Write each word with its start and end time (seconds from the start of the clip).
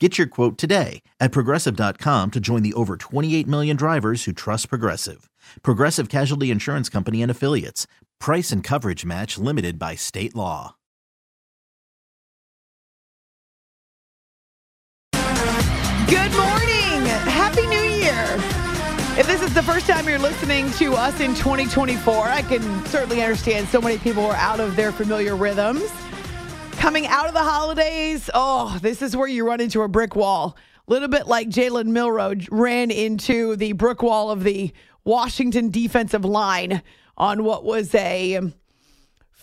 Get 0.00 0.18
your 0.18 0.26
quote 0.26 0.58
today 0.58 1.02
at 1.20 1.30
progressive.com 1.30 2.32
to 2.32 2.40
join 2.40 2.64
the 2.64 2.74
over 2.74 2.96
28 2.96 3.46
million 3.46 3.76
drivers 3.76 4.24
who 4.24 4.32
trust 4.32 4.68
Progressive. 4.68 5.30
Progressive 5.62 6.08
Casualty 6.08 6.50
Insurance 6.50 6.88
Company 6.88 7.22
and 7.22 7.30
Affiliates. 7.30 7.86
Price 8.18 8.50
and 8.50 8.64
coverage 8.64 9.04
match 9.04 9.38
limited 9.38 9.78
by 9.78 9.94
state 9.94 10.34
law. 10.34 10.74
Good 15.12 16.32
morning. 16.32 17.06
Happy 17.30 17.64
New 17.68 17.76
Year. 17.76 18.34
If 19.16 19.28
this 19.28 19.42
is 19.42 19.54
the 19.54 19.62
first 19.62 19.86
time 19.86 20.08
you're 20.08 20.18
listening 20.18 20.72
to 20.72 20.94
us 20.94 21.20
in 21.20 21.36
2024, 21.36 22.24
I 22.24 22.42
can 22.42 22.84
certainly 22.86 23.22
understand 23.22 23.68
so 23.68 23.80
many 23.80 23.98
people 23.98 24.26
are 24.26 24.34
out 24.34 24.58
of 24.58 24.74
their 24.74 24.90
familiar 24.90 25.36
rhythms. 25.36 25.88
Coming 26.84 27.06
out 27.06 27.28
of 27.28 27.32
the 27.32 27.42
holidays, 27.42 28.28
oh, 28.34 28.78
this 28.82 29.00
is 29.00 29.16
where 29.16 29.26
you 29.26 29.46
run 29.46 29.58
into 29.58 29.80
a 29.80 29.88
brick 29.88 30.14
wall. 30.14 30.54
A 30.86 30.92
little 30.92 31.08
bit 31.08 31.26
like 31.26 31.48
Jalen 31.48 31.86
Milroe 31.86 32.34
ran 32.50 32.90
into 32.90 33.56
the 33.56 33.72
brick 33.72 34.02
wall 34.02 34.30
of 34.30 34.44
the 34.44 34.70
Washington 35.02 35.70
defensive 35.70 36.26
line 36.26 36.82
on 37.16 37.42
what 37.42 37.64
was 37.64 37.94
a 37.94 38.38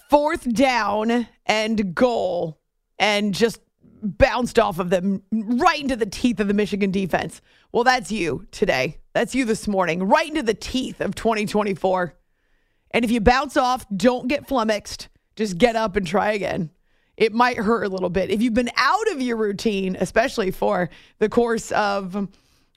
fourth 0.08 0.54
down 0.54 1.28
and 1.48 1.96
goal 1.96 2.60
and 3.00 3.34
just 3.34 3.60
bounced 4.04 4.60
off 4.60 4.78
of 4.78 4.92
them 4.92 5.24
right 5.32 5.82
into 5.82 5.96
the 5.96 6.06
teeth 6.06 6.40
of 6.40 6.48
the 6.48 6.54
Michigan 6.54 6.92
defense. 6.92 7.42
Well, 7.72 7.84
that's 7.84 8.12
you 8.12 8.46
today. 8.52 9.00
That's 9.14 9.34
you 9.34 9.46
this 9.46 9.68
morning, 9.68 10.04
right 10.04 10.30
into 10.30 10.44
the 10.44 10.54
teeth 10.54 11.02
of 11.02 11.16
2024. 11.16 12.14
And 12.92 13.04
if 13.04 13.10
you 13.10 13.20
bounce 13.20 13.58
off, 13.58 13.88
don't 13.90 14.28
get 14.28 14.48
flummoxed. 14.48 15.08
Just 15.36 15.58
get 15.58 15.76
up 15.76 15.96
and 15.96 16.06
try 16.06 16.34
again 16.34 16.70
it 17.22 17.34
might 17.34 17.58
hurt 17.58 17.84
a 17.84 17.88
little 17.88 18.10
bit. 18.10 18.32
If 18.32 18.42
you've 18.42 18.56
been 18.56 18.72
out 18.76 19.12
of 19.12 19.22
your 19.22 19.38
routine, 19.38 19.96
especially 20.00 20.50
for 20.50 20.90
the 21.20 21.30
course 21.30 21.72
of 21.72 22.28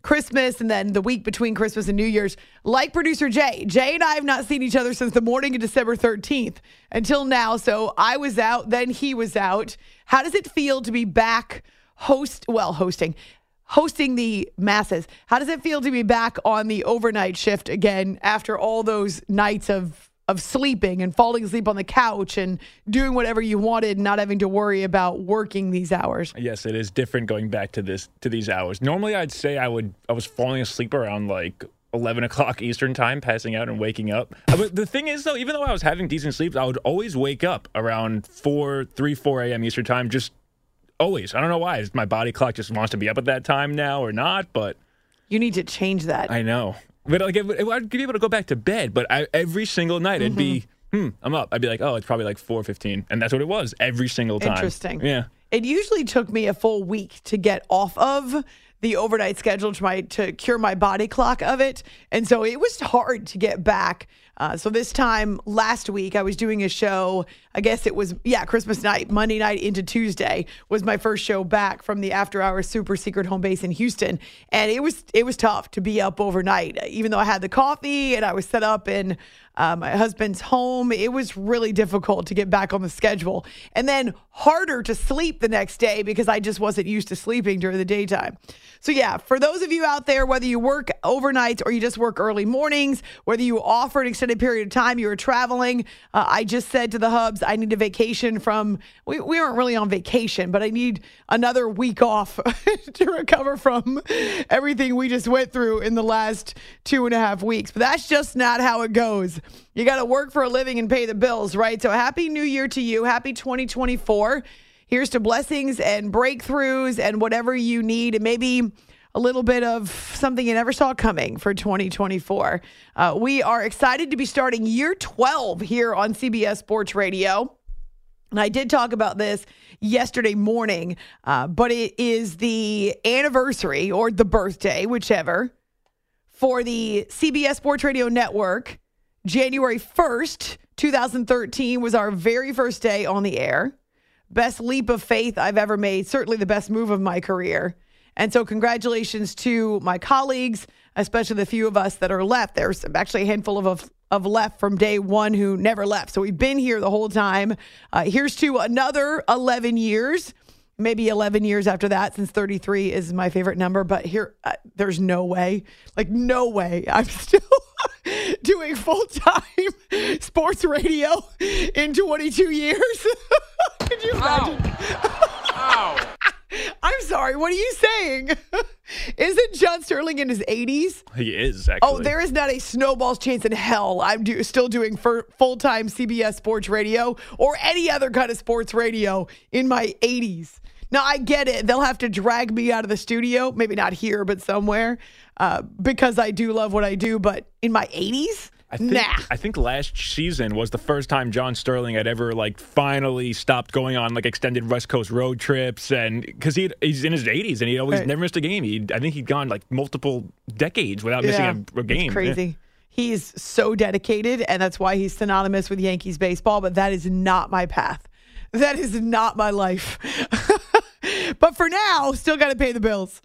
Christmas 0.03 0.61
and 0.61 0.71
then 0.71 0.93
the 0.93 1.01
week 1.01 1.25
between 1.25 1.55
Christmas 1.55 1.89
and 1.89 1.97
New 1.97 2.05
Year's, 2.05 2.37
like 2.63 2.93
producer 2.93 3.31
Jay. 3.31 3.65
Jay 3.67 3.95
and 3.95 4.05
I 4.05 4.17
have 4.17 4.25
not 4.25 4.45
seen 4.45 4.63
each 4.63 4.77
other 4.77 4.93
since 4.93 5.15
the 5.15 5.23
morning 5.23 5.55
of 5.55 5.63
December 5.63 5.97
13th 5.97 6.57
until 6.93 7.25
now. 7.25 7.57
So 7.57 7.95
I 7.97 8.19
was 8.19 8.39
out, 8.39 8.69
then 8.69 8.91
he 8.91 9.15
was 9.15 9.35
out. 9.35 9.79
How 10.05 10.23
does 10.23 10.35
it 10.35 10.51
feel 10.51 10.83
to 10.83 10.93
be 10.93 11.07
back 11.07 11.65
host, 11.95 12.45
well, 12.47 12.75
hosting, 12.75 13.15
hosting 13.63 14.15
the 14.15 14.53
masses? 14.59 15.09
How 15.25 15.39
does 15.39 15.49
it 15.49 15.63
feel 15.63 15.81
to 15.81 15.91
be 15.91 16.03
back 16.03 16.37
on 16.45 16.69
the 16.69 16.85
overnight 16.85 17.39
shift 17.39 17.71
again 17.71 18.19
after 18.21 18.59
all 18.59 18.83
those 18.83 19.23
nights 19.27 19.71
of 19.71 20.11
of 20.29 20.41
sleeping 20.41 21.03
and 21.03 21.15
falling 21.15 21.45
asleep 21.45 21.69
on 21.69 21.77
the 21.77 21.85
couch 21.85 22.39
and 22.39 22.59
doing 22.89 23.15
whatever 23.15 23.41
you 23.41 23.59
wanted, 23.59 23.99
not 23.99 24.19
having 24.19 24.39
to 24.39 24.49
worry 24.49 24.83
about 24.83 25.21
working 25.21 25.71
these 25.71 25.93
hours. 25.93 26.33
Yes, 26.37 26.65
it 26.67 26.75
is 26.75 26.91
different 26.91 27.27
going 27.27 27.49
back 27.49 27.73
to 27.73 27.83
this 27.83 28.09
to 28.23 28.29
these 28.29 28.49
hours. 28.49 28.81
Normally, 28.81 29.15
I'd 29.15 29.33
say 29.33 29.59
I 29.59 29.69
would 29.69 29.95
I 30.09 30.13
was 30.13 30.25
falling 30.25 30.63
asleep 30.63 30.95
around 30.95 31.29
like 31.29 31.65
11 31.93 32.25
o'clock 32.25 32.61
Eastern 32.61 32.93
time, 32.93 33.21
passing 33.21 33.55
out 33.55 33.69
and 33.69 33.79
waking 33.79 34.11
up. 34.11 34.35
Uh, 34.49 34.57
but 34.57 34.75
the 34.75 34.87
thing 34.87 35.09
is, 35.09 35.25
though, 35.25 35.37
even 35.37 35.55
though 35.55 35.63
I 35.63 35.73
was 35.73 35.83
having 35.83 36.09
decent 36.09 36.35
sleep, 36.35 36.57
I 36.57 36.65
would 36.65 36.79
always 36.79 37.17
wake 37.17 37.45
up 37.45 37.69
around 37.75 38.27
4, 38.27 38.85
3, 38.85 39.15
4 39.15 39.43
a.m. 39.45 39.65
Eastern 39.65 39.85
time. 39.85 40.11
Just 40.11 40.33
always. 40.99 41.35
I 41.35 41.41
don't 41.41 41.51
know 41.51 41.59
why. 41.59 41.85
My 41.95 42.05
body 42.05 42.33
clock 42.33 42.55
just 42.55 42.71
wants 42.71 42.91
to 42.91 42.97
be 42.97 43.09
up 43.09 43.17
at 43.17 43.27
that 43.27 43.45
time 43.45 43.75
now 43.75 44.03
or 44.03 44.13
not, 44.13 44.53
but. 44.53 44.77
You 45.29 45.39
need 45.39 45.55
to 45.55 45.65
change 45.65 46.05
that. 46.05 46.31
I 46.31 46.43
know. 46.43 46.77
But 47.07 47.21
like, 47.21 47.37
I'd 47.37 47.91
be 47.91 48.03
able 48.03 48.15
to 48.15 48.19
go 48.19 48.29
back 48.29 48.47
to 48.47 48.57
bed, 48.57 48.95
but 48.95 49.07
I, 49.11 49.27
every 49.35 49.67
single 49.67 50.01
night 50.01 50.23
it'd 50.23 50.37
be, 50.37 50.65
mm-hmm. 50.93 51.09
hmm, 51.09 51.09
I'm 51.23 51.35
up. 51.35 51.49
I'd 51.53 51.61
be 51.61 51.69
like, 51.69 51.83
oh, 51.83 51.97
it's 51.97 52.07
probably 52.07 52.25
like 52.25 52.39
4:15, 52.39 53.05
and 53.11 53.21
that's 53.21 53.33
what 53.33 53.43
it 53.43 53.49
was 53.49 53.75
every 53.79 54.09
single 54.09 54.41
time. 54.41 54.55
Interesting. 54.55 55.01
Yeah. 55.01 55.25
It 55.51 55.65
usually 55.65 56.05
took 56.05 56.33
me 56.33 56.47
a 56.47 56.55
full 56.55 56.83
week 56.83 57.21
to 57.25 57.37
get 57.37 57.65
off 57.69 57.97
of 57.99 58.45
the 58.81 58.97
overnight 58.97 59.39
schedule 59.39 59.73
to 59.73 59.83
my 59.83 60.01
to 60.03 60.33
cure 60.33 60.59
my 60.59 60.75
body 60.75 61.09
clock 61.09 61.43
of 61.43 61.61
it, 61.61 61.83
and 62.11 62.27
so 62.27 62.45
it 62.45 62.59
was 62.59 62.81
hard 62.81 63.27
to 63.29 63.39
get 63.39 63.63
back. 63.63 64.09
Uh, 64.37 64.57
so 64.57 64.69
this 64.69 64.93
time 64.93 65.41
last 65.47 65.89
week, 65.89 66.17
I 66.17 66.23
was 66.23 66.37
doing 66.37 66.63
a 66.65 66.69
show. 66.69 67.25
I 67.55 67.61
guess 67.61 67.87
it 67.87 67.95
was 67.95 68.15
yeah 68.25 68.45
Christmas 68.45 68.83
night, 68.83 69.11
Monday 69.11 69.39
night 69.39 69.61
into 69.61 69.83
Tuesday 69.83 70.47
was 70.69 70.83
my 70.83 70.97
first 70.97 71.25
show 71.25 71.45
back 71.45 71.83
from 71.83 72.01
the 72.01 72.13
after 72.13 72.43
hours 72.43 72.69
super 72.69 72.97
secret 72.97 73.27
home 73.27 73.41
base 73.41 73.63
in 73.63 73.71
Houston, 73.71 74.19
and 74.51 74.71
it 74.71 74.83
was 74.83 75.05
it 75.15 75.25
was 75.25 75.37
tough 75.37 75.71
to 75.73 75.81
be 75.81 76.01
up 76.01 76.21
overnight. 76.21 76.85
Even 76.87 77.11
though 77.11 77.19
I 77.19 77.25
had 77.25 77.43
the 77.43 77.49
coffee 77.49 78.17
and 78.17 78.25
I 78.25 78.33
was 78.33 78.47
set 78.47 78.63
up 78.63 78.89
in 78.89 79.17
uh, 79.57 79.77
my 79.77 79.91
husband's 79.91 80.41
home, 80.41 80.91
it 80.91 81.13
was 81.13 81.37
really 81.37 81.73
difficult 81.73 82.27
to 82.27 82.35
get 82.35 82.51
back 82.51 82.73
on 82.73 82.83
the 82.83 82.91
schedule, 82.91 83.47
and 83.73 83.89
then 83.89 84.15
harder 84.31 84.83
to 84.83 84.97
sleep 84.97 85.39
the 85.39 85.49
next 85.49 85.77
day 85.77 86.03
because 86.03 86.27
I 86.27 86.41
just 86.41 86.59
wasn't 86.59 86.89
used 86.89 87.07
to 87.09 87.17
sleeping 87.17 87.61
during 87.61 87.79
the 87.79 87.85
daytime. 87.85 88.37
So 88.81 88.91
yeah, 88.91 89.17
for 89.17 89.39
those 89.39 89.63
of 89.63 89.71
you 89.71 89.85
out 89.85 90.07
there, 90.07 90.27
whether 90.27 90.45
you 90.45 90.59
work 90.59 90.91
overnights 91.05 91.63
or 91.65 91.71
you 91.71 91.81
just 91.81 91.97
work 91.97 92.19
early 92.19 92.45
mornings, 92.45 93.01
whether 93.25 93.43
you 93.43 93.63
offer 93.63 94.01
an 94.01 94.09
period 94.37 94.67
of 94.67 94.73
time, 94.73 94.99
you 94.99 95.09
were 95.09 95.17
traveling. 95.17 95.85
Uh, 96.13 96.25
I 96.27 96.45
just 96.45 96.69
said 96.71 96.93
to 96.93 96.99
the 96.99 97.11
hubs, 97.11 97.43
I 97.43 97.57
need 97.57 97.73
a 97.73 97.77
vacation 97.77 98.39
from, 98.39 98.79
we, 99.07 99.21
we 99.21 99.41
weren't 99.41 99.57
really 99.57 99.77
on 99.77 99.89
vacation, 99.89 100.51
but 100.51 100.63
I 100.63 100.71
need 100.71 101.03
another 101.29 101.69
week 101.69 102.03
off 102.03 102.41
to 102.95 103.05
recover 103.05 103.57
from 103.57 104.01
everything 104.51 104.97
we 104.97 105.09
just 105.09 105.29
went 105.29 105.53
through 105.53 105.81
in 105.81 105.95
the 105.95 106.03
last 106.03 106.57
two 106.85 107.05
and 107.05 107.15
a 107.15 107.19
half 107.19 107.43
weeks. 107.43 107.71
But 107.71 107.81
that's 107.81 108.09
just 108.09 108.35
not 108.35 108.61
how 108.61 108.83
it 108.83 108.93
goes. 108.93 109.41
You 109.75 109.85
got 109.85 109.97
to 109.97 110.05
work 110.05 110.33
for 110.33 110.43
a 110.43 110.49
living 110.49 110.79
and 110.79 110.89
pay 110.89 111.07
the 111.07 111.15
bills, 111.15 111.55
right? 111.55 111.81
So 111.81 111.91
happy 111.91 112.29
new 112.29 112.43
year 112.43 112.69
to 112.69 112.81
you. 112.81 113.05
Happy 113.05 113.33
2024. 113.33 114.43
Here's 114.87 115.11
to 115.11 115.21
blessings 115.21 115.81
and 115.81 116.13
breakthroughs 116.13 116.99
and 116.99 117.21
whatever 117.21 117.55
you 117.55 117.83
need. 117.83 118.15
And 118.15 118.25
maybe 118.25 118.73
a 119.15 119.21
little 119.21 119.45
bit 119.45 119.63
of 119.63 119.91
something 120.15 120.45
you 120.45 120.55
never 120.55 120.73
saw 120.73 120.93
coming 120.93 121.37
for 121.37 121.55
2024. 121.55 122.61
Uh, 122.97 123.17
we 123.17 123.43
are 123.43 123.63
excited 123.63 124.11
to 124.11 124.17
be 124.17 124.27
starting 124.27 124.67
year 124.67 124.95
12 124.95 125.61
here 125.61 125.95
on 125.95 126.15
CBS 126.15 126.57
Sports 126.57 126.97
Radio. 126.97 127.57
And 128.33 128.41
I 128.41 128.49
did 128.49 128.69
talk 128.69 128.93
about 128.93 129.17
this 129.17 129.47
yesterday 129.79 130.35
morning, 130.35 130.97
uh, 131.23 131.47
but 131.47 131.71
it 131.71 131.95
is 131.97 132.39
the 132.39 132.97
anniversary 133.05 133.93
or 133.93 134.11
the 134.11 134.25
birthday, 134.25 134.85
whichever, 134.85 135.55
for 136.31 136.65
the 136.65 137.07
CBS 137.09 137.57
Sports 137.57 137.85
Radio 137.85 138.09
Network. 138.09 138.81
January 139.25 139.79
1st, 139.79 140.57
2013 140.77 141.81
was 141.81 141.95
our 141.95 142.11
very 142.11 142.53
first 142.53 142.83
day 142.83 143.07
on 143.07 143.23
the 143.23 143.39
air. 143.39 143.79
Best 144.29 144.59
leap 144.61 144.91
of 144.91 145.05
faith 145.05 145.39
I've 145.39 145.57
ever 145.57 145.77
made, 145.77 146.09
certainly 146.09 146.37
the 146.37 146.47
best 146.47 146.69
move 146.69 146.91
of 146.91 147.01
my 147.01 147.21
career. 147.21 147.77
And 148.17 148.33
so, 148.33 148.45
congratulations 148.45 149.35
to 149.37 149.81
my 149.81 149.99
colleagues, 149.99 150.67
especially 150.97 151.37
the 151.37 151.47
few 151.47 151.67
of 151.67 151.77
us 151.77 151.97
that 151.97 152.11
are 152.13 152.25
left. 152.25 152.55
There's 152.55 152.85
actually 152.95 153.23
a 153.23 153.27
handful 153.27 153.59
of, 153.59 153.67
of 153.67 153.91
of 154.11 154.25
left 154.27 154.61
from 154.61 154.77
day 154.77 154.99
one 155.01 155.35
who 155.35 155.57
never 155.57 155.85
left. 155.87 156.15
So, 156.15 156.21
we've 156.21 156.37
been 156.39 156.59
here 156.59 156.81
the 156.81 156.91
whole 156.91 157.09
time. 157.09 157.57
Uh, 157.93 158.05
here's 158.05 158.37
to 158.37 158.59
another 158.59 159.23
11 159.29 159.77
years, 159.77 160.33
maybe 160.79 161.09
11 161.09 161.43
years 161.45 161.67
after 161.67 161.89
that, 161.89 162.15
since 162.15 162.31
33 162.31 162.93
is 162.93 163.13
my 163.13 163.31
favorite 163.31 163.59
number. 163.59 163.83
But 163.83 164.07
here, 164.07 164.35
uh, 164.45 164.53
there's 164.77 165.01
no 165.01 165.25
way, 165.25 165.65
like, 165.97 166.09
no 166.11 166.49
way 166.49 166.85
I'm 166.91 167.05
still. 167.09 167.41
doing 168.43 168.75
full 168.77 169.05
time 169.07 169.71
sports 170.21 170.65
radio 170.65 171.25
in 171.75 171.95
22 171.95 172.51
years. 172.51 173.07
Could 173.81 174.03
you 174.03 174.11
imagine? 174.13 174.61
Ow. 174.63 175.97
Ow. 175.97 176.15
I'm 176.83 177.01
sorry. 177.03 177.37
What 177.37 177.53
are 177.53 177.57
you 177.57 177.73
saying? 177.73 178.31
Isn't 179.17 179.55
John 179.55 179.83
Sterling 179.83 180.19
in 180.19 180.29
his 180.29 180.41
80s? 180.41 181.03
He 181.17 181.31
is 181.31 181.69
actually. 181.69 181.89
Oh, 181.91 182.03
there 182.03 182.21
is 182.21 182.33
not 182.33 182.51
a 182.51 182.59
snowball's 182.59 183.19
chance 183.19 183.45
in 183.45 183.53
hell 183.53 184.01
I'm 184.01 184.25
do, 184.25 184.43
still 184.43 184.69
doing 184.69 184.97
full 184.97 185.57
time 185.57 185.89
CBS 185.89 186.35
sports 186.35 186.69
radio 186.69 187.17
or 187.39 187.57
any 187.63 187.91
other 187.91 188.11
kind 188.11 188.31
of 188.31 188.37
sports 188.37 188.75
radio 188.75 189.27
in 189.53 189.69
my 189.69 189.95
80s. 190.03 190.61
Now, 190.91 191.03
I 191.03 191.19
get 191.19 191.49
it. 191.49 191.67
They'll 191.67 191.81
have 191.81 191.99
to 191.99 192.09
drag 192.09 192.53
me 192.53 192.71
out 192.71 192.85
of 192.85 192.89
the 192.89 192.97
studio, 192.97 193.51
maybe 193.51 193.75
not 193.75 193.93
here, 193.93 194.25
but 194.25 194.41
somewhere, 194.41 194.99
uh, 195.39 195.63
because 195.63 196.19
I 196.19 196.31
do 196.31 196.53
love 196.53 196.73
what 196.73 196.85
I 196.85 196.95
do. 196.95 197.19
But 197.19 197.51
in 197.63 197.73
my 197.73 197.87
80s, 197.87 198.51
I 198.75 198.77
think, 198.77 198.93
nah. 198.93 199.17
I 199.31 199.37
think 199.37 199.57
last 199.57 199.97
season 199.97 200.57
was 200.57 200.71
the 200.71 200.79
first 200.79 201.09
time 201.09 201.31
John 201.31 201.55
Sterling 201.55 201.95
had 201.95 202.09
ever 202.09 202.33
like 202.33 202.59
finally 202.59 203.33
stopped 203.33 203.71
going 203.71 203.97
on 203.97 204.15
like 204.15 204.27
extended 204.27 204.69
West 204.69 204.89
Coast 204.89 205.11
road 205.11 205.39
trips, 205.39 205.93
and 205.93 206.27
because 206.27 206.57
he 206.57 206.71
he's 206.81 207.05
in 207.05 207.13
his 207.13 207.23
80s 207.23 207.61
and 207.61 207.69
he 207.69 207.79
always 207.79 208.01
right. 208.01 208.09
never 208.09 208.23
missed 208.23 208.37
a 208.37 208.41
game. 208.41 208.65
He 208.65 208.85
I 208.93 208.99
think 208.99 209.15
he'd 209.15 209.27
gone 209.27 209.49
like 209.49 209.63
multiple 209.71 210.25
decades 210.57 211.05
without 211.05 211.23
yeah, 211.23 211.53
missing 211.53 211.67
a, 211.77 211.81
a 211.81 211.83
game. 211.85 212.11
crazy. 212.11 212.45
Yeah. 212.45 212.53
He's 212.89 213.41
so 213.41 213.77
dedicated, 213.77 214.43
and 214.43 214.61
that's 214.61 214.81
why 214.81 214.97
he's 214.97 215.17
synonymous 215.17 215.71
with 215.71 215.79
Yankees 215.79 216.19
baseball. 216.19 216.61
But 216.61 216.75
that 216.75 216.93
is 216.93 217.07
not 217.07 217.51
my 217.51 217.67
path. 217.67 218.09
That 218.51 218.79
is 218.79 219.01
not 219.01 219.37
my 219.37 219.51
life. 219.51 219.99
but 221.39 221.57
for 221.57 221.69
now, 221.69 222.13
still 222.13 222.37
got 222.37 222.51
to 222.51 222.57
pay 222.57 222.73
the 222.73 222.81
bills. 222.81 223.21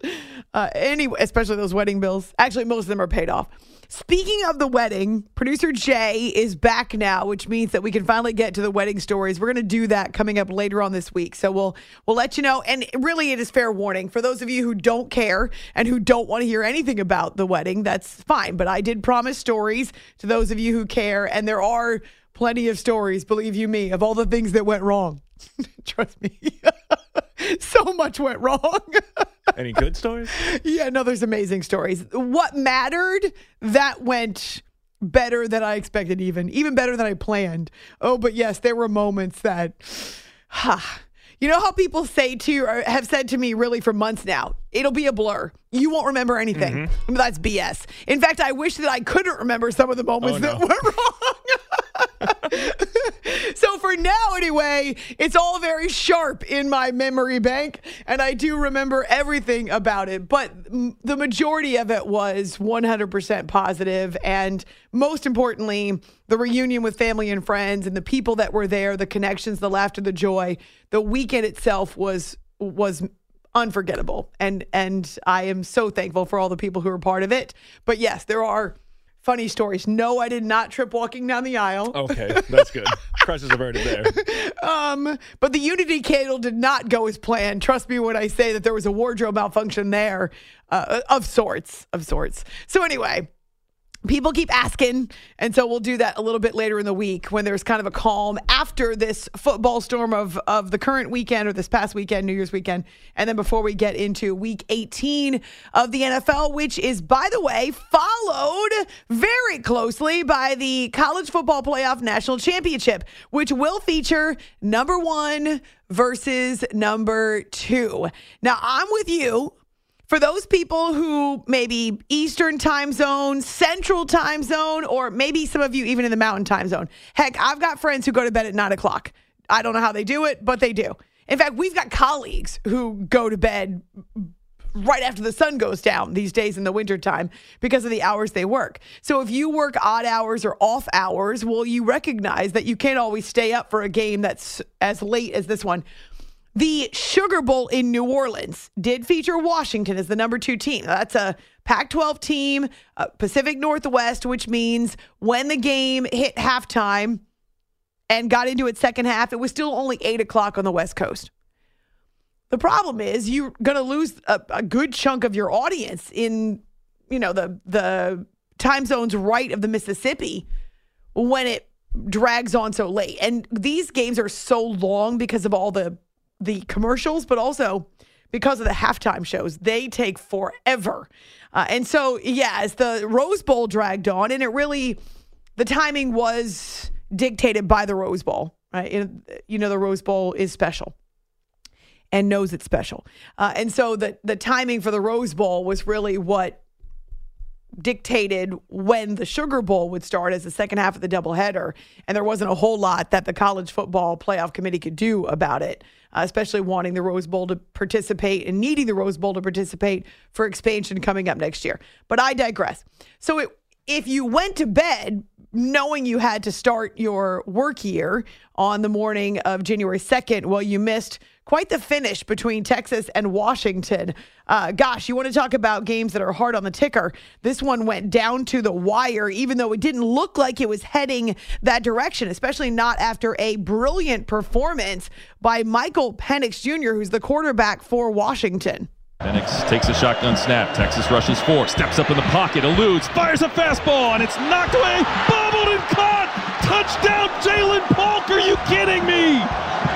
Uh, 0.52 0.68
anyway, 0.74 1.18
especially 1.20 1.56
those 1.56 1.74
wedding 1.74 2.00
bills. 2.00 2.34
Actually, 2.38 2.64
most 2.64 2.84
of 2.84 2.88
them 2.88 3.00
are 3.00 3.08
paid 3.08 3.28
off. 3.28 3.48
Speaking 3.92 4.44
of 4.48 4.60
the 4.60 4.68
wedding, 4.68 5.24
producer 5.34 5.72
Jay 5.72 6.28
is 6.28 6.54
back 6.54 6.94
now, 6.94 7.26
which 7.26 7.48
means 7.48 7.72
that 7.72 7.82
we 7.82 7.90
can 7.90 8.04
finally 8.04 8.32
get 8.32 8.54
to 8.54 8.62
the 8.62 8.70
wedding 8.70 9.00
stories. 9.00 9.40
We're 9.40 9.48
going 9.48 9.56
to 9.56 9.62
do 9.64 9.88
that 9.88 10.12
coming 10.12 10.38
up 10.38 10.48
later 10.48 10.80
on 10.80 10.92
this 10.92 11.12
week. 11.12 11.34
So 11.34 11.50
we'll 11.50 11.76
we'll 12.06 12.14
let 12.14 12.36
you 12.36 12.44
know. 12.44 12.62
And 12.62 12.86
really, 12.96 13.32
it 13.32 13.40
is 13.40 13.50
fair 13.50 13.72
warning 13.72 14.08
for 14.08 14.22
those 14.22 14.42
of 14.42 14.48
you 14.48 14.62
who 14.62 14.76
don't 14.76 15.10
care 15.10 15.50
and 15.74 15.88
who 15.88 15.98
don't 15.98 16.28
want 16.28 16.42
to 16.42 16.46
hear 16.46 16.62
anything 16.62 17.00
about 17.00 17.36
the 17.36 17.44
wedding. 17.44 17.82
That's 17.82 18.22
fine. 18.22 18.56
But 18.56 18.68
I 18.68 18.80
did 18.80 19.02
promise 19.02 19.38
stories 19.38 19.92
to 20.18 20.28
those 20.28 20.52
of 20.52 20.60
you 20.60 20.72
who 20.72 20.86
care, 20.86 21.24
and 21.24 21.48
there 21.48 21.60
are 21.60 22.00
plenty 22.32 22.68
of 22.68 22.78
stories, 22.78 23.24
believe 23.24 23.56
you 23.56 23.66
me, 23.66 23.90
of 23.90 24.04
all 24.04 24.14
the 24.14 24.24
things 24.24 24.52
that 24.52 24.64
went 24.64 24.84
wrong. 24.84 25.20
Trust 25.84 26.22
me. 26.22 26.38
so 27.60 27.84
much 27.94 28.20
went 28.20 28.40
wrong. 28.40 28.80
Any 29.56 29.72
good 29.72 29.96
stories? 29.96 30.30
Yeah, 30.64 30.90
no, 30.90 31.02
there's 31.02 31.22
amazing 31.22 31.62
stories. 31.62 32.04
What 32.12 32.56
mattered, 32.56 33.32
that 33.60 34.02
went 34.02 34.62
better 35.02 35.48
than 35.48 35.62
I 35.62 35.74
expected, 35.74 36.20
even, 36.20 36.48
even 36.50 36.74
better 36.74 36.96
than 36.96 37.06
I 37.06 37.14
planned. 37.14 37.70
Oh, 38.00 38.18
but 38.18 38.34
yes, 38.34 38.58
there 38.58 38.76
were 38.76 38.88
moments 38.88 39.40
that, 39.42 39.74
ha. 40.48 41.00
You 41.42 41.48
know 41.48 41.58
how 41.58 41.72
people 41.72 42.04
say 42.04 42.36
to 42.36 42.52
you, 42.52 42.66
or 42.66 42.82
have 42.82 43.06
said 43.06 43.28
to 43.28 43.38
me 43.38 43.54
really 43.54 43.80
for 43.80 43.94
months 43.94 44.26
now, 44.26 44.56
it'll 44.72 44.92
be 44.92 45.06
a 45.06 45.12
blur. 45.12 45.50
You 45.72 45.88
won't 45.88 46.08
remember 46.08 46.36
anything. 46.36 46.88
Mm-hmm. 46.88 47.14
That's 47.14 47.38
BS. 47.38 47.86
In 48.06 48.20
fact, 48.20 48.40
I 48.40 48.52
wish 48.52 48.76
that 48.76 48.90
I 48.90 49.00
couldn't 49.00 49.38
remember 49.38 49.70
some 49.70 49.88
of 49.88 49.96
the 49.96 50.04
moments 50.04 50.36
oh, 50.36 50.40
no. 50.40 50.58
that 50.58 50.60
went 50.60 50.82
wrong. 50.84 51.58
so 53.54 53.78
for 53.78 53.96
now, 53.96 54.34
anyway, 54.36 54.96
it's 55.18 55.36
all 55.36 55.58
very 55.58 55.88
sharp 55.88 56.44
in 56.44 56.68
my 56.68 56.90
memory 56.90 57.38
bank, 57.38 57.80
and 58.06 58.20
I 58.20 58.34
do 58.34 58.56
remember 58.56 59.06
everything 59.08 59.70
about 59.70 60.08
it. 60.08 60.28
But 60.28 60.52
the 60.64 61.16
majority 61.16 61.76
of 61.76 61.90
it 61.90 62.06
was 62.06 62.58
100% 62.58 63.46
positive, 63.46 64.16
and 64.24 64.64
most 64.92 65.26
importantly, 65.26 66.00
the 66.28 66.38
reunion 66.38 66.82
with 66.82 66.96
family 66.96 67.30
and 67.30 67.44
friends 67.44 67.86
and 67.86 67.96
the 67.96 68.02
people 68.02 68.36
that 68.36 68.52
were 68.52 68.66
there, 68.66 68.96
the 68.96 69.06
connections, 69.06 69.60
the 69.60 69.70
laughter, 69.70 70.00
the 70.00 70.12
joy. 70.12 70.56
The 70.90 71.00
weekend 71.00 71.46
itself 71.46 71.96
was 71.96 72.36
was 72.58 73.02
unforgettable. 73.54 74.32
And 74.38 74.64
and 74.72 75.18
I 75.26 75.44
am 75.44 75.64
so 75.64 75.90
thankful 75.90 76.26
for 76.26 76.38
all 76.38 76.48
the 76.48 76.56
people 76.56 76.82
who 76.82 76.90
were 76.90 76.98
part 76.98 77.22
of 77.22 77.32
it. 77.32 77.54
But 77.84 77.98
yes, 77.98 78.24
there 78.24 78.44
are 78.44 78.76
funny 79.20 79.48
stories. 79.48 79.86
No, 79.86 80.18
I 80.18 80.28
did 80.28 80.44
not 80.44 80.70
trip 80.70 80.92
walking 80.92 81.26
down 81.26 81.44
the 81.44 81.56
aisle. 81.56 81.92
Okay, 81.94 82.40
that's 82.48 82.70
good. 82.70 82.86
Crisis 83.20 83.50
averted 83.50 83.84
there. 83.84 84.04
Um, 84.62 85.18
but 85.40 85.52
the 85.52 85.58
Unity 85.58 86.00
candle 86.00 86.38
did 86.38 86.54
not 86.54 86.88
go 86.88 87.06
as 87.06 87.18
planned. 87.18 87.62
Trust 87.62 87.88
me 87.88 87.98
when 87.98 88.16
I 88.16 88.26
say 88.26 88.52
that 88.52 88.64
there 88.64 88.74
was 88.74 88.86
a 88.86 88.92
wardrobe 88.92 89.34
malfunction 89.34 89.90
there, 89.90 90.30
uh, 90.70 91.00
of 91.08 91.26
sorts, 91.26 91.86
of 91.92 92.04
sorts. 92.04 92.44
So 92.66 92.82
anyway, 92.82 93.28
people 94.06 94.32
keep 94.32 94.52
asking 94.54 95.10
and 95.38 95.54
so 95.54 95.66
we'll 95.66 95.80
do 95.80 95.98
that 95.98 96.16
a 96.16 96.22
little 96.22 96.40
bit 96.40 96.54
later 96.54 96.78
in 96.78 96.86
the 96.86 96.94
week 96.94 97.26
when 97.26 97.44
there's 97.44 97.62
kind 97.62 97.80
of 97.80 97.86
a 97.86 97.90
calm 97.90 98.38
after 98.48 98.96
this 98.96 99.28
football 99.36 99.80
storm 99.80 100.14
of 100.14 100.38
of 100.46 100.70
the 100.70 100.78
current 100.78 101.10
weekend 101.10 101.46
or 101.46 101.52
this 101.52 101.68
past 101.68 101.94
weekend 101.94 102.26
new 102.26 102.32
year's 102.32 102.52
weekend. 102.52 102.84
And 103.14 103.28
then 103.28 103.36
before 103.36 103.62
we 103.62 103.74
get 103.74 103.94
into 103.96 104.34
week 104.34 104.64
18 104.70 105.40
of 105.74 105.92
the 105.92 106.00
NFL 106.02 106.54
which 106.54 106.78
is 106.78 107.02
by 107.02 107.28
the 107.30 107.40
way 107.40 107.72
followed 107.90 108.86
very 109.10 109.58
closely 109.58 110.22
by 110.22 110.54
the 110.54 110.88
college 110.92 111.30
football 111.30 111.62
playoff 111.62 112.00
national 112.00 112.38
championship 112.38 113.04
which 113.30 113.52
will 113.52 113.80
feature 113.80 114.36
number 114.62 114.98
1 114.98 115.60
versus 115.90 116.64
number 116.72 117.42
2 117.42 118.08
now 118.40 118.58
I'm 118.62 118.86
with 118.90 119.08
you 119.10 119.52
for 120.10 120.18
those 120.18 120.44
people 120.44 120.92
who 120.92 121.44
maybe 121.46 121.96
Eastern 122.08 122.58
time 122.58 122.92
zone, 122.92 123.40
Central 123.40 124.04
time 124.04 124.42
zone, 124.42 124.84
or 124.84 125.08
maybe 125.08 125.46
some 125.46 125.62
of 125.62 125.72
you 125.72 125.84
even 125.84 126.04
in 126.04 126.10
the 126.10 126.16
Mountain 126.16 126.44
time 126.44 126.66
zone. 126.66 126.88
Heck, 127.14 127.38
I've 127.38 127.60
got 127.60 127.80
friends 127.80 128.06
who 128.06 128.10
go 128.10 128.24
to 128.24 128.32
bed 128.32 128.44
at 128.44 128.52
nine 128.52 128.72
o'clock. 128.72 129.12
I 129.48 129.62
don't 129.62 129.72
know 129.72 129.80
how 129.80 129.92
they 129.92 130.02
do 130.02 130.24
it, 130.24 130.44
but 130.44 130.58
they 130.58 130.72
do. 130.72 130.96
In 131.28 131.38
fact, 131.38 131.54
we've 131.54 131.76
got 131.76 131.92
colleagues 131.92 132.58
who 132.66 133.06
go 133.08 133.30
to 133.30 133.38
bed 133.38 133.82
right 134.74 135.02
after 135.04 135.22
the 135.22 135.30
sun 135.30 135.58
goes 135.58 135.80
down 135.80 136.14
these 136.14 136.32
days 136.32 136.58
in 136.58 136.64
the 136.64 136.72
wintertime 136.72 137.30
because 137.60 137.84
of 137.84 137.92
the 137.92 138.02
hours 138.02 138.32
they 138.32 138.44
work. 138.44 138.80
So 139.02 139.20
if 139.20 139.30
you 139.30 139.48
work 139.50 139.76
odd 139.80 140.06
hours 140.06 140.44
or 140.44 140.56
off 140.58 140.88
hours, 140.92 141.44
well, 141.44 141.64
you 141.64 141.84
recognize 141.84 142.52
that 142.52 142.64
you 142.64 142.74
can't 142.74 142.98
always 142.98 143.26
stay 143.26 143.52
up 143.52 143.70
for 143.70 143.82
a 143.82 143.88
game 143.88 144.22
that's 144.22 144.60
as 144.80 145.02
late 145.02 145.34
as 145.34 145.46
this 145.46 145.64
one. 145.64 145.84
The 146.54 146.90
Sugar 146.92 147.42
Bowl 147.42 147.68
in 147.68 147.90
New 147.92 148.04
Orleans 148.04 148.70
did 148.80 149.06
feature 149.06 149.38
Washington 149.38 149.96
as 149.96 150.08
the 150.08 150.16
number 150.16 150.38
two 150.38 150.56
team. 150.56 150.84
That's 150.84 151.14
a 151.14 151.36
Pac 151.64 151.90
12 151.90 152.18
team, 152.18 152.68
uh, 152.96 153.06
Pacific 153.18 153.58
Northwest, 153.58 154.26
which 154.26 154.48
means 154.48 154.96
when 155.20 155.48
the 155.48 155.56
game 155.56 156.06
hit 156.12 156.34
halftime 156.36 157.20
and 158.08 158.28
got 158.28 158.48
into 158.48 158.66
its 158.66 158.80
second 158.80 159.06
half, 159.06 159.32
it 159.32 159.36
was 159.36 159.52
still 159.52 159.72
only 159.72 159.96
eight 160.00 160.20
o'clock 160.20 160.58
on 160.58 160.64
the 160.64 160.72
West 160.72 160.96
Coast. 160.96 161.30
The 162.50 162.58
problem 162.58 163.00
is 163.00 163.30
you're 163.30 163.52
going 163.62 163.76
to 163.76 163.82
lose 163.82 164.20
a, 164.26 164.40
a 164.50 164.62
good 164.62 164.92
chunk 164.92 165.22
of 165.22 165.36
your 165.36 165.52
audience 165.52 166.10
in, 166.12 166.62
you 167.08 167.20
know, 167.20 167.32
the 167.32 167.60
the 167.64 168.26
time 168.58 168.86
zones 168.86 169.14
right 169.14 169.52
of 169.52 169.60
the 169.60 169.68
Mississippi 169.68 170.48
when 171.14 171.46
it 171.46 171.68
drags 172.08 172.56
on 172.56 172.72
so 172.72 172.88
late. 172.88 173.18
And 173.22 173.46
these 173.52 173.92
games 173.92 174.18
are 174.18 174.28
so 174.28 174.64
long 174.64 175.16
because 175.16 175.46
of 175.46 175.54
all 175.54 175.70
the 175.70 175.96
the 176.40 176.62
commercials, 176.62 177.26
but 177.26 177.38
also 177.38 177.86
because 178.30 178.60
of 178.60 178.66
the 178.66 178.72
halftime 178.72 179.24
shows. 179.24 179.58
They 179.58 179.88
take 179.88 180.18
forever. 180.18 181.08
Uh, 181.52 181.66
and 181.68 181.86
so, 181.86 182.18
yeah, 182.22 182.58
as 182.60 182.74
the 182.74 183.06
Rose 183.08 183.42
Bowl 183.42 183.66
dragged 183.66 184.08
on, 184.08 184.30
and 184.30 184.42
it 184.42 184.48
really, 184.48 184.98
the 185.56 185.64
timing 185.64 186.12
was 186.12 186.90
dictated 187.14 187.66
by 187.66 187.86
the 187.86 187.94
Rose 187.94 188.22
Bowl, 188.22 188.56
right? 188.72 189.08
You 189.48 189.58
know, 189.58 189.68
the 189.68 189.78
Rose 189.78 190.02
Bowl 190.02 190.32
is 190.34 190.52
special 190.52 190.94
and 192.12 192.28
knows 192.28 192.52
it's 192.52 192.64
special. 192.64 193.06
Uh, 193.38 193.52
and 193.56 193.72
so 193.72 193.96
the, 193.96 194.18
the 194.24 194.36
timing 194.36 194.80
for 194.80 194.90
the 194.90 195.00
Rose 195.00 195.34
Bowl 195.34 195.64
was 195.64 195.86
really 195.86 196.18
what 196.18 196.59
dictated 197.80 198.54
when 198.68 199.14
the 199.16 199.26
Sugar 199.26 199.62
Bowl 199.62 199.90
would 199.90 200.04
start 200.04 200.32
as 200.32 200.44
the 200.44 200.50
second 200.50 200.78
half 200.78 200.94
of 200.94 201.00
the 201.00 201.08
doubleheader. 201.08 201.74
And 202.08 202.16
there 202.16 202.24
wasn't 202.24 202.50
a 202.50 202.54
whole 202.54 202.78
lot 202.78 203.10
that 203.10 203.24
the 203.24 203.32
college 203.32 203.72
football 203.72 204.16
playoff 204.16 204.52
committee 204.52 204.78
could 204.78 204.96
do 204.96 205.26
about 205.26 205.62
it 205.62 205.84
uh, 206.12 206.22
especially 206.24 206.60
wanting 206.60 206.94
the 206.94 207.02
Rose 207.02 207.26
Bowl 207.26 207.46
to 207.46 207.56
participate 207.56 208.46
and 208.46 208.60
needing 208.60 208.86
the 208.86 208.94
Rose 208.94 209.16
Bowl 209.16 209.34
to 209.34 209.42
participate 209.42 210.06
for 210.32 210.46
expansion 210.46 211.00
coming 211.00 211.28
up 211.28 211.38
next 211.38 211.64
year. 211.64 211.80
But 212.08 212.20
I 212.20 212.34
digress. 212.34 212.84
So 213.18 213.38
it, 213.38 213.50
if 213.86 214.06
you 214.06 214.24
went 214.24 214.56
to 214.56 214.66
bed 214.66 215.24
knowing 215.52 216.06
you 216.06 216.18
had 216.18 216.44
to 216.44 216.52
start 216.52 216.98
your 216.98 217.42
work 217.46 217.84
year 217.84 218.24
on 218.54 218.82
the 218.82 218.88
morning 218.88 219.38
of 219.40 219.64
January 219.64 219.98
2nd, 219.98 220.46
well, 220.46 220.62
you 220.62 220.78
missed 220.78 221.18
quite 221.50 221.68
the 221.68 221.80
finish 221.80 222.22
between 222.22 222.62
Texas 222.62 223.10
and 223.12 223.32
Washington. 223.32 224.14
Uh, 224.46 224.70
gosh, 224.70 225.08
you 225.08 225.16
want 225.16 225.26
to 225.26 225.34
talk 225.34 225.52
about 225.52 225.84
games 225.84 226.12
that 226.12 226.22
are 226.22 226.30
hard 226.30 226.54
on 226.54 226.62
the 226.62 226.70
ticker? 226.70 227.12
This 227.42 227.60
one 227.60 227.86
went 227.86 228.08
down 228.08 228.44
to 228.44 228.62
the 228.62 228.70
wire, 228.70 229.28
even 229.28 229.58
though 229.58 229.72
it 229.72 229.80
didn't 229.80 230.04
look 230.04 230.38
like 230.38 230.60
it 230.60 230.68
was 230.68 230.84
heading 230.84 231.34
that 231.62 231.82
direction, 231.82 232.28
especially 232.28 232.70
not 232.70 233.00
after 233.00 233.34
a 233.40 233.56
brilliant 233.56 234.28
performance 234.28 235.10
by 235.40 235.64
Michael 235.64 236.14
Penix 236.14 236.62
Jr., 236.62 236.94
who's 236.94 237.10
the 237.10 237.18
quarterback 237.18 237.82
for 237.82 238.12
Washington. 238.12 238.88
Penix 239.20 239.68
takes 239.68 239.88
a 239.88 239.94
shotgun 239.94 240.36
snap. 240.36 240.72
Texas 240.76 241.10
rushes 241.10 241.40
forward, 241.40 241.68
steps 241.68 241.98
up 241.98 242.10
in 242.10 242.16
the 242.16 242.22
pocket, 242.30 242.62
eludes, 242.62 243.08
fires 243.08 243.42
a 243.42 243.48
fastball, 243.48 244.14
and 244.14 244.22
it's 244.22 244.36
knocked 244.36 244.76
away, 244.76 245.02
bobbled 245.28 245.66
and 245.66 245.82
caught. 245.90 246.30
Touchdown, 246.62 247.28
Ja'Lynn 247.42 247.84
Polk. 247.88 248.30
Are 248.30 248.38
you 248.38 248.54
kidding 248.68 249.04
me? 249.04 249.40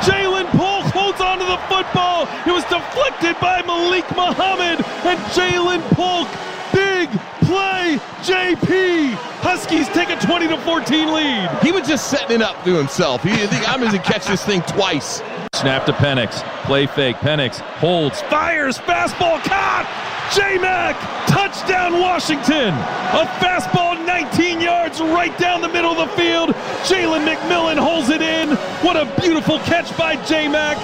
Ja'Lynn 0.02 0.50
Polk 0.50 0.83
holds 0.94 1.20
onto 1.20 1.44
the 1.44 1.58
football. 1.66 2.30
It 2.46 2.54
was 2.54 2.62
deflected 2.70 3.34
by 3.40 3.62
Malik 3.66 4.06
Muhammad 4.14 4.78
and 5.02 5.18
Ja'Lynn 5.34 5.82
Polk. 5.90 6.28
Big 6.72 7.10
play, 7.44 7.98
JP. 8.22 9.14
Huskies 9.42 9.88
take 9.88 10.08
a 10.08 10.16
20 10.24 10.48
to 10.48 10.56
14 10.58 11.12
lead. 11.12 11.50
He 11.62 11.72
was 11.72 11.86
just 11.86 12.08
setting 12.08 12.36
it 12.36 12.42
up 12.42 12.62
to 12.64 12.74
himself. 12.76 13.22
He, 13.22 13.30
I 13.30 13.46
think 13.46 13.68
I'm 13.68 13.80
going 13.80 13.92
to 13.92 13.98
catch 13.98 14.26
this 14.26 14.44
thing 14.44 14.62
twice. 14.62 15.20
Snap 15.54 15.84
to 15.86 15.92
Penix. 15.92 16.42
Play 16.64 16.86
fake. 16.86 17.16
Penix 17.16 17.58
holds, 17.58 18.22
fires, 18.22 18.78
fastball 18.78 19.42
caught. 19.44 20.13
J 20.34 20.58
Mac, 20.58 20.96
touchdown 21.28 22.00
Washington. 22.00 22.74
A 22.74 23.24
fastball 23.38 24.04
19 24.04 24.60
yards 24.60 25.00
right 25.00 25.36
down 25.38 25.60
the 25.60 25.68
middle 25.68 25.92
of 25.92 26.08
the 26.08 26.16
field. 26.16 26.50
Jalen 26.84 27.24
McMillan 27.24 27.78
holds 27.78 28.08
it 28.08 28.20
in. 28.20 28.50
What 28.82 28.96
a 28.96 29.04
beautiful 29.20 29.60
catch 29.60 29.96
by 29.96 30.16
J 30.24 30.48
Mac 30.48 30.76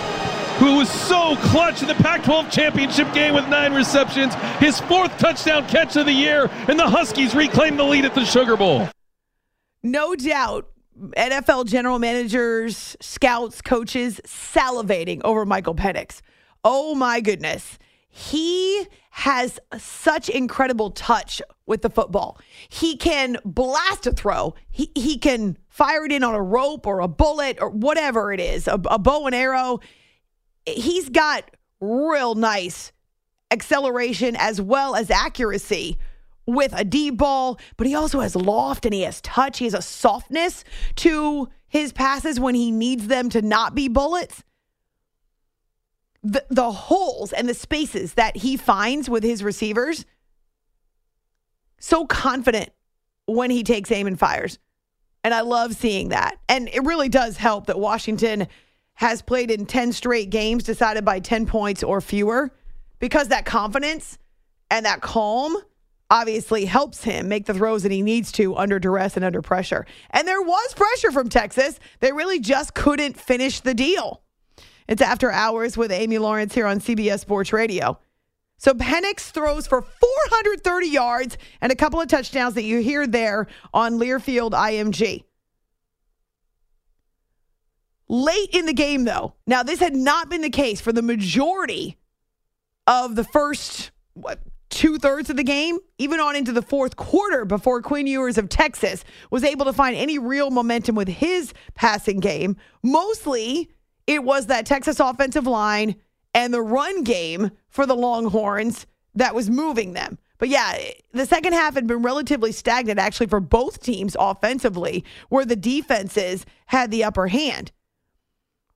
who 0.61 0.77
was 0.77 0.91
so 0.91 1.37
clutch 1.37 1.81
in 1.81 1.89
the 1.89 1.95
Pac 1.95 2.23
12 2.23 2.51
championship 2.51 3.11
game 3.15 3.33
with 3.35 3.49
nine 3.49 3.73
receptions, 3.73 4.35
his 4.59 4.79
fourth 4.79 5.17
touchdown 5.17 5.67
catch 5.67 5.97
of 5.97 6.05
the 6.05 6.13
year, 6.13 6.51
and 6.69 6.79
the 6.79 6.87
Huskies 6.87 7.35
reclaim 7.35 7.79
the 7.79 7.83
lead 7.85 8.05
at 8.05 8.15
the 8.15 8.27
Sugar 8.27 8.59
Bowl. 8.59 8.87
No 9.83 10.15
doubt, 10.15 10.69
NFL 11.17 11.65
general 11.65 11.99
managers, 11.99 12.95
scouts, 13.01 13.63
coaches 13.63 14.21
salivating 14.27 15.23
over 15.25 15.47
Michael 15.47 15.75
Penix. 15.75 16.21
Oh 16.63 16.95
my 16.95 17.23
goodness. 17.23 17.79
He 18.11 18.87
has 19.11 19.59
such 19.79 20.29
incredible 20.29 20.91
touch 20.91 21.41
with 21.67 21.83
the 21.83 21.91
football. 21.91 22.39
He 22.69 22.97
can 22.97 23.39
blast 23.45 24.07
a 24.07 24.13
throw. 24.13 24.55
He, 24.71 24.91
he 24.95 25.19
can 25.19 25.57
fire 25.69 26.05
it 26.05 26.13
in 26.13 26.23
on 26.23 26.35
a 26.35 26.43
rope 26.43 26.87
or 26.87 27.01
a 27.01 27.09
bullet 27.09 27.59
or 27.61 27.71
whatever 27.71 28.33
it 28.33 28.41
is, 28.41 28.67
a, 28.69 28.81
a 28.87 28.99
bow 28.99 29.27
and 29.27 29.35
arrow 29.35 29.81
he's 30.67 31.09
got 31.09 31.51
real 31.81 32.35
nice 32.35 32.93
acceleration 33.51 34.37
as 34.39 34.61
well 34.61 34.95
as 34.95 35.11
accuracy 35.11 35.99
with 36.47 36.73
a 36.75 36.85
deep 36.85 37.17
ball, 37.17 37.59
but 37.77 37.87
he 37.87 37.95
also 37.95 38.21
has 38.21 38.35
loft 38.35 38.85
and 38.85 38.95
he 38.95 39.03
has 39.03 39.21
touch. 39.21 39.59
He 39.59 39.67
has 39.67 39.75
a 39.75 39.83
softness 39.83 40.65
to 40.97 41.49
his 41.69 41.93
passes 41.93 42.41
when 42.41 42.55
he 42.55 42.71
needs 42.71 43.07
them 43.07 43.29
to 43.31 43.43
not 43.43 43.75
be 43.75 43.89
bullets. 43.89 44.43
The, 46.23 46.45
the 46.51 46.71
holes 46.71 47.33
and 47.33 47.49
the 47.49 47.55
spaces 47.55 48.15
that 48.15 48.37
he 48.37 48.57
finds 48.57 49.09
with 49.09 49.23
his 49.23 49.43
receivers, 49.43 50.05
so 51.79 52.07
confident 52.07 52.71
when 53.27 53.51
he 53.51 53.63
takes 53.63 53.91
aim 53.91 54.07
and 54.07 54.19
fires. 54.19 54.59
And 55.25 55.33
I 55.33 55.41
love 55.43 55.75
seeing 55.75 56.11
that. 56.11 56.39
And 56.49 56.69
it 56.69 56.85
really 56.85 57.09
does 57.09 57.37
help 57.37 57.67
that 57.67 57.79
Washington 57.79 58.49
has 58.95 59.23
played 59.23 59.51
in 59.51 59.67
10 59.67 59.93
straight 59.93 60.31
games 60.31 60.65
decided 60.65 61.05
by 61.05 61.21
10 61.21 61.47
points 61.47 61.83
or 61.83 62.01
fewer 62.01 62.51
because 62.99 63.29
that 63.29 63.47
confidence 63.47 64.19
and 64.71 64.85
that 64.87 65.01
calm 65.01 65.57
obviously 66.11 66.65
helps 66.65 67.05
him 67.05 67.29
make 67.29 67.47
the 67.47 67.55
throws 67.55 67.83
that 67.83 67.93
he 67.93 68.03
needs 68.03 68.33
to 68.33 68.57
under 68.57 68.79
duress 68.79 69.17
and 69.17 69.25
under 69.25 69.41
pressure. 69.41 69.87
And 70.11 70.27
there 70.27 70.43
was 70.43 70.75
pressure 70.75 71.13
from 71.13 71.29
Texas. 71.29 71.79
They 72.01 72.13
really 72.13 72.41
just 72.41 72.75
couldn't 72.75 73.19
finish 73.19 73.61
the 73.61 73.75
deal. 73.75 74.23
It's 74.91 75.01
after 75.01 75.31
hours 75.31 75.77
with 75.77 75.93
Amy 75.93 76.19
Lawrence 76.19 76.53
here 76.53 76.67
on 76.67 76.81
CBS 76.81 77.21
Sports 77.21 77.53
Radio. 77.53 78.01
So 78.59 78.75
Penix 78.75 79.31
throws 79.31 79.69
for 79.69 79.83
430 79.83 80.89
yards 80.89 81.39
and 81.61 81.71
a 81.71 81.77
couple 81.77 82.01
of 82.01 82.09
touchdowns 82.09 82.55
that 82.55 82.65
you 82.65 82.81
hear 82.81 83.07
there 83.07 83.47
on 83.73 84.01
Learfield 84.01 84.51
IMG. 84.51 85.23
Late 88.09 88.51
in 88.53 88.67
the 88.67 88.73
game, 88.73 89.05
though, 89.05 89.35
now 89.47 89.63
this 89.63 89.79
had 89.79 89.95
not 89.95 90.29
been 90.29 90.41
the 90.41 90.51
case 90.51 90.81
for 90.81 90.93
the 90.93 91.03
majority 91.03 91.97
of 92.89 93.15
the 93.15 93.23
first, 93.23 93.93
what, 94.15 94.41
two 94.71 94.99
thirds 94.99 95.31
of 95.31 95.37
the 95.37 95.45
game, 95.45 95.79
even 95.99 96.19
on 96.19 96.35
into 96.35 96.51
the 96.51 96.63
fourth 96.63 96.97
quarter 96.97 97.45
before 97.45 97.81
Quinn 97.81 98.09
Ewers 98.09 98.39
of 98.39 98.49
Texas 98.49 99.05
was 99.31 99.45
able 99.45 99.67
to 99.67 99.73
find 99.73 99.95
any 99.95 100.19
real 100.19 100.51
momentum 100.51 100.97
with 100.97 101.07
his 101.07 101.55
passing 101.77 102.19
game. 102.19 102.57
Mostly 102.83 103.71
it 104.07 104.25
was 104.25 104.47
that 104.47 104.67
Texas 104.67 105.01
offensive 105.01 105.47
line 105.47 105.97
and 106.35 106.53
the 106.55 106.63
run 106.63 107.03
game 107.03 107.51
for 107.69 107.87
the 107.87 107.97
Longhorns 107.97 108.87
that 109.15 109.35
was 109.35 109.51
moving 109.51 109.93
them. 109.93 110.19
But 110.39 110.49
yeah, 110.49 110.79
the 111.13 111.27
second 111.27 111.53
half 111.53 111.75
had 111.75 111.87
been 111.87 112.03
relatively 112.03 112.53
stagnant 112.53 112.99
actually 112.99 113.27
for 113.27 113.41
both 113.41 113.83
teams 113.83 114.17
offensively, 114.19 115.05
where 115.29 115.45
the 115.45 115.57
defenses 115.57 116.47
had 116.67 116.91
the 116.91 117.05
upper 117.05 117.27
hand. 117.27 117.73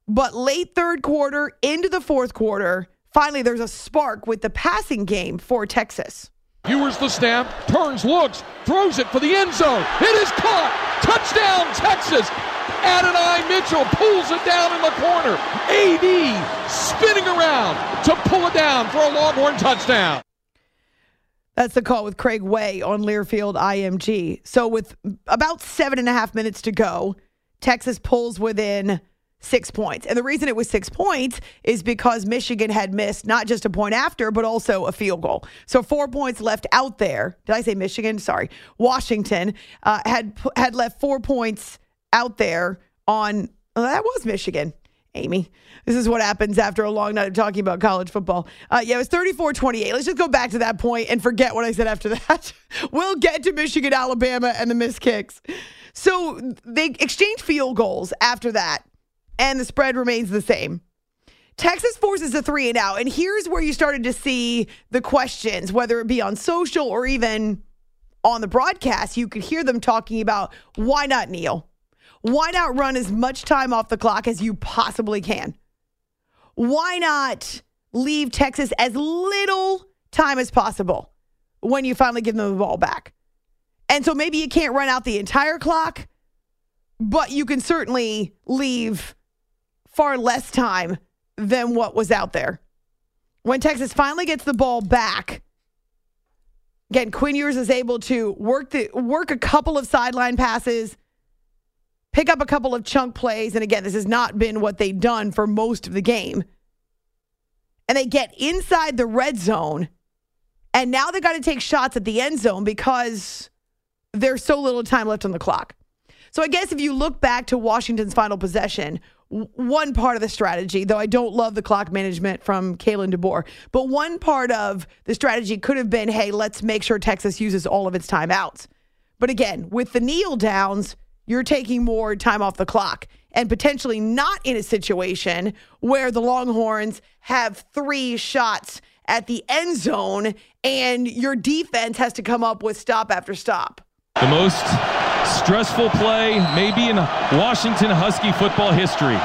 But 0.07 0.35
late 0.35 0.75
third 0.75 1.03
quarter 1.03 1.53
into 1.63 1.89
the 1.89 2.03
fourth 2.03 2.35
quarter, 2.35 2.89
finally 3.15 3.41
there's 3.41 3.61
a 3.61 3.69
spark 3.69 4.27
with 4.27 4.43
the 4.43 4.51
passing 4.51 5.07
game 5.07 5.39
for 5.39 5.65
Texas. 5.65 6.31
Ewers 6.69 6.99
the 6.99 7.09
snap, 7.09 7.67
turns, 7.67 8.05
looks, 8.05 8.43
throws 8.65 8.99
it 8.99 9.07
for 9.09 9.21
the 9.21 9.35
end 9.35 9.53
zone. 9.55 9.85
It 10.01 10.17
is 10.17 10.31
caught. 10.33 10.73
Touchdown, 11.03 11.67
Texas. 11.75 12.29
Adonai 12.83 13.49
Mitchell 13.49 13.85
pulls 13.97 14.31
it 14.31 14.45
down 14.45 14.75
in 14.75 14.83
the 14.83 14.91
corner. 15.01 15.37
AD 15.69 16.71
spinning 16.71 17.27
around 17.27 17.77
to 18.05 18.15
pull 18.29 18.47
it 18.47 18.55
down 18.55 18.89
for 18.89 18.99
a 18.99 19.09
Longhorn 19.09 19.57
touchdown. 19.57 20.23
That's 21.57 21.75
the 21.75 21.83
call 21.83 22.05
with 22.05 22.17
Craig 22.17 22.43
Way 22.43 22.83
on 22.83 23.03
Learfield 23.03 23.55
IMG. 23.55 24.41
So, 24.47 24.67
with 24.67 24.97
about 25.27 25.61
seven 25.61 25.99
and 25.99 26.09
a 26.09 26.13
half 26.13 26.35
minutes 26.35 26.63
to 26.63 26.73
go, 26.73 27.17
Texas 27.61 27.99
pulls 27.99 28.41
within 28.41 29.01
six 29.45 29.71
points. 29.71 30.07
And 30.07 30.17
the 30.17 30.23
reason 30.23 30.49
it 30.49 30.57
was 30.57 30.69
six 30.69 30.89
points 30.89 31.41
is 31.63 31.83
because 31.83 32.27
Michigan 32.27 32.71
had 32.71 32.93
missed 32.93 33.27
not 33.27 33.47
just 33.47 33.65
a 33.65 33.71
point 33.71 33.95
after, 33.95 34.31
but 34.31 34.45
also 34.45 34.87
a 34.87 34.93
field 34.93 35.21
goal. 35.21 35.45
So 35.67 35.83
four 35.83 36.09
points 36.09 36.41
left 36.41 36.67
out 36.73 36.99
there. 36.99 37.37
Did 37.47 37.55
I 37.55 37.61
say 37.61 37.75
Michigan? 37.75 38.19
Sorry, 38.19 38.51
Washington 38.79 39.55
uh, 39.83 40.01
had 40.07 40.37
had 40.57 40.75
left 40.75 41.01
four 41.01 41.21
points 41.21 41.79
out 42.15 42.39
there 42.39 42.81
on. 43.07 43.51
Well, 43.77 43.85
that 43.85 44.03
was 44.03 44.25
Michigan. 44.25 44.73
Amy. 45.17 45.49
This 45.85 45.95
is 45.95 46.09
what 46.09 46.21
happens 46.21 46.59
after 46.59 46.83
a 46.83 46.91
long 46.91 47.15
night 47.15 47.29
of 47.29 47.35
talking 47.35 47.61
about 47.61 47.79
college 47.79 48.11
football. 48.11 48.49
Uh, 48.69 48.81
yeah, 48.85 48.97
it 48.97 48.99
was 48.99 49.09
34 49.09 49.53
28. 49.53 49.93
Let's 49.93 50.07
just 50.07 50.17
go 50.19 50.27
back 50.27 50.51
to 50.51 50.59
that 50.59 50.79
point 50.79 51.09
and 51.09 51.23
forget 51.23 51.55
what 51.55 51.65
I 51.65 51.71
said 51.71 51.87
after 51.87 52.09
that. 52.09 52.53
we'll 52.91 53.17
get 53.17 53.45
to 53.45 53.53
Michigan, 53.53 53.93
Alabama, 53.93 54.53
and 54.57 54.71
the 54.71 54.75
missed 54.75 55.01
kicks. 55.01 55.41
So 55.93 56.41
they 56.65 56.87
exchanged 56.87 57.43
field 57.43 57.77
goals 57.77 58.13
after 58.21 58.51
that 58.53 58.85
and 59.39 59.59
the 59.59 59.65
spread 59.65 59.97
remains 59.97 60.31
the 60.31 60.43
same. 60.43 60.81
Texas 61.57 61.97
forces 61.97 62.35
a 62.35 62.43
three 62.43 62.69
and 62.69 62.77
out. 62.77 63.01
And 63.01 63.09
here's 63.09 63.49
where 63.49 63.63
you 63.63 63.73
started 63.73 64.03
to 64.05 64.13
see 64.13 64.67
the 64.91 65.01
questions, 65.01 65.73
whether 65.73 66.01
it 66.01 66.07
be 66.07 66.21
on 66.21 66.35
social 66.35 66.89
or 66.89 67.07
even 67.07 67.63
on 68.25 68.41
the 68.41 68.49
broadcast. 68.49 69.17
You 69.17 69.29
could 69.29 69.43
hear 69.43 69.63
them 69.63 69.81
talking 69.81 70.21
about 70.21 70.53
why 70.75 71.07
not 71.07 71.31
kneel? 71.31 71.69
Why 72.25 72.53
not 72.53 72.79
run 72.79 72.97
as 72.97 73.13
much 73.13 73.43
time 73.43 73.75
off 73.75 73.91
the 73.91 73.99
clock 73.99 74.27
as 74.27 74.41
you 74.41 74.55
possibly 74.55 75.21
can? 75.21 75.55
Why 76.55 76.97
not 76.97 77.61
leave 77.93 78.31
Texas 78.33 78.73
as 78.79 78.97
little 78.97 79.85
time 80.11 80.39
as 80.39 80.51
possible 80.51 81.13
when 81.61 81.85
you 81.85 81.95
finally 81.95 82.23
give 82.23 82.35
them 82.35 82.53
the 82.53 82.57
ball 82.57 82.79
back? 82.79 83.13
And 83.91 84.07
so 84.07 84.15
maybe 84.15 84.39
you 84.39 84.49
can't 84.49 84.73
run 84.73 84.89
out 84.89 85.05
the 85.05 85.19
entire 85.19 85.59
clock, 85.59 86.09
but 86.99 87.31
you 87.31 87.45
can 87.45 87.61
certainly 87.61 88.33
leave 88.47 89.15
far 89.87 90.17
less 90.17 90.51
time 90.51 90.97
than 91.37 91.75
what 91.75 91.95
was 91.95 92.11
out 92.11 92.33
there. 92.33 92.59
When 93.43 93.61
Texas 93.61 93.93
finally 93.93 94.25
gets 94.25 94.45
the 94.45 94.55
ball 94.55 94.81
back, 94.81 95.43
again, 96.89 97.11
Quinn 97.11 97.35
Ewers 97.35 97.59
is 97.59 97.69
able 97.69 97.99
to 97.99 98.33
work 98.39 98.71
the 98.71 98.89
work 98.95 99.31
a 99.31 99.37
couple 99.37 99.77
of 99.77 99.87
sideline 99.87 100.39
passes, 100.39 100.97
pick 102.15 102.31
up 102.31 102.41
a 102.41 102.47
couple 102.47 102.75
of 102.75 102.85
chunk 102.85 103.15
plays, 103.15 103.55
and 103.55 103.63
again, 103.63 103.85
this 103.85 103.93
has 103.93 104.07
not 104.07 104.39
been 104.39 104.61
what 104.61 104.79
they've 104.79 104.99
done 104.99 105.33
for 105.33 105.47
most 105.47 105.87
of 105.87 105.93
the 105.93 106.01
game. 106.01 106.45
And 107.87 107.99
they 107.99 108.07
get 108.07 108.33
inside 108.39 108.97
the 108.97 109.05
red 109.05 109.37
zone, 109.37 109.89
and 110.73 110.91
now 110.91 111.11
they 111.11 111.21
got 111.21 111.35
to 111.35 111.41
take 111.41 111.61
shots 111.61 111.97
at 111.97 112.05
the 112.05 112.21
end 112.21 112.39
zone 112.39 112.65
because 112.65 113.51
there's 114.13 114.43
so 114.43 114.59
little 114.61 114.85
time 114.85 115.09
left 115.09 115.25
on 115.25 115.33
the 115.33 115.39
clock. 115.39 115.75
So 116.31 116.43
I 116.43 116.49
guess 116.49 116.73
if 116.73 116.81
you 116.81 116.95
look 116.95 117.21
back 117.21 117.47
to 117.49 117.59
Washington's 117.59 118.15
final 118.15 118.39
possession, 118.39 119.01
one 119.29 119.93
part 119.93 120.15
of 120.17 120.23
the 120.23 120.29
strategy, 120.29 120.85
though 120.85 120.99
I 120.99 121.07
don't 121.07 121.33
love 121.33 121.55
the 121.55 121.63
clock 121.63 121.91
management 121.91 122.45
from 122.45 122.77
Kalen 122.77 123.13
DeBoer, 123.13 123.45
but 123.73 123.89
one 123.89 124.21
part 124.21 124.53
of 124.53 124.87
the 125.05 125.15
strategy 125.15 125.59
could 125.59 125.77
have 125.77 125.91
been 125.91 126.09
hey, 126.09 126.31
let's 126.31 126.63
make 126.63 126.85
sure 126.85 126.99
Texas 126.99 127.41
uses 127.41 127.67
all 127.67 127.89
of 127.89 127.95
its 127.97 128.07
timeouts. 128.07 128.67
But 129.19 129.31
again, 129.31 129.69
with 129.71 129.93
the 129.93 130.01
kneel 130.01 130.37
downs, 130.37 130.97
you're 131.27 131.43
taking 131.43 131.85
more 131.85 132.17
time 132.17 132.43
off 132.43 132.57
the 132.57 132.67
clock 132.67 133.07
and 133.33 133.49
potentially 133.49 134.01
not 134.01 134.41
in 134.45 134.57
a 134.57 134.63
situation 134.63 135.55
where 135.81 136.11
the 136.11 136.21
Longhorns 136.21 137.03
have 137.21 137.65
three 137.73 138.17
shots 138.17 138.81
at 139.07 139.27
the 139.27 139.45
end 139.49 139.77
zone 139.77 140.35
and 140.63 141.09
your 141.09 141.37
defense 141.37 141.99
has 141.99 142.13
to 142.15 142.23
come 142.23 142.43
up 142.43 142.63
with 142.63 142.77
stop 142.77 143.11
after 143.11 143.35
stop. 143.35 143.81
The 144.21 144.29
most 144.29 144.65
stressful 145.39 145.91
play 145.91 146.39
maybe 146.55 146.89
in 146.89 146.97
Washington 146.97 147.91
Husky 147.91 148.33
football 148.33 148.73
history. 148.73 149.19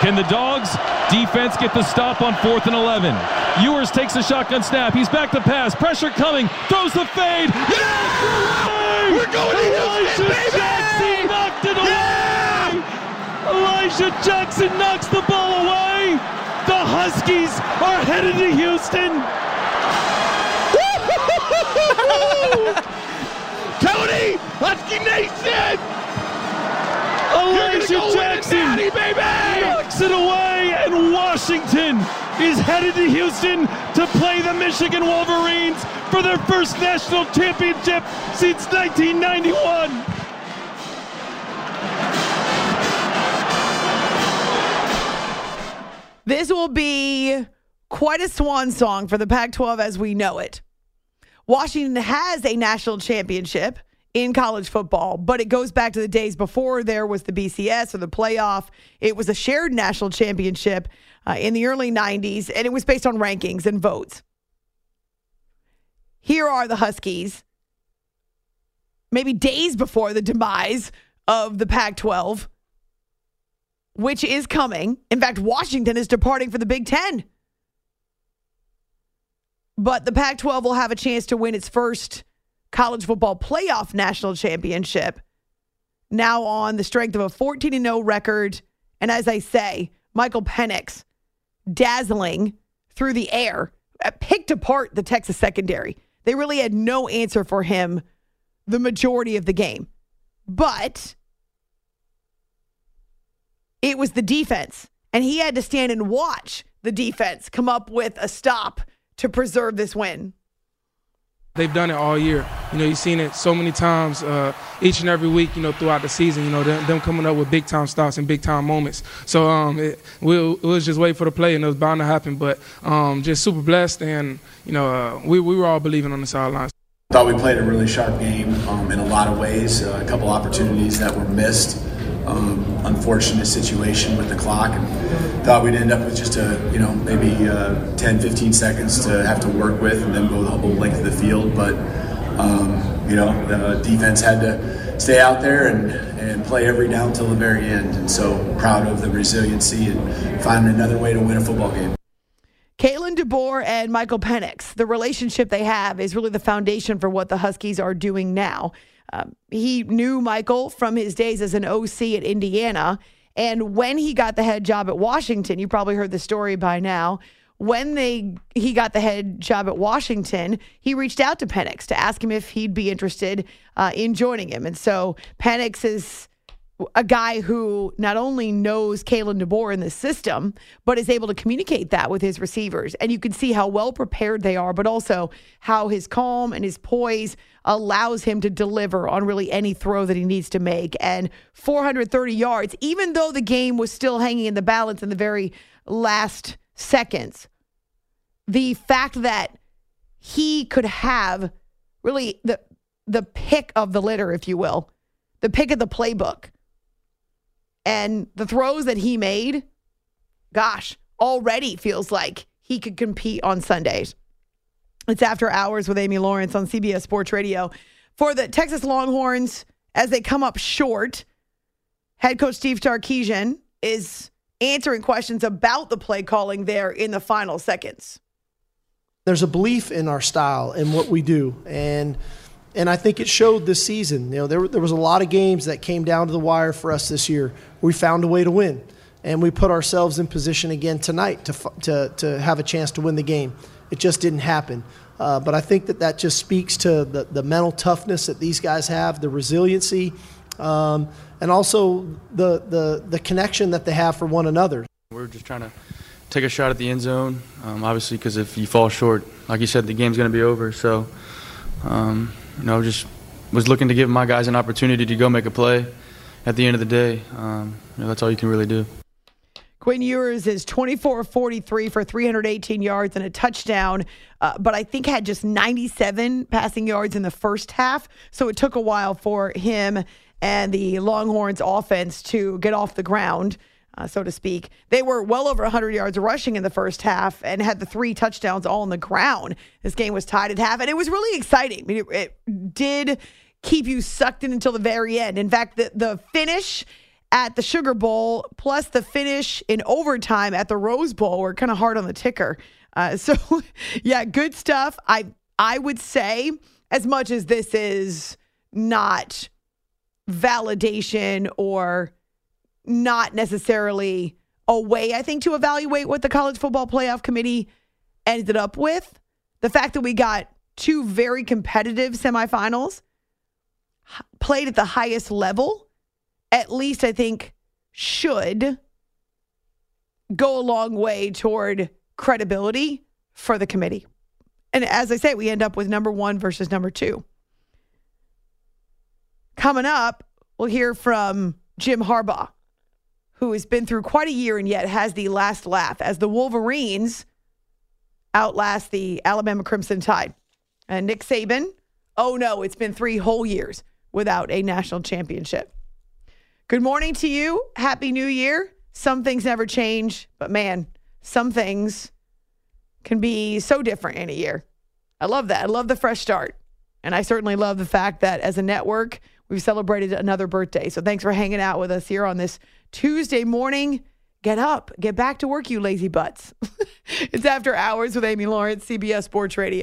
Can 0.00 0.14
the 0.14 0.22
Dogs 0.24 0.70
defense 1.10 1.56
get 1.56 1.72
the 1.74 1.82
stop 1.82 2.20
on 2.20 2.34
fourth 2.36 2.66
and 2.66 2.76
11? 2.76 3.16
Ewers 3.62 3.90
takes 3.90 4.12
the 4.12 4.22
shotgun 4.22 4.62
snap. 4.62 4.92
He's 4.92 5.08
back 5.08 5.30
to 5.30 5.40
pass. 5.40 5.74
Pressure 5.74 6.10
coming. 6.10 6.48
Throws 6.68 6.92
the 6.92 7.06
fade. 7.06 7.50
Yeah! 7.54 8.85
We're 9.16 9.32
going 9.32 9.56
Elijah 9.56 10.28
baby! 10.28 10.50
Jackson 10.52 11.26
knocked 11.26 11.64
it 11.64 11.78
away. 11.78 12.84
Elijah 13.48 14.12
Jackson 14.22 14.68
knocks 14.76 15.06
the 15.06 15.22
ball 15.22 15.64
away. 15.64 16.20
The 16.66 16.76
Huskies 16.76 17.58
are 17.80 18.04
headed 18.04 18.36
to 18.36 18.52
Houston. 18.52 19.12
Tony, 23.80 24.36
Husky 24.60 24.98
Nation! 24.98 26.05
Elijah 27.32 27.92
You're 27.92 28.00
gonna 28.00 28.12
go 28.12 28.14
Jackson 28.14 28.58
it, 28.58 28.64
Natty, 28.64 28.90
baby! 28.90 29.60
knocks 29.60 30.00
it 30.00 30.10
away, 30.10 30.74
and 30.84 31.12
Washington 31.12 31.96
is 32.40 32.58
headed 32.58 32.94
to 32.94 33.08
Houston 33.08 33.66
to 33.94 34.06
play 34.18 34.42
the 34.42 34.54
Michigan 34.54 35.06
Wolverines 35.06 35.82
for 36.10 36.22
their 36.22 36.38
first 36.38 36.78
national 36.78 37.24
championship 37.26 38.04
since 38.34 38.66
1991. 38.66 40.04
This 46.26 46.50
will 46.50 46.68
be 46.68 47.46
quite 47.88 48.20
a 48.20 48.28
swan 48.28 48.72
song 48.72 49.06
for 49.06 49.16
the 49.16 49.26
Pac 49.26 49.52
12 49.52 49.80
as 49.80 49.98
we 49.98 50.14
know 50.14 50.38
it. 50.38 50.60
Washington 51.46 51.96
has 52.02 52.44
a 52.44 52.56
national 52.56 52.98
championship 52.98 53.78
in 54.24 54.32
college 54.32 54.70
football, 54.70 55.18
but 55.18 55.42
it 55.42 55.50
goes 55.50 55.70
back 55.70 55.92
to 55.92 56.00
the 56.00 56.08
days 56.08 56.36
before 56.36 56.82
there 56.82 57.06
was 57.06 57.24
the 57.24 57.32
BCS 57.32 57.94
or 57.94 57.98
the 57.98 58.08
playoff. 58.08 58.68
It 58.98 59.14
was 59.14 59.28
a 59.28 59.34
shared 59.34 59.74
national 59.74 60.08
championship 60.08 60.88
uh, 61.26 61.36
in 61.38 61.52
the 61.52 61.66
early 61.66 61.92
90s, 61.92 62.50
and 62.54 62.64
it 62.64 62.72
was 62.72 62.82
based 62.82 63.06
on 63.06 63.18
rankings 63.18 63.66
and 63.66 63.78
votes. 63.78 64.22
Here 66.20 66.48
are 66.48 66.66
the 66.66 66.76
Huskies, 66.76 67.44
maybe 69.12 69.34
days 69.34 69.76
before 69.76 70.14
the 70.14 70.22
demise 70.22 70.92
of 71.28 71.58
the 71.58 71.66
Pac 71.66 71.96
12 71.96 72.48
which 73.98 74.22
is 74.22 74.46
coming. 74.46 74.98
In 75.10 75.20
fact, 75.20 75.38
Washington 75.38 75.96
is 75.96 76.06
departing 76.06 76.50
for 76.50 76.58
the 76.58 76.66
Big 76.66 76.84
Ten. 76.84 77.24
But 79.78 80.04
the 80.04 80.12
Pac 80.12 80.36
12 80.36 80.64
will 80.64 80.74
have 80.74 80.90
a 80.90 80.94
chance 80.94 81.24
to 81.26 81.36
win 81.38 81.54
its 81.54 81.68
first 81.68 82.22
college 82.76 83.06
football 83.06 83.34
playoff 83.34 83.94
national 83.94 84.36
championship 84.36 85.18
now 86.10 86.42
on 86.42 86.76
the 86.76 86.84
strength 86.84 87.14
of 87.14 87.22
a 87.22 87.28
14 87.30 87.72
0 87.82 88.00
record. 88.00 88.60
And 89.00 89.10
as 89.10 89.26
I 89.26 89.38
say, 89.38 89.90
Michael 90.12 90.42
Penix 90.42 91.02
dazzling 91.72 92.52
through 92.94 93.14
the 93.14 93.32
air, 93.32 93.72
uh, 94.04 94.10
picked 94.20 94.50
apart 94.50 94.94
the 94.94 95.02
Texas 95.02 95.38
secondary. 95.38 95.96
They 96.24 96.34
really 96.34 96.58
had 96.58 96.74
no 96.74 97.08
answer 97.08 97.44
for 97.44 97.62
him 97.62 98.02
the 98.66 98.78
majority 98.78 99.36
of 99.36 99.46
the 99.46 99.54
game. 99.54 99.88
But 100.46 101.16
it 103.80 103.96
was 103.96 104.12
the 104.12 104.22
defense. 104.22 104.88
And 105.14 105.24
he 105.24 105.38
had 105.38 105.54
to 105.54 105.62
stand 105.62 105.92
and 105.92 106.10
watch 106.10 106.62
the 106.82 106.92
defense 106.92 107.48
come 107.48 107.70
up 107.70 107.90
with 107.90 108.18
a 108.20 108.28
stop 108.28 108.82
to 109.16 109.30
preserve 109.30 109.76
this 109.76 109.96
win. 109.96 110.34
They've 111.56 111.72
done 111.72 111.90
it 111.90 111.94
all 111.94 112.18
year. 112.18 112.46
You 112.72 112.78
know, 112.78 112.84
you've 112.84 112.98
seen 112.98 113.20
it 113.20 113.34
so 113.34 113.54
many 113.54 113.72
times, 113.72 114.22
uh, 114.22 114.52
each 114.80 115.00
and 115.00 115.08
every 115.08 115.28
week. 115.28 115.54
You 115.56 115.62
know, 115.62 115.72
throughout 115.72 116.02
the 116.02 116.08
season. 116.08 116.44
You 116.44 116.50
know, 116.50 116.62
them, 116.62 116.86
them 116.86 117.00
coming 117.00 117.26
up 117.26 117.36
with 117.36 117.50
big 117.50 117.66
time 117.66 117.86
stops 117.86 118.18
and 118.18 118.26
big 118.26 118.42
time 118.42 118.64
moments. 118.64 119.02
So 119.24 119.48
um, 119.48 119.78
it, 119.78 120.00
we 120.20 120.36
we 120.54 120.68
was 120.68 120.84
just 120.84 120.98
wait 120.98 121.16
for 121.16 121.24
the 121.24 121.30
play, 121.30 121.54
and 121.54 121.64
it 121.64 121.66
was 121.66 121.76
bound 121.76 122.00
to 122.00 122.04
happen. 122.04 122.36
But 122.36 122.58
um, 122.82 123.22
just 123.22 123.42
super 123.42 123.62
blessed, 123.62 124.02
and 124.02 124.38
you 124.64 124.72
know, 124.72 124.86
uh, 124.86 125.20
we 125.24 125.40
we 125.40 125.56
were 125.56 125.66
all 125.66 125.80
believing 125.80 126.12
on 126.12 126.20
the 126.20 126.26
sidelines. 126.26 126.72
Thought 127.12 127.26
we 127.26 127.34
played 127.34 127.56
a 127.56 127.62
really 127.62 127.86
sharp 127.86 128.18
game 128.18 128.52
um, 128.68 128.90
in 128.90 128.98
a 128.98 129.06
lot 129.06 129.28
of 129.28 129.38
ways. 129.38 129.82
Uh, 129.82 130.02
a 130.04 130.08
couple 130.08 130.28
opportunities 130.28 130.98
that 130.98 131.16
were 131.16 131.24
missed. 131.24 131.80
Um, 132.26 132.65
unfortunate 132.86 133.46
situation 133.46 134.16
with 134.16 134.28
the 134.28 134.36
clock, 134.36 134.70
and 134.72 135.44
thought 135.44 135.62
we'd 135.62 135.74
end 135.74 135.92
up 135.92 136.00
with 136.04 136.16
just 136.16 136.36
a 136.36 136.70
you 136.72 136.78
know 136.78 136.94
maybe 136.94 137.48
uh, 137.48 137.94
10, 137.96 138.20
15 138.20 138.52
seconds 138.52 139.04
to 139.04 139.26
have 139.26 139.40
to 139.40 139.48
work 139.48 139.80
with, 139.80 140.02
and 140.02 140.14
then 140.14 140.28
go 140.28 140.42
the 140.42 140.50
whole 140.50 140.70
length 140.70 140.98
of 140.98 141.04
the 141.04 141.10
field. 141.10 141.54
But 141.54 141.74
um, 142.38 142.82
you 143.08 143.16
know 143.16 143.46
the 143.46 143.82
defense 143.82 144.20
had 144.20 144.40
to 144.40 144.86
stay 145.00 145.20
out 145.20 145.40
there 145.40 145.68
and, 145.68 145.90
and 146.18 146.44
play 146.44 146.66
every 146.66 146.88
down 146.88 147.12
till 147.12 147.26
the 147.26 147.34
very 147.34 147.64
end. 147.66 147.94
And 147.94 148.10
so 148.10 148.54
proud 148.58 148.86
of 148.86 149.00
the 149.00 149.10
resiliency 149.10 149.86
and 149.86 150.42
finding 150.42 150.74
another 150.74 150.98
way 150.98 151.12
to 151.12 151.20
win 151.20 151.36
a 151.36 151.40
football 151.40 151.70
game. 151.70 151.94
Kalen 152.78 153.16
DeBoer 153.16 153.64
and 153.64 153.90
Michael 153.90 154.18
Penix, 154.18 154.74
the 154.74 154.84
relationship 154.84 155.48
they 155.48 155.64
have 155.64 155.98
is 155.98 156.14
really 156.14 156.28
the 156.28 156.38
foundation 156.38 156.98
for 156.98 157.08
what 157.08 157.30
the 157.30 157.38
Huskies 157.38 157.80
are 157.80 157.94
doing 157.94 158.34
now. 158.34 158.72
Um, 159.12 159.36
he 159.50 159.82
knew 159.84 160.20
Michael 160.20 160.70
from 160.70 160.96
his 160.96 161.14
days 161.14 161.40
as 161.40 161.54
an 161.54 161.64
OC 161.64 162.02
at 162.02 162.24
Indiana. 162.24 162.98
And 163.36 163.74
when 163.76 163.98
he 163.98 164.14
got 164.14 164.36
the 164.36 164.42
head 164.42 164.64
job 164.64 164.88
at 164.88 164.98
Washington, 164.98 165.58
you 165.58 165.68
probably 165.68 165.94
heard 165.94 166.10
the 166.10 166.18
story 166.18 166.56
by 166.56 166.80
now. 166.80 167.18
When 167.58 167.94
they 167.94 168.34
he 168.54 168.74
got 168.74 168.92
the 168.92 169.00
head 169.00 169.40
job 169.40 169.66
at 169.66 169.78
Washington, 169.78 170.58
he 170.80 170.94
reached 170.94 171.20
out 171.20 171.38
to 171.38 171.46
Penix 171.46 171.86
to 171.86 171.98
ask 171.98 172.22
him 172.22 172.30
if 172.30 172.50
he'd 172.50 172.74
be 172.74 172.90
interested 172.90 173.46
uh, 173.76 173.92
in 173.94 174.12
joining 174.12 174.48
him. 174.48 174.66
And 174.66 174.76
so 174.76 175.16
Penix 175.40 175.84
is 175.84 176.28
a 176.94 177.04
guy 177.04 177.40
who 177.40 177.94
not 177.96 178.16
only 178.16 178.52
knows 178.52 179.02
Kalen 179.02 179.40
DeBoer 179.42 179.72
in 179.72 179.80
the 179.80 179.90
system, 179.90 180.52
but 180.84 180.98
is 180.98 181.08
able 181.08 181.26
to 181.28 181.34
communicate 181.34 181.90
that 181.90 182.10
with 182.10 182.20
his 182.20 182.38
receivers. 182.38 182.94
And 182.96 183.10
you 183.10 183.18
can 183.18 183.32
see 183.32 183.52
how 183.52 183.66
well 183.66 183.92
prepared 183.92 184.42
they 184.42 184.56
are, 184.56 184.74
but 184.74 184.86
also 184.86 185.30
how 185.60 185.88
his 185.88 186.06
calm 186.06 186.52
and 186.52 186.64
his 186.64 186.76
poise 186.76 187.36
allows 187.64 188.24
him 188.24 188.40
to 188.42 188.50
deliver 188.50 189.08
on 189.08 189.24
really 189.24 189.50
any 189.50 189.72
throw 189.72 190.04
that 190.04 190.16
he 190.16 190.24
needs 190.24 190.50
to 190.50 190.58
make. 190.58 190.96
And 191.00 191.30
430 191.54 192.34
yards, 192.34 192.74
even 192.80 193.14
though 193.14 193.32
the 193.32 193.40
game 193.40 193.78
was 193.78 193.90
still 193.90 194.18
hanging 194.18 194.44
in 194.44 194.54
the 194.54 194.62
balance 194.62 195.02
in 195.02 195.08
the 195.08 195.16
very 195.16 195.52
last 195.86 196.58
seconds, 196.74 197.48
the 198.46 198.74
fact 198.74 199.22
that 199.22 199.56
he 200.18 200.66
could 200.66 200.84
have 200.84 201.50
really 202.02 202.40
the 202.44 202.60
the 203.08 203.22
pick 203.22 203.70
of 203.76 203.92
the 203.92 204.02
litter, 204.02 204.32
if 204.32 204.48
you 204.48 204.56
will, 204.56 204.90
the 205.40 205.48
pick 205.48 205.70
of 205.70 205.78
the 205.78 205.86
playbook 205.86 206.46
and 207.86 208.26
the 208.34 208.46
throws 208.46 208.84
that 208.86 208.98
he 208.98 209.16
made, 209.16 209.62
gosh, 210.52 210.98
already 211.20 211.76
feels 211.76 212.10
like 212.10 212.46
he 212.60 212.80
could 212.80 212.96
compete 212.96 213.42
on 213.44 213.60
Sundays. 213.60 214.16
It's 215.06 215.22
after 215.22 215.48
hours 215.48 215.88
with 215.88 215.96
Amy 215.96 216.18
Lawrence 216.18 216.56
on 216.56 216.66
CBS 216.66 217.02
Sports 217.02 217.32
Radio. 217.32 217.70
For 218.16 218.34
the 218.34 218.48
Texas 218.48 218.82
Longhorns, 218.82 219.64
as 219.94 220.10
they 220.10 220.20
come 220.20 220.42
up 220.42 220.58
short, 220.58 221.24
head 222.16 222.40
coach 222.40 222.56
Steve 222.56 222.80
Sarkisian 222.80 223.60
is 223.82 224.32
answering 224.60 225.02
questions 225.02 225.44
about 225.44 225.88
the 225.88 225.96
play 225.96 226.24
calling 226.24 226.64
there 226.64 226.90
in 226.90 227.12
the 227.12 227.20
final 227.20 227.60
seconds. 227.60 228.18
There's 229.26 229.44
a 229.44 229.46
belief 229.46 229.92
in 229.92 230.08
our 230.08 230.20
style 230.20 230.72
and 230.72 230.92
what 230.92 231.06
we 231.06 231.22
do. 231.22 231.54
And 231.66 232.18
and 232.76 232.90
I 232.90 232.96
think 232.96 233.18
it 233.20 233.28
showed 233.28 233.64
this 233.66 233.84
season. 233.84 234.30
You 234.30 234.40
know, 234.40 234.46
there, 234.46 234.68
there 234.68 234.80
was 234.80 234.90
a 234.90 234.96
lot 234.96 235.22
of 235.22 235.30
games 235.30 235.64
that 235.64 235.80
came 235.80 236.04
down 236.04 236.26
to 236.26 236.32
the 236.32 236.38
wire 236.38 236.74
for 236.74 236.92
us 236.92 237.08
this 237.08 237.28
year. 237.28 237.52
We 237.80 237.92
found 237.92 238.22
a 238.22 238.28
way 238.28 238.44
to 238.44 238.50
win, 238.50 238.84
and 239.24 239.42
we 239.42 239.50
put 239.50 239.70
ourselves 239.70 240.18
in 240.18 240.26
position 240.26 240.70
again 240.70 240.98
tonight 240.98 241.46
to 241.46 241.72
to 241.82 242.12
to 242.18 242.38
have 242.38 242.58
a 242.58 242.62
chance 242.62 242.90
to 242.92 243.00
win 243.00 243.16
the 243.16 243.22
game. 243.22 243.54
It 243.90 243.98
just 243.98 244.20
didn't 244.20 244.40
happen. 244.40 244.84
Uh, 245.18 245.40
but 245.40 245.54
I 245.54 245.62
think 245.62 245.86
that 245.86 246.00
that 246.00 246.18
just 246.18 246.36
speaks 246.36 246.76
to 246.78 247.06
the, 247.06 247.24
the 247.24 247.42
mental 247.42 247.72
toughness 247.72 248.26
that 248.26 248.38
these 248.38 248.60
guys 248.60 248.88
have, 248.88 249.22
the 249.22 249.30
resiliency, 249.30 250.12
um, 250.58 251.08
and 251.40 251.50
also 251.50 252.02
the, 252.32 252.58
the 252.58 253.02
the 253.08 253.18
connection 253.18 253.70
that 253.70 253.86
they 253.86 253.92
have 253.92 254.16
for 254.16 254.26
one 254.26 254.46
another. 254.46 254.84
We're 255.10 255.26
just 255.26 255.46
trying 255.46 255.62
to 255.62 255.70
take 256.28 256.44
a 256.44 256.50
shot 256.50 256.70
at 256.70 256.76
the 256.76 256.90
end 256.90 257.00
zone, 257.00 257.40
um, 257.64 257.82
obviously, 257.82 258.18
because 258.18 258.36
if 258.36 258.58
you 258.58 258.66
fall 258.66 258.90
short, 258.90 259.24
like 259.48 259.60
you 259.62 259.66
said, 259.66 259.86
the 259.86 259.94
game's 259.94 260.18
going 260.18 260.30
to 260.30 260.36
be 260.36 260.42
over. 260.42 260.72
So. 260.72 261.06
Um, 261.84 262.32
you 262.58 262.64
know, 262.64 262.82
just 262.82 263.06
was 263.52 263.68
looking 263.68 263.88
to 263.88 263.94
give 263.94 264.08
my 264.08 264.26
guys 264.26 264.48
an 264.48 264.56
opportunity 264.56 265.06
to 265.06 265.16
go 265.16 265.28
make 265.28 265.46
a 265.46 265.50
play. 265.50 265.86
At 266.44 266.54
the 266.54 266.64
end 266.64 266.74
of 266.74 266.80
the 266.80 266.86
day, 266.86 267.22
um, 267.36 267.76
you 267.96 268.04
know, 268.04 268.08
that's 268.08 268.22
all 268.22 268.30
you 268.30 268.36
can 268.36 268.48
really 268.48 268.66
do. 268.66 268.86
Quinn 269.80 270.02
Ewers 270.02 270.46
is 270.46 270.64
24 270.64 271.24
43 271.24 271.88
for 271.88 272.04
318 272.04 272.82
yards 272.82 273.16
and 273.16 273.24
a 273.24 273.30
touchdown, 273.30 274.04
uh, 274.40 274.56
but 274.58 274.74
I 274.74 274.82
think 274.82 275.06
had 275.06 275.26
just 275.26 275.44
97 275.44 276.46
passing 276.46 276.86
yards 276.86 277.14
in 277.14 277.22
the 277.22 277.30
first 277.30 277.72
half. 277.72 278.08
So 278.30 278.48
it 278.48 278.56
took 278.56 278.74
a 278.74 278.80
while 278.80 279.14
for 279.14 279.52
him 279.54 280.04
and 280.42 280.72
the 280.72 280.98
Longhorns 280.98 281.60
offense 281.64 282.22
to 282.24 282.58
get 282.58 282.74
off 282.74 282.94
the 282.94 283.02
ground. 283.02 283.56
Uh, 283.98 284.06
so 284.06 284.22
to 284.22 284.30
speak. 284.30 284.68
They 284.90 285.00
were 285.00 285.22
well 285.22 285.48
over 285.48 285.62
100 285.62 285.94
yards 285.94 286.18
rushing 286.18 286.56
in 286.56 286.62
the 286.62 286.70
first 286.70 287.00
half 287.00 287.42
and 287.42 287.62
had 287.62 287.80
the 287.80 287.86
three 287.86 288.12
touchdowns 288.12 288.66
all 288.66 288.82
on 288.82 288.90
the 288.90 288.98
ground. 288.98 289.56
This 289.82 289.94
game 289.94 290.12
was 290.12 290.26
tied 290.26 290.50
at 290.50 290.58
half, 290.58 290.80
and 290.80 290.90
it 290.90 290.96
was 290.96 291.08
really 291.08 291.38
exciting. 291.38 291.80
I 291.80 291.86
mean, 291.86 291.96
it, 292.10 292.36
it 292.46 292.74
did 292.74 293.18
keep 293.62 293.86
you 293.86 294.02
sucked 294.02 294.44
in 294.44 294.52
until 294.52 294.72
the 294.72 294.78
very 294.78 295.18
end. 295.18 295.38
In 295.38 295.48
fact, 295.48 295.76
the, 295.76 295.90
the 295.94 296.20
finish 296.32 296.84
at 297.32 297.56
the 297.56 297.62
Sugar 297.62 297.94
Bowl, 297.94 298.46
plus 298.56 298.88
the 298.88 299.02
finish 299.02 299.62
in 299.66 299.82
overtime 299.86 300.54
at 300.54 300.68
the 300.68 300.76
Rose 300.76 301.14
Bowl 301.14 301.40
were 301.40 301.54
kind 301.54 301.72
of 301.72 301.78
hard 301.78 301.96
on 301.96 302.06
the 302.06 302.12
ticker. 302.12 302.58
Uh, 302.94 303.16
so, 303.16 303.34
yeah, 304.02 304.24
good 304.24 304.54
stuff. 304.54 304.98
I 305.06 305.26
I 305.58 305.78
would 305.78 305.98
say, 305.98 306.52
as 306.90 307.06
much 307.06 307.30
as 307.30 307.46
this 307.46 307.74
is 307.74 308.36
not 308.72 309.48
validation 310.30 311.48
or 311.56 312.12
not 312.86 313.34
necessarily 313.34 314.36
a 314.68 314.80
way, 314.80 315.14
I 315.14 315.22
think, 315.22 315.42
to 315.44 315.54
evaluate 315.54 316.08
what 316.08 316.22
the 316.22 316.28
College 316.28 316.58
Football 316.58 316.86
Playoff 316.86 317.22
Committee 317.22 317.68
ended 318.26 318.56
up 318.56 318.76
with, 318.76 319.18
the 319.60 319.70
fact 319.70 319.94
that 319.94 320.00
we 320.00 320.12
got 320.12 320.48
two 320.76 321.04
very 321.04 321.44
competitive 321.44 322.14
semifinals 322.14 323.02
played 324.40 324.68
at 324.68 324.74
the 324.74 324.84
highest 324.84 325.30
level, 325.30 325.88
at 326.52 326.72
least 326.72 327.04
I 327.04 327.12
think 327.12 327.54
should 327.92 328.78
go 330.34 330.58
a 330.58 330.60
long 330.60 330.94
way 330.94 331.30
toward 331.30 331.90
credibility 332.16 333.04
for 333.32 333.58
the 333.58 333.66
committee. 333.66 334.06
And 334.72 334.84
as 334.84 335.10
I 335.10 335.16
say, 335.16 335.34
we 335.34 335.48
end 335.48 335.62
up 335.62 335.76
with 335.76 335.88
number 335.88 336.10
one 336.10 336.38
versus 336.38 336.70
number 336.70 336.90
two. 336.90 337.24
Coming 339.56 339.86
up, 339.86 340.24
we'll 340.58 340.68
hear 340.68 340.94
from 340.94 341.54
Jim 341.78 342.02
Harbaugh, 342.02 342.48
who 343.36 343.52
has 343.52 343.66
been 343.66 343.86
through 343.86 344.02
quite 344.02 344.28
a 344.28 344.32
year 344.32 344.58
and 344.58 344.68
yet 344.68 344.88
has 344.88 345.14
the 345.14 345.28
last 345.28 345.66
laugh 345.66 346.00
as 346.00 346.18
the 346.18 346.28
Wolverines 346.28 347.26
outlast 348.34 348.90
the 348.90 349.20
Alabama 349.24 349.62
Crimson 349.62 350.00
Tide. 350.00 350.34
And 350.88 351.06
Nick 351.06 351.24
Saban, 351.24 351.66
oh 352.16 352.36
no, 352.36 352.62
it's 352.62 352.76
been 352.76 352.92
three 352.92 353.16
whole 353.16 353.44
years 353.44 353.82
without 354.12 354.50
a 354.50 354.62
national 354.62 355.02
championship. 355.02 355.74
Good 356.68 356.82
morning 356.82 357.14
to 357.14 357.28
you. 357.28 357.62
Happy 357.76 358.10
New 358.10 358.26
Year. 358.26 358.72
Some 358.92 359.22
things 359.22 359.44
never 359.44 359.66
change, 359.66 360.28
but 360.38 360.50
man, 360.50 360.86
some 361.20 361.52
things 361.52 362.12
can 363.04 363.20
be 363.20 363.60
so 363.60 363.82
different 363.82 364.18
in 364.18 364.30
a 364.30 364.34
year. 364.34 364.64
I 365.20 365.26
love 365.26 365.48
that. 365.48 365.64
I 365.64 365.66
love 365.66 365.88
the 365.88 365.96
fresh 365.96 366.20
start. 366.20 366.56
And 367.02 367.14
I 367.14 367.22
certainly 367.22 367.56
love 367.56 367.78
the 367.78 367.86
fact 367.86 368.20
that 368.20 368.40
as 368.40 368.58
a 368.58 368.62
network, 368.62 369.20
we've 369.48 369.62
celebrated 369.62 370.12
another 370.12 370.46
birthday. 370.46 370.88
So 370.88 371.00
thanks 371.02 371.22
for 371.22 371.32
hanging 371.32 371.60
out 371.60 371.78
with 371.78 371.90
us 371.90 372.08
here 372.08 372.24
on 372.24 372.36
this 372.36 372.58
Tuesday 372.92 373.44
morning. 373.44 374.02
Get 374.42 374.58
up, 374.58 374.92
get 375.00 375.16
back 375.16 375.38
to 375.38 375.48
work, 375.48 375.70
you 375.70 375.80
lazy 375.80 376.08
butts. 376.08 376.54
it's 377.32 377.44
after 377.44 377.74
hours 377.74 378.14
with 378.14 378.24
Amy 378.24 378.46
Lawrence, 378.46 378.86
CBS 378.86 379.24
Sports 379.24 379.58
Radio. 379.58 379.82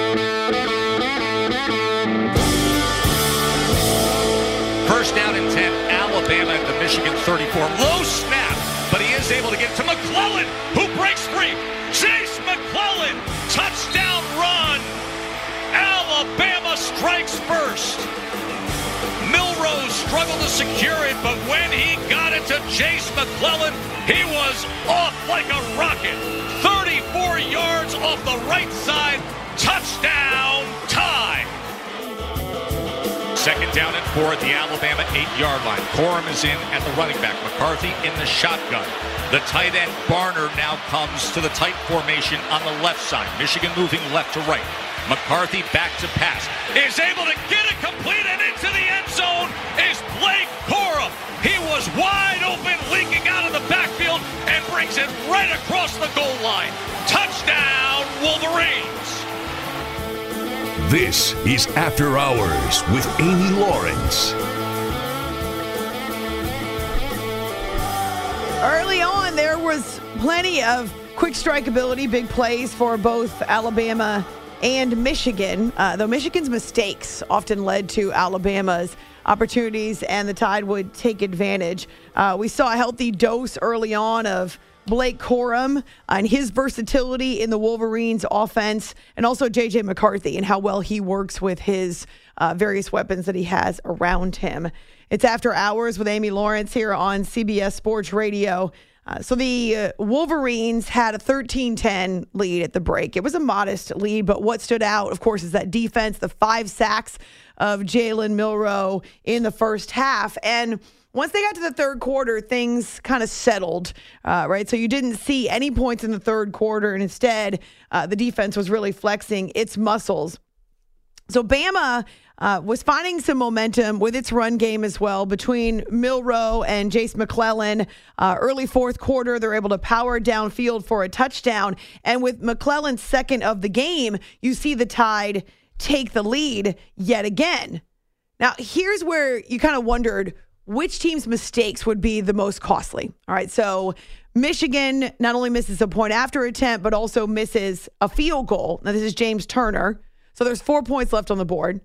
Michigan 6.91 7.15
34. 7.23 7.61
Low 7.79 8.03
snap, 8.03 8.57
but 8.91 8.99
he 8.99 9.13
is 9.13 9.31
able 9.31 9.49
to 9.49 9.55
get 9.55 9.73
to 9.77 9.83
McClellan, 9.85 10.43
who 10.75 10.91
breaks 10.99 11.25
free. 11.27 11.55
Jase 11.95 12.35
McClellan, 12.43 13.15
touchdown 13.47 14.19
run. 14.35 14.75
Alabama 15.71 16.75
strikes 16.75 17.39
first. 17.47 17.95
Milroe 19.31 19.87
struggled 19.87 20.41
to 20.43 20.49
secure 20.49 20.99
it, 21.07 21.15
but 21.23 21.39
when 21.47 21.71
he 21.71 21.95
got 22.09 22.33
it 22.33 22.43
to 22.47 22.59
Jase 22.67 23.07
McClellan, 23.15 23.71
he 24.03 24.27
was 24.27 24.65
off 24.91 25.15
like 25.29 25.47
a 25.47 25.61
rocket. 25.79 26.19
34 26.59 27.39
yards 27.39 27.95
off 27.95 28.19
the 28.25 28.35
right 28.51 28.71
side. 28.83 29.23
Touchdown. 29.55 30.50
Second 33.41 33.73
down 33.73 33.89
and 33.97 34.05
four 34.13 34.29
at 34.29 34.39
the 34.45 34.53
Alabama 34.53 35.01
eight-yard 35.17 35.65
line. 35.65 35.81
Corum 35.97 36.29
is 36.29 36.45
in 36.45 36.53
at 36.69 36.85
the 36.85 36.93
running 36.93 37.17
back. 37.25 37.33
McCarthy 37.41 37.89
in 38.05 38.13
the 38.21 38.25
shotgun. 38.29 38.85
The 39.33 39.41
tight 39.49 39.73
end 39.73 39.89
Barner 40.05 40.45
now 40.61 40.77
comes 40.93 41.33
to 41.33 41.41
the 41.41 41.49
tight 41.57 41.73
formation 41.89 42.37
on 42.53 42.61
the 42.61 42.75
left 42.85 43.01
side. 43.01 43.25
Michigan 43.41 43.73
moving 43.73 43.97
left 44.13 44.37
to 44.37 44.45
right. 44.45 44.61
McCarthy 45.09 45.65
back 45.73 45.89
to 46.05 46.07
pass. 46.21 46.45
Is 46.77 47.01
able 47.01 47.25
to 47.25 47.33
get 47.49 47.65
it 47.65 47.81
complete 47.81 48.29
and 48.29 48.45
into 48.45 48.69
the 48.69 48.85
end 48.93 49.09
zone 49.09 49.49
is 49.89 49.97
Blake 50.21 50.45
Corum. 50.69 51.09
He 51.41 51.57
was 51.73 51.89
wide 51.97 52.45
open, 52.45 52.77
leaking 52.93 53.25
out 53.25 53.49
of 53.49 53.57
the 53.57 53.65
backfield 53.65 54.21
and 54.45 54.61
brings 54.69 55.01
it 55.01 55.09
right 55.25 55.49
across 55.65 55.97
the 55.97 56.13
goal 56.13 56.37
line. 56.45 56.69
Touchdown, 57.09 58.05
Wolverines. 58.21 59.00
This 60.91 61.31
is 61.45 61.67
After 61.67 62.17
Hours 62.17 62.83
with 62.89 63.07
Amy 63.21 63.49
Lawrence. 63.51 64.33
Early 68.61 69.01
on, 69.01 69.37
there 69.37 69.57
was 69.57 70.01
plenty 70.17 70.61
of 70.61 70.93
quick 71.15 71.35
strike 71.35 71.67
ability, 71.67 72.07
big 72.07 72.27
plays 72.27 72.73
for 72.73 72.97
both 72.97 73.41
Alabama 73.43 74.27
and 74.61 75.01
Michigan, 75.01 75.71
uh, 75.77 75.95
though 75.95 76.07
Michigan's 76.07 76.49
mistakes 76.49 77.23
often 77.29 77.63
led 77.63 77.87
to 77.91 78.11
Alabama's 78.11 78.97
opportunities, 79.25 80.03
and 80.03 80.27
the 80.27 80.33
Tide 80.33 80.65
would 80.65 80.93
take 80.93 81.21
advantage. 81.21 81.87
Uh, 82.17 82.35
we 82.37 82.49
saw 82.49 82.73
a 82.73 82.75
healthy 82.75 83.11
dose 83.11 83.57
early 83.61 83.93
on 83.93 84.25
of 84.25 84.59
Blake 84.85 85.19
Corum 85.19 85.83
and 86.09 86.27
his 86.27 86.49
versatility 86.49 87.41
in 87.41 87.49
the 87.49 87.57
Wolverines 87.57 88.25
offense, 88.29 88.95
and 89.15 89.25
also 89.25 89.47
JJ 89.47 89.83
McCarthy 89.83 90.37
and 90.37 90.45
how 90.45 90.59
well 90.59 90.81
he 90.81 90.99
works 90.99 91.41
with 91.41 91.59
his 91.59 92.05
uh, 92.37 92.53
various 92.55 92.91
weapons 92.91 93.25
that 93.25 93.35
he 93.35 93.43
has 93.43 93.79
around 93.85 94.37
him. 94.37 94.69
It's 95.09 95.25
after 95.25 95.53
hours 95.53 95.99
with 95.99 96.07
Amy 96.07 96.31
Lawrence 96.31 96.73
here 96.73 96.93
on 96.93 97.23
CBS 97.23 97.73
Sports 97.73 98.13
Radio. 98.13 98.71
Uh, 99.05 99.19
so 99.19 99.35
the 99.35 99.75
uh, 99.75 99.91
Wolverines 99.97 100.87
had 100.87 101.15
a 101.15 101.19
13 101.19 101.75
10 101.75 102.27
lead 102.33 102.63
at 102.63 102.73
the 102.73 102.79
break. 102.79 103.17
It 103.17 103.23
was 103.23 103.33
a 103.33 103.39
modest 103.39 103.95
lead, 103.95 104.25
but 104.25 104.43
what 104.43 104.61
stood 104.61 104.83
out, 104.83 105.11
of 105.11 105.19
course, 105.19 105.43
is 105.43 105.51
that 105.51 105.71
defense, 105.71 106.19
the 106.19 106.29
five 106.29 106.69
sacks 106.69 107.17
of 107.57 107.81
Jalen 107.81 108.31
Milroe 108.31 109.01
in 109.23 109.43
the 109.43 109.51
first 109.51 109.91
half. 109.91 110.37
And 110.43 110.79
once 111.13 111.31
they 111.31 111.41
got 111.41 111.55
to 111.55 111.61
the 111.61 111.73
third 111.73 111.99
quarter, 111.99 112.39
things 112.39 112.99
kind 113.01 113.21
of 113.21 113.29
settled, 113.29 113.93
uh, 114.23 114.45
right? 114.47 114.69
So 114.69 114.75
you 114.75 114.87
didn't 114.87 115.15
see 115.15 115.49
any 115.49 115.69
points 115.71 116.03
in 116.03 116.11
the 116.11 116.19
third 116.19 116.53
quarter, 116.53 116.93
and 116.93 117.03
instead, 117.03 117.59
uh, 117.91 118.07
the 118.07 118.15
defense 118.15 118.55
was 118.55 118.69
really 118.69 118.91
flexing 118.91 119.51
its 119.55 119.77
muscles. 119.77 120.39
So 121.29 121.43
Bama 121.43 122.05
uh, 122.37 122.61
was 122.63 122.81
finding 122.81 123.19
some 123.19 123.37
momentum 123.37 123.99
with 123.99 124.15
its 124.15 124.31
run 124.31 124.57
game 124.57 124.83
as 124.83 124.99
well 124.99 125.25
between 125.25 125.83
Milroe 125.89 126.63
and 126.63 126.91
Jase 126.91 127.15
McClellan. 127.15 127.87
Uh, 128.17 128.35
early 128.39 128.65
fourth 128.65 128.99
quarter, 128.99 129.39
they're 129.39 129.53
able 129.53 129.69
to 129.69 129.77
power 129.77 130.19
downfield 130.19 130.85
for 130.85 131.03
a 131.03 131.09
touchdown. 131.09 131.75
And 132.03 132.23
with 132.23 132.41
McClellan's 132.41 133.01
second 133.01 133.43
of 133.43 133.61
the 133.61 133.69
game, 133.69 134.17
you 134.41 134.53
see 134.53 134.73
the 134.73 134.85
Tide 134.85 135.43
take 135.77 136.13
the 136.13 136.23
lead 136.23 136.75
yet 136.95 137.25
again. 137.25 137.81
Now, 138.39 138.55
here's 138.57 139.03
where 139.03 139.39
you 139.39 139.59
kind 139.59 139.75
of 139.75 139.85
wondered 139.85 140.33
which 140.71 140.99
team's 140.99 141.27
mistakes 141.27 141.85
would 141.85 141.99
be 141.99 142.21
the 142.21 142.33
most 142.33 142.61
costly. 142.61 143.11
All 143.27 143.35
right, 143.35 143.51
so 143.51 143.93
Michigan 144.33 145.11
not 145.19 145.35
only 145.35 145.49
misses 145.49 145.81
a 145.81 145.87
point 145.87 146.13
after 146.13 146.45
attempt, 146.45 146.81
but 146.81 146.93
also 146.93 147.27
misses 147.27 147.89
a 147.99 148.07
field 148.07 148.47
goal. 148.47 148.79
Now, 148.83 148.93
this 148.93 149.01
is 149.01 149.13
James 149.13 149.45
Turner. 149.45 150.01
So 150.33 150.45
there's 150.45 150.61
four 150.61 150.81
points 150.81 151.11
left 151.11 151.29
on 151.29 151.37
the 151.37 151.45
board. 151.45 151.81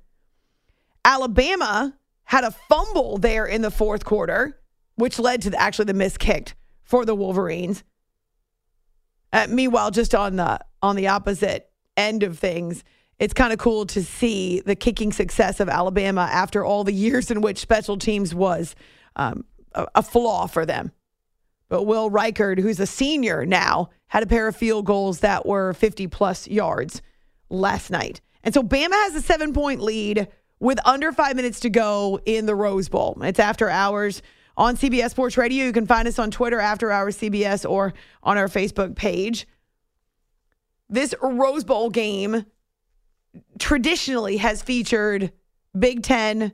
Alabama 1.05 1.97
had 2.25 2.45
a 2.45 2.53
fumble 2.53 3.19
there 3.19 3.45
in 3.45 3.63
the 3.63 3.71
fourth 3.71 4.05
quarter, 4.05 4.61
which 4.95 5.19
led 5.19 5.43
to 5.43 5.51
the, 5.51 5.61
actually 5.61 5.87
the 5.87 5.95
miss 5.95 6.17
kicked 6.17 6.55
for 6.85 7.05
the 7.05 7.15
Wolverines. 7.15 7.83
Uh, 9.33 9.47
meanwhile, 9.49 9.91
just 9.91 10.15
on 10.15 10.37
the 10.37 10.61
on 10.81 10.95
the 10.95 11.09
opposite 11.09 11.71
end 11.97 12.23
of 12.23 12.39
things, 12.39 12.85
it's 13.19 13.35
kind 13.35 13.53
of 13.53 13.59
cool 13.59 13.87
to 13.87 14.03
see 14.03 14.61
the 14.61 14.77
kicking 14.77 15.13
success 15.13 15.61
of 15.61 15.69
Alabama 15.69 16.29
after 16.31 16.65
all 16.65 16.85
the 16.85 16.93
years 16.93 17.31
in 17.31 17.41
which 17.41 17.59
special 17.59 17.97
teams 17.97 18.35
was 18.35 18.75
um, 19.17 19.45
a, 19.73 19.87
a, 19.97 20.03
flaw 20.03 20.47
for 20.47 20.67
them. 20.67 20.93
But 21.69 21.85
Will 21.85 22.11
Reichard, 22.11 22.61
who's 22.61 22.79
a 22.79 22.87
senior 22.87 23.47
now, 23.47 23.91
had 24.09 24.23
a 24.23 24.27
pair 24.27 24.47
of 24.47 24.55
field 24.55 24.85
goals 24.85 25.21
that 25.21 25.47
were 25.47 25.73
50 25.73 26.07
plus 26.09 26.47
yards 26.47 27.01
last 27.49 27.91
night. 27.91 28.21
And 28.45 28.55
so 28.55 28.63
Bama 28.63 28.93
has 28.93 29.15
a 29.15 29.23
seven 29.23 29.53
point 29.53 29.81
lead 29.81 30.29
with 30.61 30.79
under 30.85 31.11
five 31.13 31.37
minutes 31.37 31.61
to 31.61 31.71
go 31.71 32.21
in 32.25 32.47
the 32.47 32.55
Rose 32.55 32.89
Bowl. 32.89 33.19
It's 33.23 33.41
after 33.41 33.69
hours 33.69 34.23
on 34.57 34.77
CBS 34.77 35.11
Sports 35.11 35.37
Radio. 35.37 35.65
You 35.65 35.73
can 35.73 35.87
find 35.87 36.07
us 36.07 36.19
on 36.19 36.31
Twitter, 36.31 36.61
After 36.61 36.91
Hours 36.91 37.17
CBS, 37.19 37.69
or 37.69 37.95
on 38.23 38.39
our 38.39 38.49
Facebook 38.49 38.95
page. 38.95 39.47
This 40.89 41.15
Rose 41.21 41.65
Bowl 41.65 41.91
game 41.91 42.47
traditionally 43.59 44.39
has 44.39 44.63
featured 44.63 45.33
Big 45.79 46.03
Ten, 46.03 46.53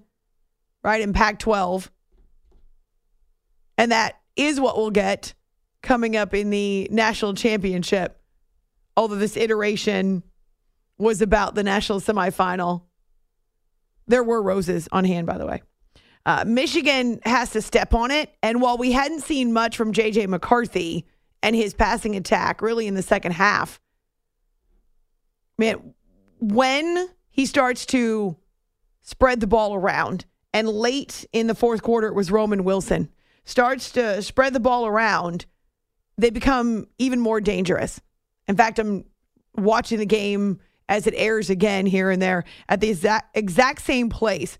right, 0.82 1.02
and 1.02 1.14
Pac 1.14 1.38
12. 1.38 1.90
And 3.78 3.92
that 3.92 4.20
is 4.36 4.60
what 4.60 4.76
we'll 4.76 4.90
get 4.90 5.34
coming 5.82 6.16
up 6.16 6.34
in 6.34 6.50
the 6.50 6.88
national 6.90 7.34
championship. 7.34 8.20
Although 8.96 9.16
this 9.16 9.36
iteration 9.36 10.22
was 10.98 11.20
about 11.20 11.54
the 11.54 11.62
national 11.62 12.00
semifinal. 12.00 12.82
There 14.06 14.22
were 14.22 14.40
roses 14.40 14.88
on 14.92 15.04
hand, 15.04 15.26
by 15.26 15.38
the 15.38 15.46
way. 15.46 15.62
Uh, 16.24 16.44
Michigan 16.46 17.20
has 17.24 17.50
to 17.50 17.62
step 17.62 17.94
on 17.94 18.10
it. 18.10 18.30
And 18.42 18.60
while 18.60 18.78
we 18.78 18.92
hadn't 18.92 19.22
seen 19.22 19.52
much 19.52 19.76
from 19.76 19.92
J.J. 19.92 20.28
McCarthy 20.28 21.06
and 21.42 21.56
his 21.56 21.74
passing 21.74 22.14
attack 22.14 22.62
really 22.62 22.86
in 22.86 22.94
the 22.94 23.02
second 23.02 23.32
half, 23.32 23.80
man, 25.58 25.94
when 26.42 27.08
he 27.30 27.46
starts 27.46 27.86
to 27.86 28.36
spread 29.00 29.40
the 29.40 29.46
ball 29.46 29.74
around, 29.74 30.26
and 30.52 30.68
late 30.68 31.24
in 31.32 31.46
the 31.46 31.54
fourth 31.54 31.82
quarter, 31.82 32.08
it 32.08 32.14
was 32.14 32.30
Roman 32.30 32.64
Wilson, 32.64 33.08
starts 33.44 33.92
to 33.92 34.20
spread 34.22 34.52
the 34.52 34.60
ball 34.60 34.86
around, 34.86 35.46
they 36.18 36.30
become 36.30 36.86
even 36.98 37.20
more 37.20 37.40
dangerous. 37.40 38.00
In 38.48 38.56
fact, 38.56 38.78
I'm 38.78 39.04
watching 39.54 39.98
the 39.98 40.06
game 40.06 40.60
as 40.88 41.06
it 41.06 41.14
airs 41.16 41.48
again 41.48 41.86
here 41.86 42.10
and 42.10 42.20
there 42.20 42.44
at 42.68 42.80
the 42.80 42.90
exact, 42.90 43.36
exact 43.36 43.82
same 43.82 44.10
place 44.10 44.58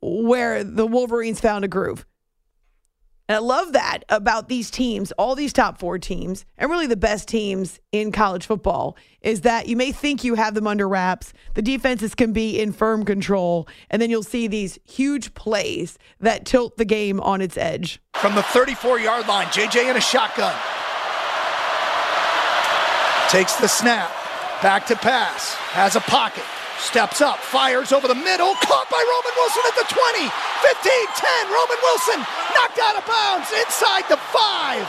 where 0.00 0.62
the 0.62 0.86
Wolverines 0.86 1.40
found 1.40 1.64
a 1.64 1.68
groove. 1.68 2.06
And 3.28 3.36
I 3.36 3.40
love 3.40 3.74
that 3.74 4.04
about 4.08 4.48
these 4.48 4.70
teams, 4.70 5.12
all 5.12 5.34
these 5.34 5.52
top 5.52 5.78
four 5.78 5.98
teams, 5.98 6.46
and 6.56 6.70
really 6.70 6.86
the 6.86 6.96
best 6.96 7.28
teams 7.28 7.78
in 7.92 8.10
college 8.10 8.46
football, 8.46 8.96
is 9.20 9.42
that 9.42 9.68
you 9.68 9.76
may 9.76 9.92
think 9.92 10.24
you 10.24 10.34
have 10.34 10.54
them 10.54 10.66
under 10.66 10.88
wraps. 10.88 11.34
The 11.52 11.60
defenses 11.60 12.14
can 12.14 12.32
be 12.32 12.58
in 12.58 12.72
firm 12.72 13.04
control, 13.04 13.68
and 13.90 14.00
then 14.00 14.08
you'll 14.08 14.22
see 14.22 14.48
these 14.48 14.78
huge 14.84 15.34
plays 15.34 15.98
that 16.20 16.46
tilt 16.46 16.78
the 16.78 16.86
game 16.86 17.20
on 17.20 17.42
its 17.42 17.58
edge. 17.58 18.00
From 18.14 18.34
the 18.34 18.42
34 18.42 18.98
yard 19.00 19.28
line, 19.28 19.46
JJ 19.48 19.90
in 19.90 19.96
a 19.98 20.00
shotgun. 20.00 20.54
Takes 23.28 23.56
the 23.56 23.68
snap, 23.68 24.10
back 24.62 24.86
to 24.86 24.96
pass, 24.96 25.52
has 25.52 25.96
a 25.96 26.00
pocket, 26.00 26.44
Steps 26.78 27.20
up, 27.20 27.38
fires 27.38 27.92
over 27.92 28.06
the 28.06 28.14
middle, 28.14 28.54
caught 28.62 28.88
by 28.88 29.02
Roman 29.02 29.34
Wilson 29.36 29.62
at 29.66 29.76
the 29.76 29.86
20, 29.90 30.30
15, 30.62 31.06
10. 31.18 31.52
Roman 31.52 31.80
Wilson 31.82 32.18
knocked 32.54 32.78
out 32.78 32.96
of 32.96 33.04
bounds 33.06 33.50
inside 33.52 34.06
the 34.08 34.16
five. 34.30 34.86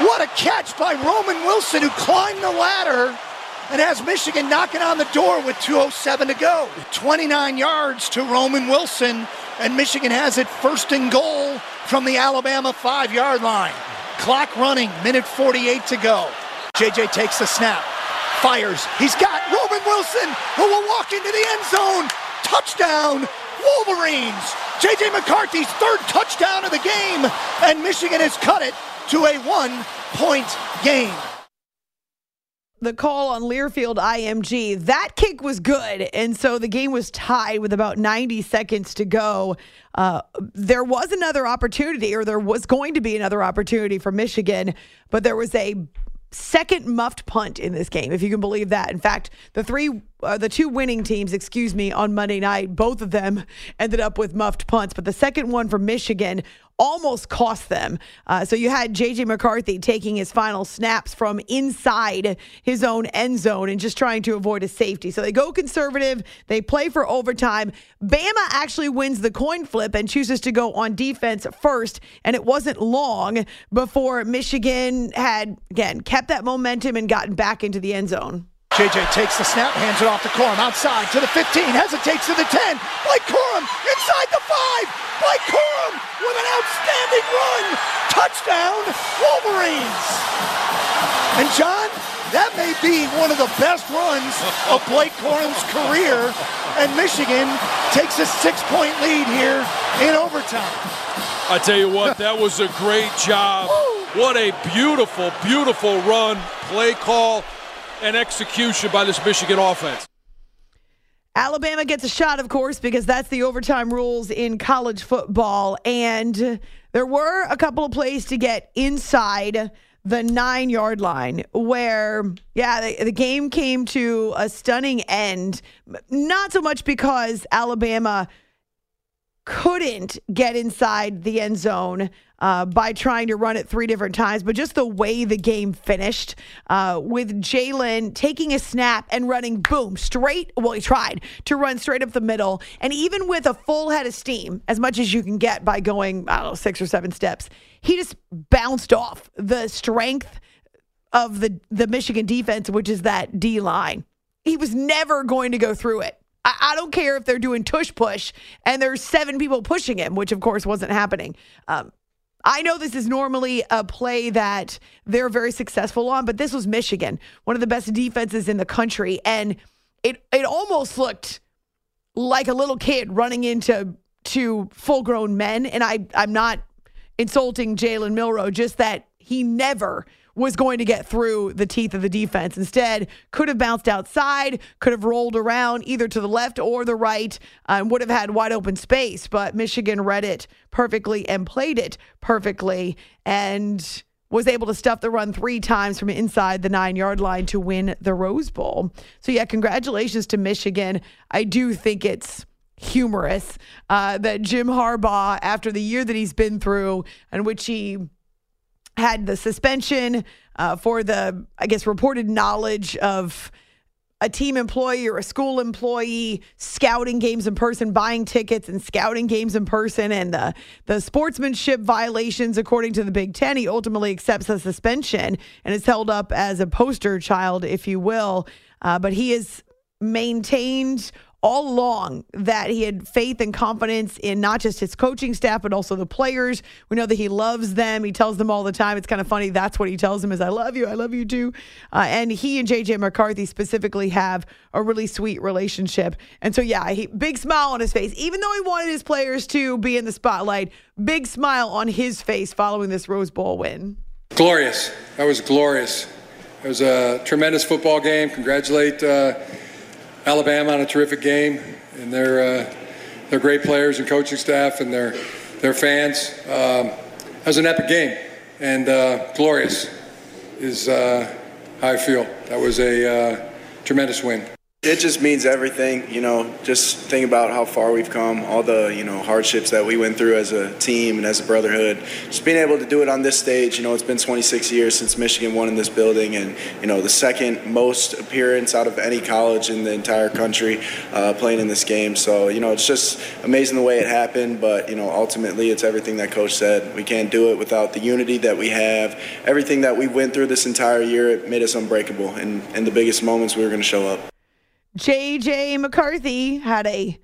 What 0.00 0.20
a 0.20 0.26
catch 0.36 0.76
by 0.78 0.94
Roman 0.94 1.44
Wilson, 1.46 1.82
who 1.82 1.90
climbed 1.90 2.42
the 2.42 2.50
ladder 2.50 3.16
and 3.70 3.80
has 3.80 4.02
Michigan 4.04 4.48
knocking 4.48 4.80
on 4.80 4.98
the 4.98 5.08
door 5.12 5.44
with 5.44 5.56
2.07 5.56 6.28
to 6.28 6.34
go. 6.34 6.68
29 6.92 7.58
yards 7.58 8.08
to 8.10 8.22
Roman 8.22 8.68
Wilson, 8.68 9.26
and 9.58 9.76
Michigan 9.76 10.10
has 10.10 10.38
it 10.38 10.48
first 10.48 10.92
and 10.92 11.10
goal 11.10 11.58
from 11.86 12.04
the 12.04 12.16
Alabama 12.16 12.72
five 12.72 13.12
yard 13.12 13.42
line. 13.42 13.74
Clock 14.18 14.56
running, 14.56 14.90
minute 15.04 15.26
48 15.26 15.86
to 15.86 15.96
go. 15.96 16.28
JJ 16.76 17.12
takes 17.12 17.38
the 17.38 17.46
snap, 17.46 17.82
fires. 18.42 18.86
He's 18.98 19.14
got 19.16 19.42
Roman 19.48 19.84
Wilson 19.84 20.28
who 20.56 20.64
will 20.64 20.86
walk 20.88 21.12
into 21.12 21.30
the 21.30 21.44
end 21.48 21.64
zone. 21.66 22.08
Touchdown, 22.44 23.28
Wolverines. 23.62 24.54
J.J. 24.80 25.10
McCarthy's 25.10 25.68
third 25.80 26.00
touchdown 26.00 26.64
of 26.64 26.70
the 26.70 26.78
game, 26.78 27.30
and 27.62 27.82
Michigan 27.82 28.20
has 28.20 28.36
cut 28.36 28.62
it 28.62 28.74
to 29.08 29.24
a 29.24 29.38
one 29.38 29.84
point 30.12 30.46
game. 30.84 31.14
The 32.82 32.92
call 32.92 33.30
on 33.30 33.42
Learfield 33.42 33.96
IMG, 33.96 34.78
that 34.84 35.12
kick 35.16 35.42
was 35.42 35.60
good. 35.60 36.02
And 36.12 36.36
so 36.36 36.58
the 36.58 36.68
game 36.68 36.92
was 36.92 37.10
tied 37.10 37.60
with 37.60 37.72
about 37.72 37.96
90 37.96 38.42
seconds 38.42 38.92
to 38.94 39.06
go. 39.06 39.56
Uh, 39.94 40.20
there 40.52 40.84
was 40.84 41.10
another 41.10 41.46
opportunity, 41.46 42.14
or 42.14 42.22
there 42.22 42.38
was 42.38 42.66
going 42.66 42.92
to 42.92 43.00
be 43.00 43.16
another 43.16 43.42
opportunity 43.42 43.98
for 43.98 44.12
Michigan, 44.12 44.74
but 45.10 45.24
there 45.24 45.36
was 45.36 45.54
a 45.54 45.74
second 46.30 46.86
muffed 46.86 47.26
punt 47.26 47.58
in 47.58 47.72
this 47.72 47.88
game, 47.88 48.12
if 48.12 48.22
you 48.22 48.30
can 48.30 48.40
believe 48.40 48.68
that. 48.70 48.90
In 48.90 49.00
fact, 49.00 49.30
the 49.52 49.64
three, 49.64 50.02
uh, 50.22 50.38
the 50.38 50.48
two 50.48 50.68
winning 50.68 51.02
teams, 51.02 51.32
excuse 51.32 51.74
me, 51.74 51.92
on 51.92 52.14
Monday 52.14 52.40
night, 52.40 52.74
both 52.74 53.00
of 53.02 53.10
them 53.10 53.44
ended 53.80 54.00
up 54.00 54.18
with 54.18 54.34
muffed 54.34 54.66
punts. 54.66 54.94
But 54.94 55.04
the 55.04 55.12
second 55.12 55.50
one 55.50 55.68
for 55.68 55.78
Michigan 55.78 56.42
almost 56.78 57.28
cost 57.28 57.68
them. 57.68 57.98
Uh, 58.26 58.44
so 58.44 58.56
you 58.56 58.70
had 58.70 58.94
J.J. 58.94 59.24
McCarthy 59.24 59.78
taking 59.78 60.16
his 60.16 60.32
final 60.32 60.64
snaps 60.64 61.14
from 61.14 61.40
inside 61.48 62.36
his 62.62 62.84
own 62.84 63.06
end 63.06 63.38
zone 63.38 63.68
and 63.68 63.80
just 63.80 63.96
trying 63.96 64.22
to 64.22 64.36
avoid 64.36 64.62
a 64.62 64.68
safety. 64.68 65.10
So 65.10 65.22
they 65.22 65.32
go 65.32 65.52
conservative. 65.52 66.22
They 66.46 66.60
play 66.60 66.88
for 66.88 67.08
overtime. 67.08 67.72
Bama 68.02 68.46
actually 68.50 68.88
wins 68.88 69.20
the 69.20 69.30
coin 69.30 69.64
flip 69.64 69.94
and 69.94 70.08
chooses 70.08 70.40
to 70.42 70.52
go 70.52 70.72
on 70.74 70.94
defense 70.94 71.46
first. 71.60 72.00
And 72.24 72.36
it 72.36 72.44
wasn't 72.44 72.80
long 72.80 73.46
before 73.72 74.24
Michigan 74.24 75.12
had, 75.12 75.58
again, 75.70 76.00
kept 76.02 76.28
that 76.28 76.44
momentum 76.44 76.96
and 76.96 77.08
gotten 77.08 77.34
back 77.34 77.64
into 77.64 77.80
the 77.80 77.94
end 77.94 78.08
zone. 78.10 78.46
JJ 78.76 79.08
takes 79.08 79.40
the 79.40 79.48
snap, 79.48 79.72
hands 79.72 80.04
it 80.04 80.08
off 80.08 80.20
to 80.20 80.28
Corum 80.36 80.60
outside 80.60 81.08
to 81.08 81.16
the 81.16 81.30
15, 81.32 81.64
hesitates 81.72 82.28
to 82.28 82.36
the 82.36 82.44
10. 82.44 82.76
Blake 83.08 83.24
Corum 83.24 83.64
inside 83.64 84.28
the 84.28 84.42
5. 84.44 84.52
Blake 85.24 85.46
Corum 85.48 85.96
with 86.20 86.36
an 86.36 86.48
outstanding 86.60 87.26
run. 87.32 87.64
Touchdown, 88.12 88.84
Wolverines. 89.16 90.04
And 91.40 91.48
John, 91.56 91.88
that 92.36 92.52
may 92.60 92.76
be 92.84 93.08
one 93.16 93.32
of 93.32 93.40
the 93.40 93.48
best 93.56 93.88
runs 93.88 94.36
of 94.68 94.84
Blake 94.92 95.16
Corum's 95.24 95.64
career. 95.72 96.28
And 96.76 96.92
Michigan 97.00 97.48
takes 97.96 98.20
a 98.20 98.28
six-point 98.28 98.92
lead 99.00 99.24
here 99.40 99.64
in 100.04 100.12
overtime. 100.12 100.76
I 101.48 101.56
tell 101.64 101.80
you 101.80 101.88
what, 101.88 102.20
that 102.20 102.36
was 102.36 102.60
a 102.60 102.68
great 102.76 103.08
job. 103.16 103.72
What 104.12 104.36
a 104.36 104.52
beautiful, 104.76 105.32
beautiful 105.40 105.96
run, 106.04 106.36
play 106.68 106.92
call, 106.92 107.40
and 108.02 108.16
execution 108.16 108.90
by 108.92 109.04
this 109.04 109.24
Michigan 109.24 109.58
offense. 109.58 110.06
Alabama 111.34 111.84
gets 111.84 112.02
a 112.02 112.08
shot, 112.08 112.40
of 112.40 112.48
course, 112.48 112.80
because 112.80 113.04
that's 113.04 113.28
the 113.28 113.42
overtime 113.42 113.92
rules 113.92 114.30
in 114.30 114.56
college 114.56 115.02
football. 115.02 115.76
And 115.84 116.58
there 116.92 117.06
were 117.06 117.44
a 117.44 117.58
couple 117.58 117.84
of 117.84 117.92
plays 117.92 118.24
to 118.26 118.38
get 118.38 118.70
inside 118.74 119.70
the 120.06 120.22
nine 120.22 120.70
yard 120.70 121.00
line 121.00 121.44
where, 121.52 122.32
yeah, 122.54 122.80
the, 122.80 123.04
the, 123.04 123.12
game 123.12 123.50
came 123.50 123.84
to 123.86 124.32
a 124.36 124.48
stunning 124.48 125.02
end. 125.02 125.60
Not 126.08 126.52
so 126.52 126.62
much 126.62 126.84
because 126.84 127.44
Alabama 127.50 128.28
couldn't 129.46 130.18
get 130.34 130.56
inside 130.56 131.22
the 131.22 131.40
end 131.40 131.56
zone 131.56 132.10
uh, 132.40 132.66
by 132.66 132.92
trying 132.92 133.28
to 133.28 133.36
run 133.36 133.56
it 133.56 133.68
three 133.68 133.86
different 133.86 134.14
times, 134.14 134.42
but 134.42 134.54
just 134.54 134.74
the 134.74 134.84
way 134.84 135.24
the 135.24 135.38
game 135.38 135.72
finished 135.72 136.34
uh, 136.68 137.00
with 137.02 137.40
Jalen 137.40 138.12
taking 138.14 138.52
a 138.52 138.58
snap 138.58 139.06
and 139.10 139.28
running 139.28 139.62
boom 139.62 139.96
straight. 139.96 140.52
Well, 140.56 140.72
he 140.72 140.80
tried 140.80 141.22
to 141.46 141.56
run 141.56 141.78
straight 141.78 142.02
up 142.02 142.12
the 142.12 142.20
middle, 142.20 142.60
and 142.80 142.92
even 142.92 143.28
with 143.28 143.46
a 143.46 143.54
full 143.54 143.88
head 143.88 144.06
of 144.06 144.14
steam, 144.14 144.60
as 144.68 144.78
much 144.78 144.98
as 144.98 145.14
you 145.14 145.22
can 145.22 145.38
get 145.38 145.64
by 145.64 145.80
going, 145.80 146.28
I 146.28 146.38
don't 146.38 146.46
know, 146.48 146.54
six 146.54 146.82
or 146.82 146.86
seven 146.86 147.12
steps, 147.12 147.48
he 147.80 147.96
just 147.96 148.16
bounced 148.30 148.92
off 148.92 149.30
the 149.36 149.68
strength 149.68 150.40
of 151.12 151.40
the 151.40 151.60
the 151.70 151.86
Michigan 151.86 152.26
defense, 152.26 152.68
which 152.68 152.88
is 152.88 153.02
that 153.02 153.38
D 153.38 153.60
line. 153.60 154.04
He 154.44 154.56
was 154.56 154.74
never 154.74 155.24
going 155.24 155.52
to 155.52 155.58
go 155.58 155.74
through 155.74 156.02
it. 156.02 156.20
I, 156.60 156.76
don't 156.76 156.92
care 156.92 157.16
if 157.16 157.24
they're 157.24 157.38
doing 157.38 157.64
tush 157.64 157.94
push 157.94 158.32
and 158.64 158.80
there's 158.80 159.02
seven 159.02 159.38
people 159.38 159.62
pushing 159.62 159.98
him, 159.98 160.14
which 160.14 160.32
of 160.32 160.40
course 160.40 160.64
wasn't 160.64 160.92
happening. 160.92 161.34
Um, 161.66 161.92
I 162.44 162.62
know 162.62 162.78
this 162.78 162.94
is 162.94 163.08
normally 163.08 163.64
a 163.70 163.82
play 163.82 164.30
that 164.30 164.78
they're 165.04 165.28
very 165.28 165.50
successful 165.50 166.08
on, 166.08 166.24
but 166.24 166.36
this 166.36 166.52
was 166.52 166.66
Michigan, 166.66 167.18
one 167.44 167.56
of 167.56 167.60
the 167.60 167.66
best 167.66 167.92
defenses 167.92 168.48
in 168.48 168.56
the 168.56 168.64
country, 168.64 169.18
and 169.24 169.56
it 170.04 170.24
it 170.32 170.44
almost 170.44 170.96
looked 170.96 171.40
like 172.14 172.46
a 172.46 172.54
little 172.54 172.76
kid 172.76 173.12
running 173.12 173.42
into 173.42 173.96
to 174.24 174.68
full 174.72 175.02
grown 175.02 175.36
men. 175.36 175.66
And 175.66 175.82
I 175.82 176.06
I'm 176.14 176.32
not 176.32 176.60
insulting 177.18 177.74
Jalen 177.74 178.12
Milroe, 178.12 178.50
just 178.50 178.76
that 178.76 179.08
he 179.18 179.42
never 179.42 180.06
was 180.36 180.54
going 180.54 180.78
to 180.78 180.84
get 180.84 181.06
through 181.06 181.54
the 181.54 181.66
teeth 181.66 181.94
of 181.94 182.02
the 182.02 182.08
defense. 182.08 182.56
Instead, 182.56 183.08
could 183.32 183.48
have 183.48 183.58
bounced 183.58 183.88
outside, 183.88 184.60
could 184.78 184.92
have 184.92 185.04
rolled 185.04 185.34
around 185.34 185.82
either 185.88 186.06
to 186.06 186.20
the 186.20 186.28
left 186.28 186.58
or 186.58 186.84
the 186.84 186.94
right, 186.94 187.38
and 187.66 187.90
would 187.90 188.02
have 188.02 188.10
had 188.10 188.30
wide 188.30 188.52
open 188.52 188.76
space. 188.76 189.26
But 189.26 189.54
Michigan 189.54 190.02
read 190.02 190.24
it 190.24 190.46
perfectly 190.70 191.28
and 191.28 191.46
played 191.46 191.78
it 191.78 191.96
perfectly 192.20 192.96
and 193.24 194.04
was 194.30 194.46
able 194.46 194.66
to 194.66 194.74
stuff 194.74 195.00
the 195.00 195.10
run 195.10 195.32
three 195.32 195.60
times 195.60 195.98
from 195.98 196.10
inside 196.10 196.62
the 196.62 196.68
nine 196.68 196.96
yard 196.96 197.20
line 197.20 197.46
to 197.46 197.58
win 197.58 197.96
the 198.00 198.12
Rose 198.12 198.50
Bowl. 198.50 198.92
So, 199.20 199.32
yeah, 199.32 199.44
congratulations 199.46 200.26
to 200.28 200.36
Michigan. 200.36 201.00
I 201.30 201.44
do 201.44 201.74
think 201.74 202.04
it's 202.04 202.44
humorous 202.76 203.56
uh, 203.88 204.18
that 204.18 204.42
Jim 204.42 204.66
Harbaugh, 204.66 205.38
after 205.40 205.72
the 205.72 205.80
year 205.80 206.04
that 206.04 206.14
he's 206.14 206.34
been 206.34 206.60
through, 206.60 207.04
in 207.32 207.44
which 207.44 207.64
he 207.66 207.98
had 208.96 209.26
the 209.26 209.36
suspension 209.36 210.24
uh, 210.56 210.76
for 210.76 211.02
the, 211.02 211.46
I 211.58 211.66
guess, 211.66 211.86
reported 211.86 212.28
knowledge 212.28 212.96
of 212.96 213.50
a 214.22 214.30
team 214.30 214.56
employee 214.56 215.06
or 215.08 215.18
a 215.18 215.22
school 215.22 215.60
employee 215.60 216.42
scouting 216.56 217.18
games 217.18 217.46
in 217.46 217.54
person, 217.54 217.92
buying 217.92 218.24
tickets 218.24 218.68
and 218.68 218.80
scouting 218.80 219.26
games 219.26 219.54
in 219.54 219.66
person, 219.66 220.10
and 220.10 220.32
the, 220.32 220.54
the 220.86 221.00
sportsmanship 221.00 221.80
violations, 221.80 222.56
according 222.56 222.94
to 222.94 223.04
the 223.04 223.10
Big 223.10 223.34
Ten. 223.34 223.58
He 223.58 223.68
ultimately 223.68 224.10
accepts 224.10 224.46
the 224.46 224.58
suspension 224.58 225.36
and 225.64 225.74
is 225.74 225.84
held 225.84 226.08
up 226.08 226.32
as 226.32 226.60
a 226.60 226.66
poster 226.66 227.18
child, 227.18 227.64
if 227.64 227.86
you 227.86 228.00
will. 228.00 228.48
Uh, 228.80 228.98
but 228.98 229.12
he 229.12 229.32
has 229.32 229.62
maintained 230.00 231.12
all 231.42 231.68
along 231.68 232.24
that 232.32 232.70
he 232.70 232.82
had 232.82 233.06
faith 233.06 233.40
and 233.40 233.52
confidence 233.52 234.18
in 234.22 234.40
not 234.40 234.60
just 234.60 234.80
his 234.80 234.94
coaching 234.94 235.34
staff 235.34 235.62
but 235.62 235.72
also 235.72 235.94
the 235.94 236.06
players. 236.06 236.62
We 236.88 236.96
know 236.96 237.06
that 237.06 237.14
he 237.14 237.28
loves 237.28 237.74
them. 237.74 238.04
He 238.04 238.12
tells 238.12 238.36
them 238.36 238.50
all 238.50 238.64
the 238.64 238.72
time. 238.72 238.96
It's 238.96 239.06
kind 239.06 239.20
of 239.20 239.26
funny. 239.26 239.50
That's 239.50 239.78
what 239.78 239.88
he 239.88 239.96
tells 239.96 240.22
them 240.22 240.32
is 240.32 240.40
"I 240.40 240.48
love 240.48 240.76
you, 240.76 240.86
I 240.86 240.94
love 240.94 241.14
you 241.14 241.24
too." 241.24 241.52
Uh, 241.92 242.06
and 242.08 242.30
he 242.32 242.58
and 242.58 242.66
JJ 242.66 242.98
McCarthy 242.98 243.46
specifically 243.46 244.08
have 244.10 244.46
a 244.72 244.82
really 244.82 245.06
sweet 245.06 245.40
relationship. 245.42 246.16
And 246.42 246.54
so 246.54 246.62
yeah, 246.62 246.90
he 246.90 247.06
big 247.06 247.38
smile 247.38 247.70
on 247.70 247.80
his 247.80 247.92
face, 247.92 248.12
even 248.16 248.40
though 248.40 248.52
he 248.54 248.60
wanted 248.62 248.90
his 248.90 249.02
players 249.02 249.46
to 249.48 249.78
be 249.78 249.96
in 249.96 250.04
the 250.04 250.12
spotlight. 250.12 250.72
Big 251.02 251.26
smile 251.26 251.68
on 251.68 251.88
his 251.88 252.22
face 252.22 252.52
following 252.52 252.88
this 252.88 253.08
Rose 253.08 253.30
Bowl 253.30 253.58
win. 253.58 253.98
Glorious. 254.30 254.90
That 255.16 255.24
was 255.24 255.40
glorious. 255.40 256.06
It 256.64 256.68
was 256.68 256.80
a 256.80 257.22
tremendous 257.24 257.64
football 257.64 258.00
game. 258.00 258.30
Congratulate. 258.30 259.02
Uh, 259.02 259.34
Alabama 260.26 260.72
on 260.72 260.80
a 260.80 260.86
terrific 260.86 261.20
game, 261.20 261.60
and 262.00 262.12
they're 262.12 262.40
uh, 262.40 262.74
they're 263.30 263.38
great 263.38 263.62
players 263.62 264.00
and 264.00 264.08
coaching 264.08 264.36
staff, 264.36 264.80
and 264.80 264.92
their 264.92 265.14
their 265.60 265.72
fans. 265.72 266.32
Um, 266.46 266.88
that 266.88 267.46
was 267.46 267.58
an 267.58 267.66
epic 267.66 267.86
game, 267.86 268.18
and 268.58 268.88
uh, 268.88 269.32
glorious 269.34 269.88
is 270.58 270.88
uh, 270.88 271.32
how 271.80 271.90
I 271.90 271.96
feel. 271.96 272.24
That 272.46 272.58
was 272.58 272.80
a 272.80 273.34
uh, 273.34 273.52
tremendous 273.84 274.24
win. 274.24 274.55
It 274.86 275.00
just 275.00 275.20
means 275.20 275.44
everything, 275.44 276.08
you 276.14 276.20
know. 276.20 276.54
Just 276.62 276.98
think 276.98 277.26
about 277.26 277.50
how 277.50 277.64
far 277.64 277.90
we've 277.90 278.08
come, 278.08 278.44
all 278.44 278.62
the 278.62 278.94
you 278.96 279.02
know 279.02 279.20
hardships 279.20 279.70
that 279.70 279.84
we 279.84 279.96
went 279.96 280.16
through 280.16 280.36
as 280.36 280.52
a 280.52 280.78
team 280.78 281.16
and 281.16 281.26
as 281.26 281.40
a 281.40 281.42
brotherhood. 281.42 281.98
Just 282.26 282.44
being 282.44 282.56
able 282.56 282.78
to 282.78 282.86
do 282.86 283.02
it 283.02 283.08
on 283.08 283.22
this 283.22 283.36
stage, 283.36 283.78
you 283.78 283.82
know, 283.82 283.94
it's 283.94 284.04
been 284.04 284.16
26 284.16 284.70
years 284.70 284.96
since 284.96 285.18
Michigan 285.18 285.56
won 285.56 285.66
in 285.66 285.74
this 285.74 285.88
building, 285.88 286.36
and 286.36 286.54
you 286.80 286.86
know 286.86 287.00
the 287.00 287.08
second 287.08 287.66
most 287.66 288.12
appearance 288.12 288.76
out 288.76 288.86
of 288.86 288.96
any 289.00 289.20
college 289.20 289.70
in 289.70 289.82
the 289.82 289.92
entire 289.92 290.28
country 290.30 290.80
uh, 291.12 291.32
playing 291.32 291.58
in 291.58 291.66
this 291.66 291.82
game. 291.82 292.14
So 292.14 292.46
you 292.46 292.60
know 292.60 292.70
it's 292.70 292.86
just 292.86 293.20
amazing 293.42 293.74
the 293.74 293.82
way 293.82 293.98
it 293.98 294.06
happened. 294.06 294.60
But 294.60 294.88
you 294.88 294.94
know 294.94 295.10
ultimately 295.10 295.70
it's 295.70 295.82
everything 295.82 296.18
that 296.18 296.30
Coach 296.30 296.54
said. 296.54 296.94
We 296.94 297.02
can't 297.02 297.28
do 297.28 297.50
it 297.50 297.58
without 297.58 297.92
the 297.92 297.98
unity 297.98 298.38
that 298.38 298.56
we 298.56 298.68
have. 298.68 299.20
Everything 299.46 299.80
that 299.80 299.96
we 299.96 300.06
went 300.06 300.32
through 300.32 300.46
this 300.46 300.64
entire 300.64 301.02
year, 301.02 301.30
it 301.30 301.50
made 301.50 301.64
us 301.64 301.74
unbreakable. 301.74 302.36
And 302.36 302.62
in 302.76 302.84
the 302.84 302.92
biggest 302.92 303.24
moments, 303.24 303.56
we 303.56 303.64
were 303.64 303.68
going 303.68 303.82
to 303.82 303.84
show 303.84 304.06
up. 304.06 304.35
JJ 304.96 305.78
McCarthy 305.80 306.56
had 306.56 306.86
a 306.86 307.20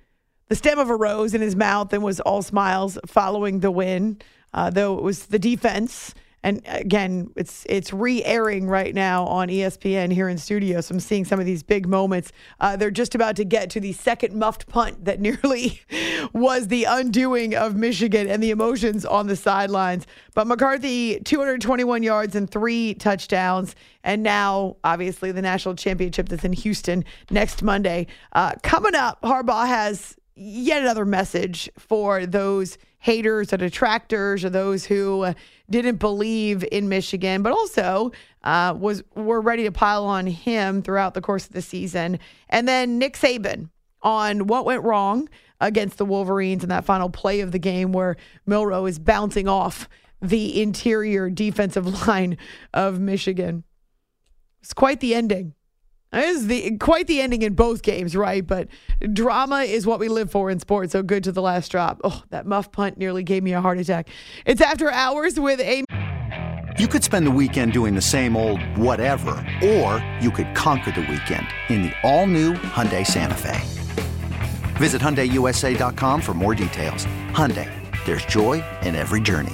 the 0.49 0.55
stem 0.55 0.77
of 0.77 0.89
a 0.89 0.95
rose 0.95 1.33
in 1.33 1.41
his 1.41 1.55
mouth 1.55 1.91
and 1.93 2.03
was 2.03 2.19
all 2.19 2.43
smiles 2.43 2.99
following 3.07 3.61
the 3.61 3.71
win. 3.71 4.19
Uh, 4.53 4.69
though 4.69 4.95
it 4.97 5.01
was 5.01 5.27
the 5.27 5.39
defense 5.39 6.13
and 6.43 6.61
again, 6.65 7.31
it's 7.37 7.65
it's 7.69 7.93
re-airing 7.93 8.67
right 8.67 8.93
now 8.93 9.25
on 9.25 9.47
ESPN 9.47 10.11
here 10.11 10.27
in 10.27 10.37
studio. 10.37 10.81
So 10.81 10.93
I'm 10.93 10.99
seeing 10.99 11.23
some 11.23 11.39
of 11.39 11.45
these 11.45 11.63
big 11.63 11.87
moments. 11.87 12.33
Uh, 12.59 12.75
they're 12.75 12.91
just 12.91 13.15
about 13.15 13.37
to 13.37 13.45
get 13.45 13.69
to 13.71 13.79
the 13.79 13.93
second 13.93 14.35
muffed 14.35 14.67
punt 14.67 15.05
that 15.05 15.21
nearly 15.21 15.81
was 16.33 16.67
the 16.67 16.83
undoing 16.83 17.55
of 17.55 17.77
Michigan 17.77 18.27
and 18.27 18.43
the 18.43 18.51
emotions 18.51 19.05
on 19.05 19.27
the 19.27 19.37
sidelines. 19.37 20.05
But 20.35 20.47
McCarthy, 20.47 21.19
221 21.21 22.03
yards 22.03 22.35
and 22.35 22.49
three 22.49 22.93
touchdowns, 22.95 23.75
and 24.03 24.21
now 24.21 24.75
obviously 24.83 25.31
the 25.31 25.41
national 25.41 25.75
championship 25.75 26.27
that's 26.27 26.43
in 26.43 26.53
Houston 26.53 27.05
next 27.31 27.63
Monday. 27.63 28.07
Uh, 28.33 28.53
coming 28.63 28.95
up, 28.95 29.21
Harbaugh 29.21 29.65
has 29.65 30.17
yet 30.35 30.81
another 30.81 31.05
message 31.05 31.69
for 31.77 32.25
those 32.25 32.77
haters 32.99 33.51
or 33.51 33.57
detractors 33.57 34.45
or 34.45 34.49
those 34.49 34.85
who 34.85 35.33
didn't 35.73 35.97
believe 35.97 36.63
in 36.71 36.87
Michigan, 36.87 37.41
but 37.41 37.51
also 37.51 38.11
uh, 38.43 38.75
was 38.77 39.03
were 39.15 39.41
ready 39.41 39.63
to 39.63 39.71
pile 39.71 40.05
on 40.05 40.27
him 40.27 40.83
throughout 40.83 41.15
the 41.15 41.21
course 41.21 41.47
of 41.47 41.53
the 41.53 41.61
season. 41.61 42.19
And 42.49 42.67
then 42.67 42.99
Nick 42.99 43.17
Saban 43.17 43.69
on 44.03 44.47
what 44.47 44.65
went 44.65 44.83
wrong 44.83 45.27
against 45.59 45.97
the 45.97 46.05
Wolverines 46.05 46.61
in 46.61 46.69
that 46.69 46.85
final 46.85 47.09
play 47.09 47.39
of 47.39 47.51
the 47.51 47.59
game 47.59 47.91
where 47.91 48.15
Milroe 48.45 48.85
is 48.85 48.99
bouncing 48.99 49.47
off 49.47 49.89
the 50.21 50.61
interior 50.61 51.29
defensive 51.29 52.07
line 52.07 52.37
of 52.73 52.99
Michigan. 52.99 53.63
It's 54.61 54.73
quite 54.73 54.99
the 54.99 55.15
ending. 55.15 55.55
It 56.13 56.23
is 56.25 56.47
the 56.47 56.77
quite 56.77 57.07
the 57.07 57.21
ending 57.21 57.41
in 57.41 57.53
both 57.53 57.81
games, 57.81 58.15
right? 58.15 58.45
But 58.45 58.67
drama 59.13 59.61
is 59.61 59.87
what 59.87 59.99
we 59.99 60.07
live 60.07 60.29
for 60.29 60.51
in 60.51 60.59
sports. 60.59 60.91
So 60.91 61.01
good 61.01 61.23
to 61.23 61.31
the 61.31 61.41
last 61.41 61.71
drop. 61.71 61.99
Oh, 62.03 62.23
that 62.29 62.45
muff 62.45 62.71
punt 62.71 62.97
nearly 62.97 63.23
gave 63.23 63.41
me 63.41 63.53
a 63.53 63.61
heart 63.61 63.79
attack. 63.79 64.09
It's 64.45 64.61
after 64.61 64.91
hours 64.91 65.39
with 65.39 65.59
a. 65.59 65.83
You 66.79 66.87
could 66.87 67.03
spend 67.03 67.27
the 67.27 67.31
weekend 67.31 67.71
doing 67.71 67.93
the 67.93 68.01
same 68.01 68.35
old 68.35 68.61
whatever, 68.77 69.31
or 69.63 70.03
you 70.19 70.31
could 70.31 70.55
conquer 70.55 70.91
the 70.91 71.01
weekend 71.01 71.47
in 71.69 71.83
the 71.83 71.91
all-new 72.01 72.53
Hyundai 72.53 73.05
Santa 73.05 73.35
Fe. 73.35 73.61
Visit 74.77 74.99
hyundaiusa.com 74.99 76.19
for 76.19 76.33
more 76.33 76.55
details. 76.55 77.05
Hyundai, 77.29 77.69
there's 78.05 78.25
joy 78.25 78.63
in 78.81 78.95
every 78.95 79.21
journey. 79.21 79.53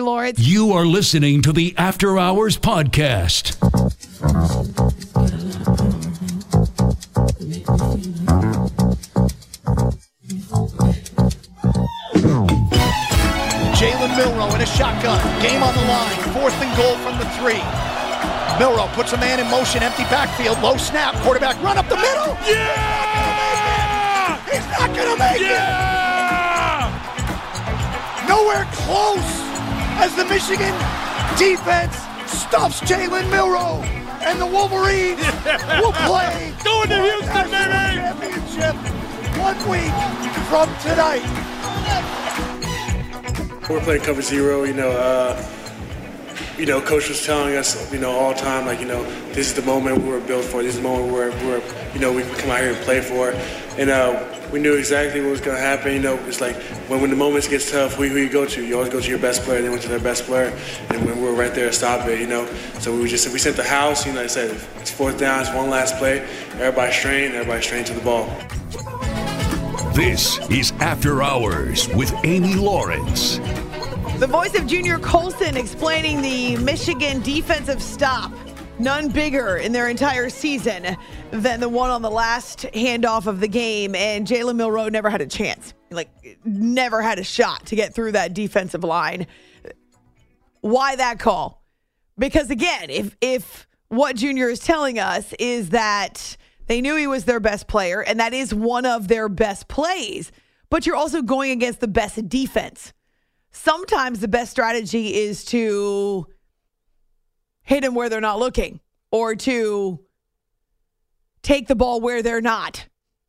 Lawrence. 0.00 0.38
You 0.38 0.72
are 0.72 0.86
listening 0.86 1.42
to 1.42 1.52
the 1.52 1.74
After 1.76 2.18
Hours 2.18 2.56
Podcast. 2.56 3.58
Jalen 13.76 14.16
Milroe 14.16 14.54
in 14.54 14.62
a 14.62 14.66
shotgun. 14.66 15.20
Game 15.42 15.62
on 15.62 15.74
the 15.74 15.82
line. 15.82 16.16
Fourth 16.32 16.54
and 16.62 16.74
goal 16.74 16.96
from 17.04 17.18
the 17.18 17.26
three. 17.36 17.60
Milroe 18.58 18.88
puts 18.94 19.12
a 19.12 19.18
man 19.18 19.40
in 19.40 19.50
motion. 19.50 19.82
Empty 19.82 20.04
backfield. 20.04 20.58
Low 20.62 20.78
snap. 20.78 21.14
Quarterback 21.16 21.62
run 21.62 21.76
up 21.76 21.86
the 21.90 21.96
middle. 21.96 22.34
Yeah! 22.48 24.40
He's 24.46 24.66
not 24.70 24.96
going 24.96 25.12
to 25.12 25.18
make 25.18 25.42
yeah! 25.42 26.88
it. 28.24 28.26
Nowhere 28.26 28.64
close 28.72 29.41
as 30.02 30.16
the 30.16 30.24
Michigan 30.24 30.74
defense 31.38 31.94
stops 32.26 32.80
Jalen 32.80 33.30
Milroe. 33.30 33.82
And 34.26 34.40
the 34.40 34.46
Wolverines 34.46 35.20
yeah. 35.20 35.80
will 35.80 35.92
play 35.92 36.52
going 36.64 36.88
to 36.88 37.00
Houston, 37.02 37.46
baby! 37.50 37.82
Championship 37.94 38.74
one 39.38 39.58
week 39.70 39.94
from 40.50 40.68
tonight. 40.82 41.22
We're 43.70 43.80
playing 43.80 44.02
cover 44.02 44.22
zero, 44.22 44.64
you 44.64 44.74
know. 44.74 44.90
Uh, 44.90 45.40
you 46.58 46.66
know, 46.66 46.80
coach 46.80 47.08
was 47.08 47.24
telling 47.24 47.56
us, 47.56 47.92
you 47.92 48.00
know, 48.00 48.10
all 48.10 48.34
the 48.34 48.40
time, 48.40 48.66
like, 48.66 48.80
you 48.80 48.86
know, 48.86 49.02
this 49.32 49.48
is 49.48 49.54
the 49.54 49.62
moment 49.62 50.02
we 50.02 50.08
were 50.08 50.20
built 50.20 50.44
for. 50.44 50.62
This 50.62 50.74
is 50.74 50.82
the 50.82 50.88
moment 50.88 51.12
where 51.12 51.30
we're, 51.30 51.62
you 51.94 52.00
know, 52.00 52.12
we 52.12 52.22
come 52.22 52.50
out 52.50 52.60
here 52.60 52.72
and 52.72 52.84
play 52.84 53.00
for. 53.00 53.30
And 53.78 53.88
uh, 53.88 54.41
we 54.52 54.60
knew 54.60 54.74
exactly 54.74 55.20
what 55.22 55.30
was 55.30 55.40
going 55.40 55.56
to 55.56 55.62
happen. 55.62 55.94
You 55.94 56.00
know, 56.00 56.16
it's 56.26 56.40
like 56.40 56.56
when, 56.88 57.00
when 57.00 57.10
the 57.10 57.16
moments 57.16 57.48
gets 57.48 57.70
tough, 57.70 57.94
who, 57.94 58.06
who 58.06 58.18
you 58.18 58.28
go 58.28 58.44
to? 58.44 58.64
You 58.64 58.74
always 58.74 58.92
go 58.92 59.00
to 59.00 59.08
your 59.08 59.18
best 59.18 59.42
player. 59.42 59.62
They 59.62 59.70
went 59.70 59.82
to 59.82 59.88
their 59.88 59.98
best 59.98 60.24
player, 60.24 60.56
and 60.90 61.04
we 61.04 61.12
were 61.20 61.32
right 61.32 61.54
there 61.54 61.68
to 61.68 61.72
stop 61.72 62.06
it. 62.06 62.20
You 62.20 62.26
know, 62.26 62.46
so 62.78 62.94
we 62.94 63.08
just 63.08 63.32
we 63.32 63.38
sent 63.38 63.56
the 63.56 63.64
house. 63.64 64.06
You 64.06 64.12
know, 64.12 64.22
I 64.22 64.26
said 64.26 64.50
it's 64.76 64.90
fourth 64.90 65.18
down, 65.18 65.40
it's 65.40 65.52
one 65.52 65.70
last 65.70 65.96
play. 65.96 66.20
Everybody 66.54 66.92
strain, 66.92 67.32
everybody 67.32 67.62
strain 67.62 67.84
to 67.84 67.94
the 67.94 68.02
ball. 68.02 68.26
This 69.94 70.38
is 70.50 70.72
After 70.80 71.22
Hours 71.22 71.88
with 71.94 72.14
Amy 72.24 72.54
Lawrence. 72.54 73.38
The 74.18 74.26
voice 74.28 74.54
of 74.54 74.66
Junior 74.66 74.98
Colson 74.98 75.56
explaining 75.56 76.22
the 76.22 76.56
Michigan 76.58 77.20
defensive 77.22 77.82
stop. 77.82 78.32
None 78.82 79.10
bigger 79.10 79.58
in 79.58 79.70
their 79.70 79.88
entire 79.88 80.28
season 80.28 80.96
than 81.30 81.60
the 81.60 81.68
one 81.68 81.90
on 81.90 82.02
the 82.02 82.10
last 82.10 82.66
handoff 82.74 83.28
of 83.28 83.38
the 83.38 83.46
game. 83.46 83.94
And 83.94 84.26
Jalen 84.26 84.56
Milroe 84.56 84.88
never 84.88 85.08
had 85.08 85.20
a 85.20 85.26
chance. 85.26 85.72
Like, 85.92 86.10
never 86.44 87.00
had 87.00 87.20
a 87.20 87.24
shot 87.24 87.66
to 87.66 87.76
get 87.76 87.94
through 87.94 88.12
that 88.12 88.34
defensive 88.34 88.82
line. 88.82 89.28
Why 90.62 90.96
that 90.96 91.20
call? 91.20 91.62
Because 92.18 92.50
again, 92.50 92.90
if 92.90 93.16
if 93.20 93.68
what 93.86 94.16
Junior 94.16 94.48
is 94.48 94.58
telling 94.58 94.98
us 94.98 95.32
is 95.38 95.70
that 95.70 96.36
they 96.66 96.80
knew 96.80 96.96
he 96.96 97.06
was 97.06 97.24
their 97.24 97.40
best 97.40 97.68
player, 97.68 98.02
and 98.02 98.18
that 98.18 98.34
is 98.34 98.52
one 98.52 98.84
of 98.84 99.06
their 99.06 99.28
best 99.28 99.68
plays, 99.68 100.32
but 100.70 100.86
you're 100.86 100.96
also 100.96 101.22
going 101.22 101.52
against 101.52 101.78
the 101.78 101.88
best 101.88 102.28
defense 102.28 102.92
sometimes 103.52 104.20
the 104.20 104.28
best 104.28 104.50
strategy 104.50 105.14
is 105.14 105.44
to 105.44 106.26
hit 107.62 107.82
them 107.82 107.94
where 107.94 108.08
they're 108.08 108.20
not 108.20 108.38
looking 108.38 108.80
or 109.10 109.34
to 109.34 110.00
take 111.42 111.68
the 111.68 111.74
ball 111.74 112.00
where 112.00 112.22
they're 112.22 112.40
not. 112.40 112.88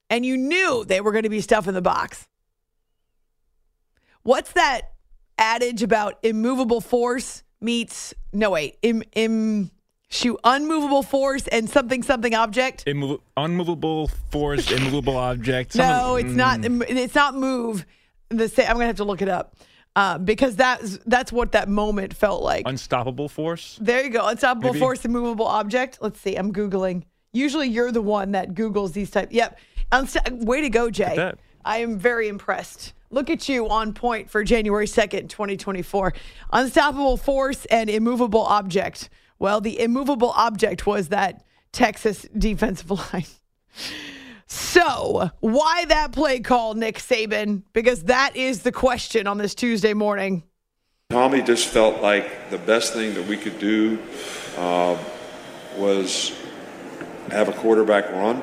And 0.09 0.25
you 0.25 0.37
knew 0.37 0.85
they 0.85 1.01
were 1.01 1.11
going 1.11 1.23
to 1.23 1.29
be 1.29 1.41
stuff 1.41 1.67
in 1.67 1.73
the 1.73 1.81
box. 1.81 2.27
What's 4.23 4.53
that 4.53 4.93
adage 5.37 5.83
about 5.83 6.19
immovable 6.23 6.81
force 6.81 7.43
meets, 7.59 8.13
no, 8.31 8.51
wait, 8.51 8.77
im, 8.81 9.03
im, 9.13 9.71
shoot, 10.09 10.39
unmovable 10.43 11.03
force 11.03 11.47
and 11.47 11.69
something, 11.69 12.03
something 12.03 12.33
object? 12.33 12.83
Immo- 12.87 13.21
unmovable 13.35 14.07
force, 14.31 14.71
immovable 14.77 15.17
object. 15.17 15.75
no, 15.75 16.15
it's 16.15 16.33
not, 16.33 16.59
mm. 16.61 16.85
it's 16.87 17.15
not 17.15 17.35
move. 17.35 17.85
The 18.29 18.47
same, 18.47 18.67
I'm 18.67 18.75
going 18.75 18.83
to 18.83 18.87
have 18.87 18.97
to 18.97 19.03
look 19.03 19.21
it 19.21 19.29
up 19.29 19.55
uh, 19.95 20.17
because 20.17 20.55
that's 20.55 20.97
that's 21.05 21.31
what 21.31 21.51
that 21.51 21.69
moment 21.69 22.13
felt 22.13 22.41
like. 22.41 22.67
Unstoppable 22.67 23.29
force. 23.29 23.77
There 23.81 24.03
you 24.03 24.09
go. 24.09 24.27
Unstoppable 24.27 24.71
Maybe? 24.73 24.79
force, 24.79 25.05
immovable 25.05 25.47
object. 25.47 25.99
Let's 26.01 26.19
see. 26.19 26.35
I'm 26.35 26.51
googling. 26.51 27.03
Usually, 27.31 27.67
you're 27.67 27.91
the 27.91 28.01
one 28.01 28.31
that 28.31 28.53
Googles 28.53 28.93
these 28.93 29.09
type. 29.09 29.29
Yep. 29.31 29.59
Unst- 29.91 30.45
way 30.45 30.61
to 30.61 30.69
go, 30.69 30.89
Jay. 30.89 31.33
I 31.65 31.77
am 31.77 31.97
very 31.97 32.27
impressed. 32.27 32.93
Look 33.09 33.29
at 33.29 33.47
you 33.47 33.69
on 33.69 33.93
point 33.93 34.29
for 34.29 34.43
January 34.43 34.87
2nd, 34.87 35.29
2024. 35.29 36.13
Unstoppable 36.51 37.15
force 37.15 37.65
and 37.65 37.89
immovable 37.89 38.41
object. 38.41 39.09
Well, 39.39 39.61
the 39.61 39.79
immovable 39.79 40.31
object 40.31 40.87
was 40.87 41.09
that 41.09 41.43
Texas 41.71 42.27
defensive 42.37 42.89
line. 43.13 43.25
So, 44.47 45.31
why 45.39 45.85
that 45.85 46.11
play 46.11 46.39
call, 46.39 46.73
Nick 46.73 46.97
Saban? 46.97 47.63
Because 47.73 48.03
that 48.03 48.35
is 48.35 48.61
the 48.63 48.71
question 48.71 49.27
on 49.27 49.37
this 49.37 49.55
Tuesday 49.55 49.93
morning. 49.93 50.43
Tommy 51.09 51.41
just 51.41 51.67
felt 51.67 52.01
like 52.01 52.49
the 52.49 52.57
best 52.57 52.93
thing 52.93 53.13
that 53.13 53.27
we 53.27 53.37
could 53.37 53.59
do 53.59 53.99
uh, 54.57 54.97
was 55.77 56.35
have 57.29 57.49
a 57.49 57.53
quarterback 57.53 58.11
run, 58.11 58.41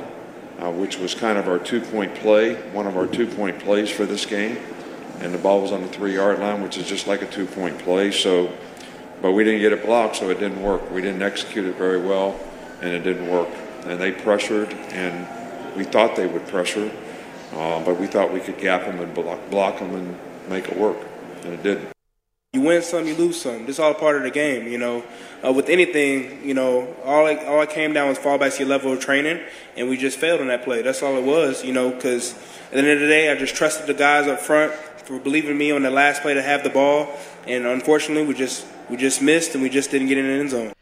uh, 0.59 0.70
which 0.70 0.98
was 0.98 1.14
kind 1.14 1.36
of 1.36 1.48
our 1.48 1.59
two 1.59 1.80
point 1.80 2.14
play, 2.14 2.55
one 2.72 2.86
of 2.86 2.96
our 2.96 3.07
two 3.07 3.26
point 3.26 3.59
plays 3.59 3.90
for 3.90 4.07
this 4.07 4.24
game. 4.24 4.57
And 5.18 5.34
the 5.34 5.38
ball 5.38 5.61
was 5.61 5.72
on 5.72 5.82
the 5.82 5.88
three 5.88 6.14
yard 6.14 6.38
line, 6.38 6.62
which 6.62 6.78
is 6.78 6.88
just 6.88 7.07
like 7.07 7.22
a 7.22 7.26
two 7.26 7.46
point 7.46 7.78
play. 7.80 8.11
So, 8.11 8.57
but 9.20 9.32
we 9.32 9.44
didn't 9.44 9.61
get 9.61 9.72
it 9.72 9.84
blocked, 9.84 10.16
so 10.16 10.30
it 10.30 10.38
didn't 10.38 10.62
work. 10.62 10.90
We 10.90 11.03
didn't 11.03 11.22
execute 11.22 11.66
it 11.66 11.76
very 11.76 12.01
well, 12.01 12.38
and 12.80 12.92
it 12.92 13.01
didn't 13.01 13.28
work. 13.28 13.48
And 13.84 14.01
they 14.01 14.12
pressured, 14.12 14.72
and 14.72 15.26
we 15.77 15.85
thought 15.85 16.16
they 16.16 16.27
would 16.27 16.47
pressure, 16.47 16.91
uh, 17.53 17.85
but 17.85 17.99
we 17.99 18.07
thought 18.07 18.33
we 18.33 18.41
could 18.41 18.59
gap 18.59 18.85
them 18.85 19.01
and 19.01 19.14
block, 19.14 19.39
block 19.51 19.79
them 19.79 19.95
and 19.95 20.18
make 20.49 20.68
it 20.68 20.77
work, 20.77 20.97
and 21.45 21.55
it 21.55 21.62
didn't. 21.62 21.89
You 22.53 22.62
win 22.62 22.83
some, 22.83 23.07
you 23.07 23.14
lose 23.14 23.41
some. 23.41 23.61
This 23.66 23.77
is 23.77 23.79
all 23.79 23.95
part 23.95 24.16
of 24.16 24.25
the 24.25 24.31
game, 24.31 24.66
you 24.66 24.77
know. 24.77 25.05
Uh, 25.45 25.53
with 25.53 25.68
anything, 25.68 26.45
you 26.45 26.53
know, 26.53 26.97
all 27.05 27.27
it, 27.29 27.39
all 27.47 27.62
it 27.62 27.71
came 27.71 27.93
down 27.93 28.09
was 28.09 28.18
fall 28.18 28.39
back 28.39 28.53
to 28.53 28.59
your 28.59 28.68
level 28.68 28.93
of 28.93 28.99
training, 28.99 29.41
and 29.77 29.89
we 29.89 29.97
just 29.97 30.18
failed 30.18 30.41
on 30.41 30.49
that 30.49 30.64
play. 30.64 30.83
That's 30.83 31.03
all 31.03 31.16
it 31.16 31.25
was, 31.25 31.64
you 31.64 31.73
know, 31.73 31.91
because 31.91 32.33
at 32.66 32.73
the 32.73 32.79
end 32.79 32.91
of 32.91 33.01
the 33.01 33.07
day, 33.07 33.31
I 33.31 33.37
just 33.37 33.55
trusted 33.55 33.87
the 33.87 33.95
guys 33.95 34.27
up 34.27 34.41
front 34.41 34.73
for 34.73 35.21
believing 35.21 35.57
me 35.57 35.71
on 35.71 35.83
the 35.83 35.91
last 35.91 36.23
play 36.23 36.35
to 36.35 36.43
have 36.43 36.64
the 36.64 36.71
ball, 36.71 37.16
and 37.47 37.66
unfortunately, 37.66 38.27
we 38.27 38.35
just 38.35 38.66
we 38.89 38.97
just 38.97 39.23
missed 39.23 39.55
and 39.55 39.62
we 39.62 39.71
just 39.71 39.93
didn't 39.93 40.09
get 40.09 40.18
in 40.18 40.27
the 40.27 40.33
end 40.33 40.51
zone. 40.51 40.73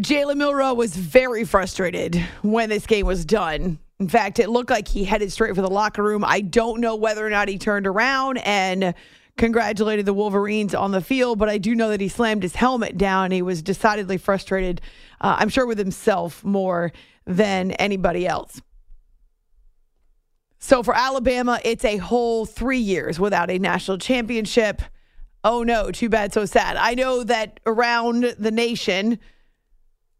Jalen 0.00 0.36
Milroe 0.36 0.74
was 0.74 0.96
very 0.96 1.44
frustrated 1.44 2.16
when 2.42 2.68
this 2.68 2.86
game 2.86 3.06
was 3.06 3.24
done. 3.24 3.78
In 4.02 4.08
fact, 4.08 4.40
it 4.40 4.50
looked 4.50 4.68
like 4.68 4.88
he 4.88 5.04
headed 5.04 5.30
straight 5.30 5.54
for 5.54 5.62
the 5.62 5.70
locker 5.70 6.02
room. 6.02 6.24
I 6.26 6.40
don't 6.40 6.80
know 6.80 6.96
whether 6.96 7.24
or 7.24 7.30
not 7.30 7.46
he 7.46 7.56
turned 7.56 7.86
around 7.86 8.38
and 8.38 8.94
congratulated 9.36 10.06
the 10.06 10.12
Wolverines 10.12 10.74
on 10.74 10.90
the 10.90 11.00
field, 11.00 11.38
but 11.38 11.48
I 11.48 11.58
do 11.58 11.72
know 11.76 11.88
that 11.90 12.00
he 12.00 12.08
slammed 12.08 12.42
his 12.42 12.56
helmet 12.56 12.98
down. 12.98 13.30
He 13.30 13.42
was 13.42 13.62
decidedly 13.62 14.18
frustrated, 14.18 14.80
uh, 15.20 15.36
I'm 15.38 15.48
sure, 15.48 15.66
with 15.66 15.78
himself 15.78 16.42
more 16.42 16.90
than 17.26 17.70
anybody 17.72 18.26
else. 18.26 18.60
So 20.58 20.82
for 20.82 20.96
Alabama, 20.96 21.60
it's 21.62 21.84
a 21.84 21.98
whole 21.98 22.44
three 22.44 22.80
years 22.80 23.20
without 23.20 23.52
a 23.52 23.58
national 23.60 23.98
championship. 23.98 24.82
Oh 25.44 25.62
no, 25.62 25.92
too 25.92 26.08
bad, 26.08 26.32
so 26.32 26.44
sad. 26.44 26.76
I 26.76 26.94
know 26.94 27.22
that 27.22 27.60
around 27.66 28.34
the 28.36 28.50
nation, 28.50 29.20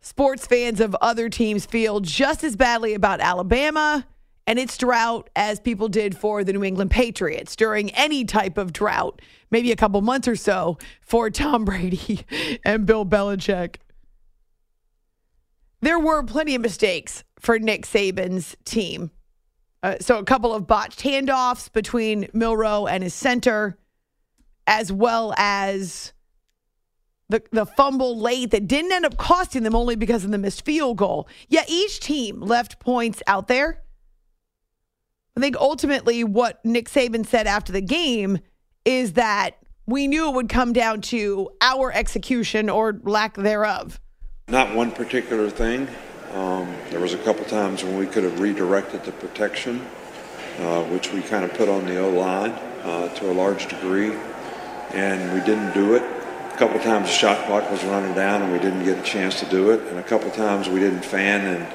sports 0.02 0.46
fans 0.46 0.80
of 0.80 0.94
other 1.00 1.28
teams 1.28 1.64
feel 1.64 2.00
just 2.00 2.44
as 2.44 2.56
badly 2.56 2.92
about 2.92 3.20
Alabama 3.20 4.06
and 4.46 4.58
its 4.58 4.76
drought 4.76 5.30
as 5.36 5.60
people 5.60 5.88
did 5.88 6.16
for 6.16 6.44
the 6.44 6.52
New 6.52 6.64
England 6.64 6.90
Patriots 6.90 7.56
during 7.56 7.90
any 7.90 8.24
type 8.24 8.58
of 8.58 8.72
drought, 8.72 9.22
maybe 9.50 9.70
a 9.70 9.76
couple 9.76 10.00
months 10.02 10.26
or 10.26 10.36
so 10.36 10.76
for 11.00 11.30
Tom 11.30 11.64
Brady 11.64 12.26
and 12.64 12.84
Bill 12.84 13.06
Belichick. 13.06 13.76
There 15.80 15.98
were 15.98 16.22
plenty 16.22 16.54
of 16.54 16.60
mistakes 16.60 17.24
for 17.38 17.58
Nick 17.58 17.86
Saban's 17.86 18.56
team. 18.64 19.10
Uh, 19.82 19.96
so, 20.00 20.18
a 20.18 20.24
couple 20.24 20.54
of 20.54 20.68
botched 20.68 21.00
handoffs 21.00 21.72
between 21.72 22.28
Milroe 22.32 22.86
and 22.86 23.02
his 23.02 23.14
center, 23.14 23.76
as 24.68 24.92
well 24.92 25.34
as 25.36 26.12
the, 27.28 27.42
the 27.50 27.66
fumble 27.66 28.18
late 28.18 28.50
that 28.50 28.68
didn't 28.68 28.92
end 28.92 29.04
up 29.04 29.16
costing 29.16 29.62
them 29.62 29.74
only 29.74 29.96
because 29.96 30.24
of 30.24 30.30
the 30.30 30.38
missed 30.38 30.64
field 30.64 30.98
goal. 30.98 31.28
Yet 31.48 31.66
each 31.68 32.00
team 32.00 32.40
left 32.40 32.78
points 32.78 33.22
out 33.26 33.48
there. 33.48 33.82
I 35.36 35.40
think 35.40 35.56
ultimately 35.56 36.24
what 36.24 36.62
Nick 36.64 36.88
Saban 36.88 37.26
said 37.26 37.46
after 37.46 37.72
the 37.72 37.80
game 37.80 38.38
is 38.84 39.14
that 39.14 39.56
we 39.86 40.06
knew 40.06 40.28
it 40.28 40.34
would 40.34 40.48
come 40.48 40.72
down 40.72 41.00
to 41.00 41.50
our 41.60 41.90
execution 41.92 42.68
or 42.68 43.00
lack 43.02 43.36
thereof. 43.36 43.98
Not 44.48 44.74
one 44.74 44.90
particular 44.90 45.48
thing. 45.48 45.88
Um, 46.34 46.74
there 46.90 47.00
was 47.00 47.14
a 47.14 47.18
couple 47.18 47.44
times 47.44 47.84
when 47.84 47.96
we 47.98 48.06
could 48.06 48.24
have 48.24 48.40
redirected 48.40 49.04
the 49.04 49.12
protection, 49.12 49.86
uh, 50.60 50.82
which 50.84 51.12
we 51.12 51.20
kind 51.22 51.44
of 51.44 51.52
put 51.54 51.68
on 51.68 51.86
the 51.86 51.98
O 51.98 52.10
line 52.10 52.50
uh, 52.82 53.08
to 53.14 53.30
a 53.30 53.34
large 53.34 53.68
degree, 53.68 54.14
and 54.92 55.32
we 55.32 55.40
didn't 55.40 55.72
do 55.72 55.94
it. 55.94 56.21
Couple 56.62 56.78
times 56.78 57.08
the 57.08 57.12
shot 57.12 57.44
clock 57.46 57.68
was 57.72 57.82
running 57.82 58.14
down 58.14 58.40
and 58.40 58.52
we 58.52 58.58
didn't 58.60 58.84
get 58.84 58.96
a 58.96 59.02
chance 59.02 59.40
to 59.40 59.46
do 59.46 59.72
it, 59.72 59.80
and 59.88 59.98
a 59.98 60.02
couple 60.04 60.30
times 60.30 60.68
we 60.68 60.78
didn't 60.78 61.04
fan 61.04 61.44
and 61.44 61.66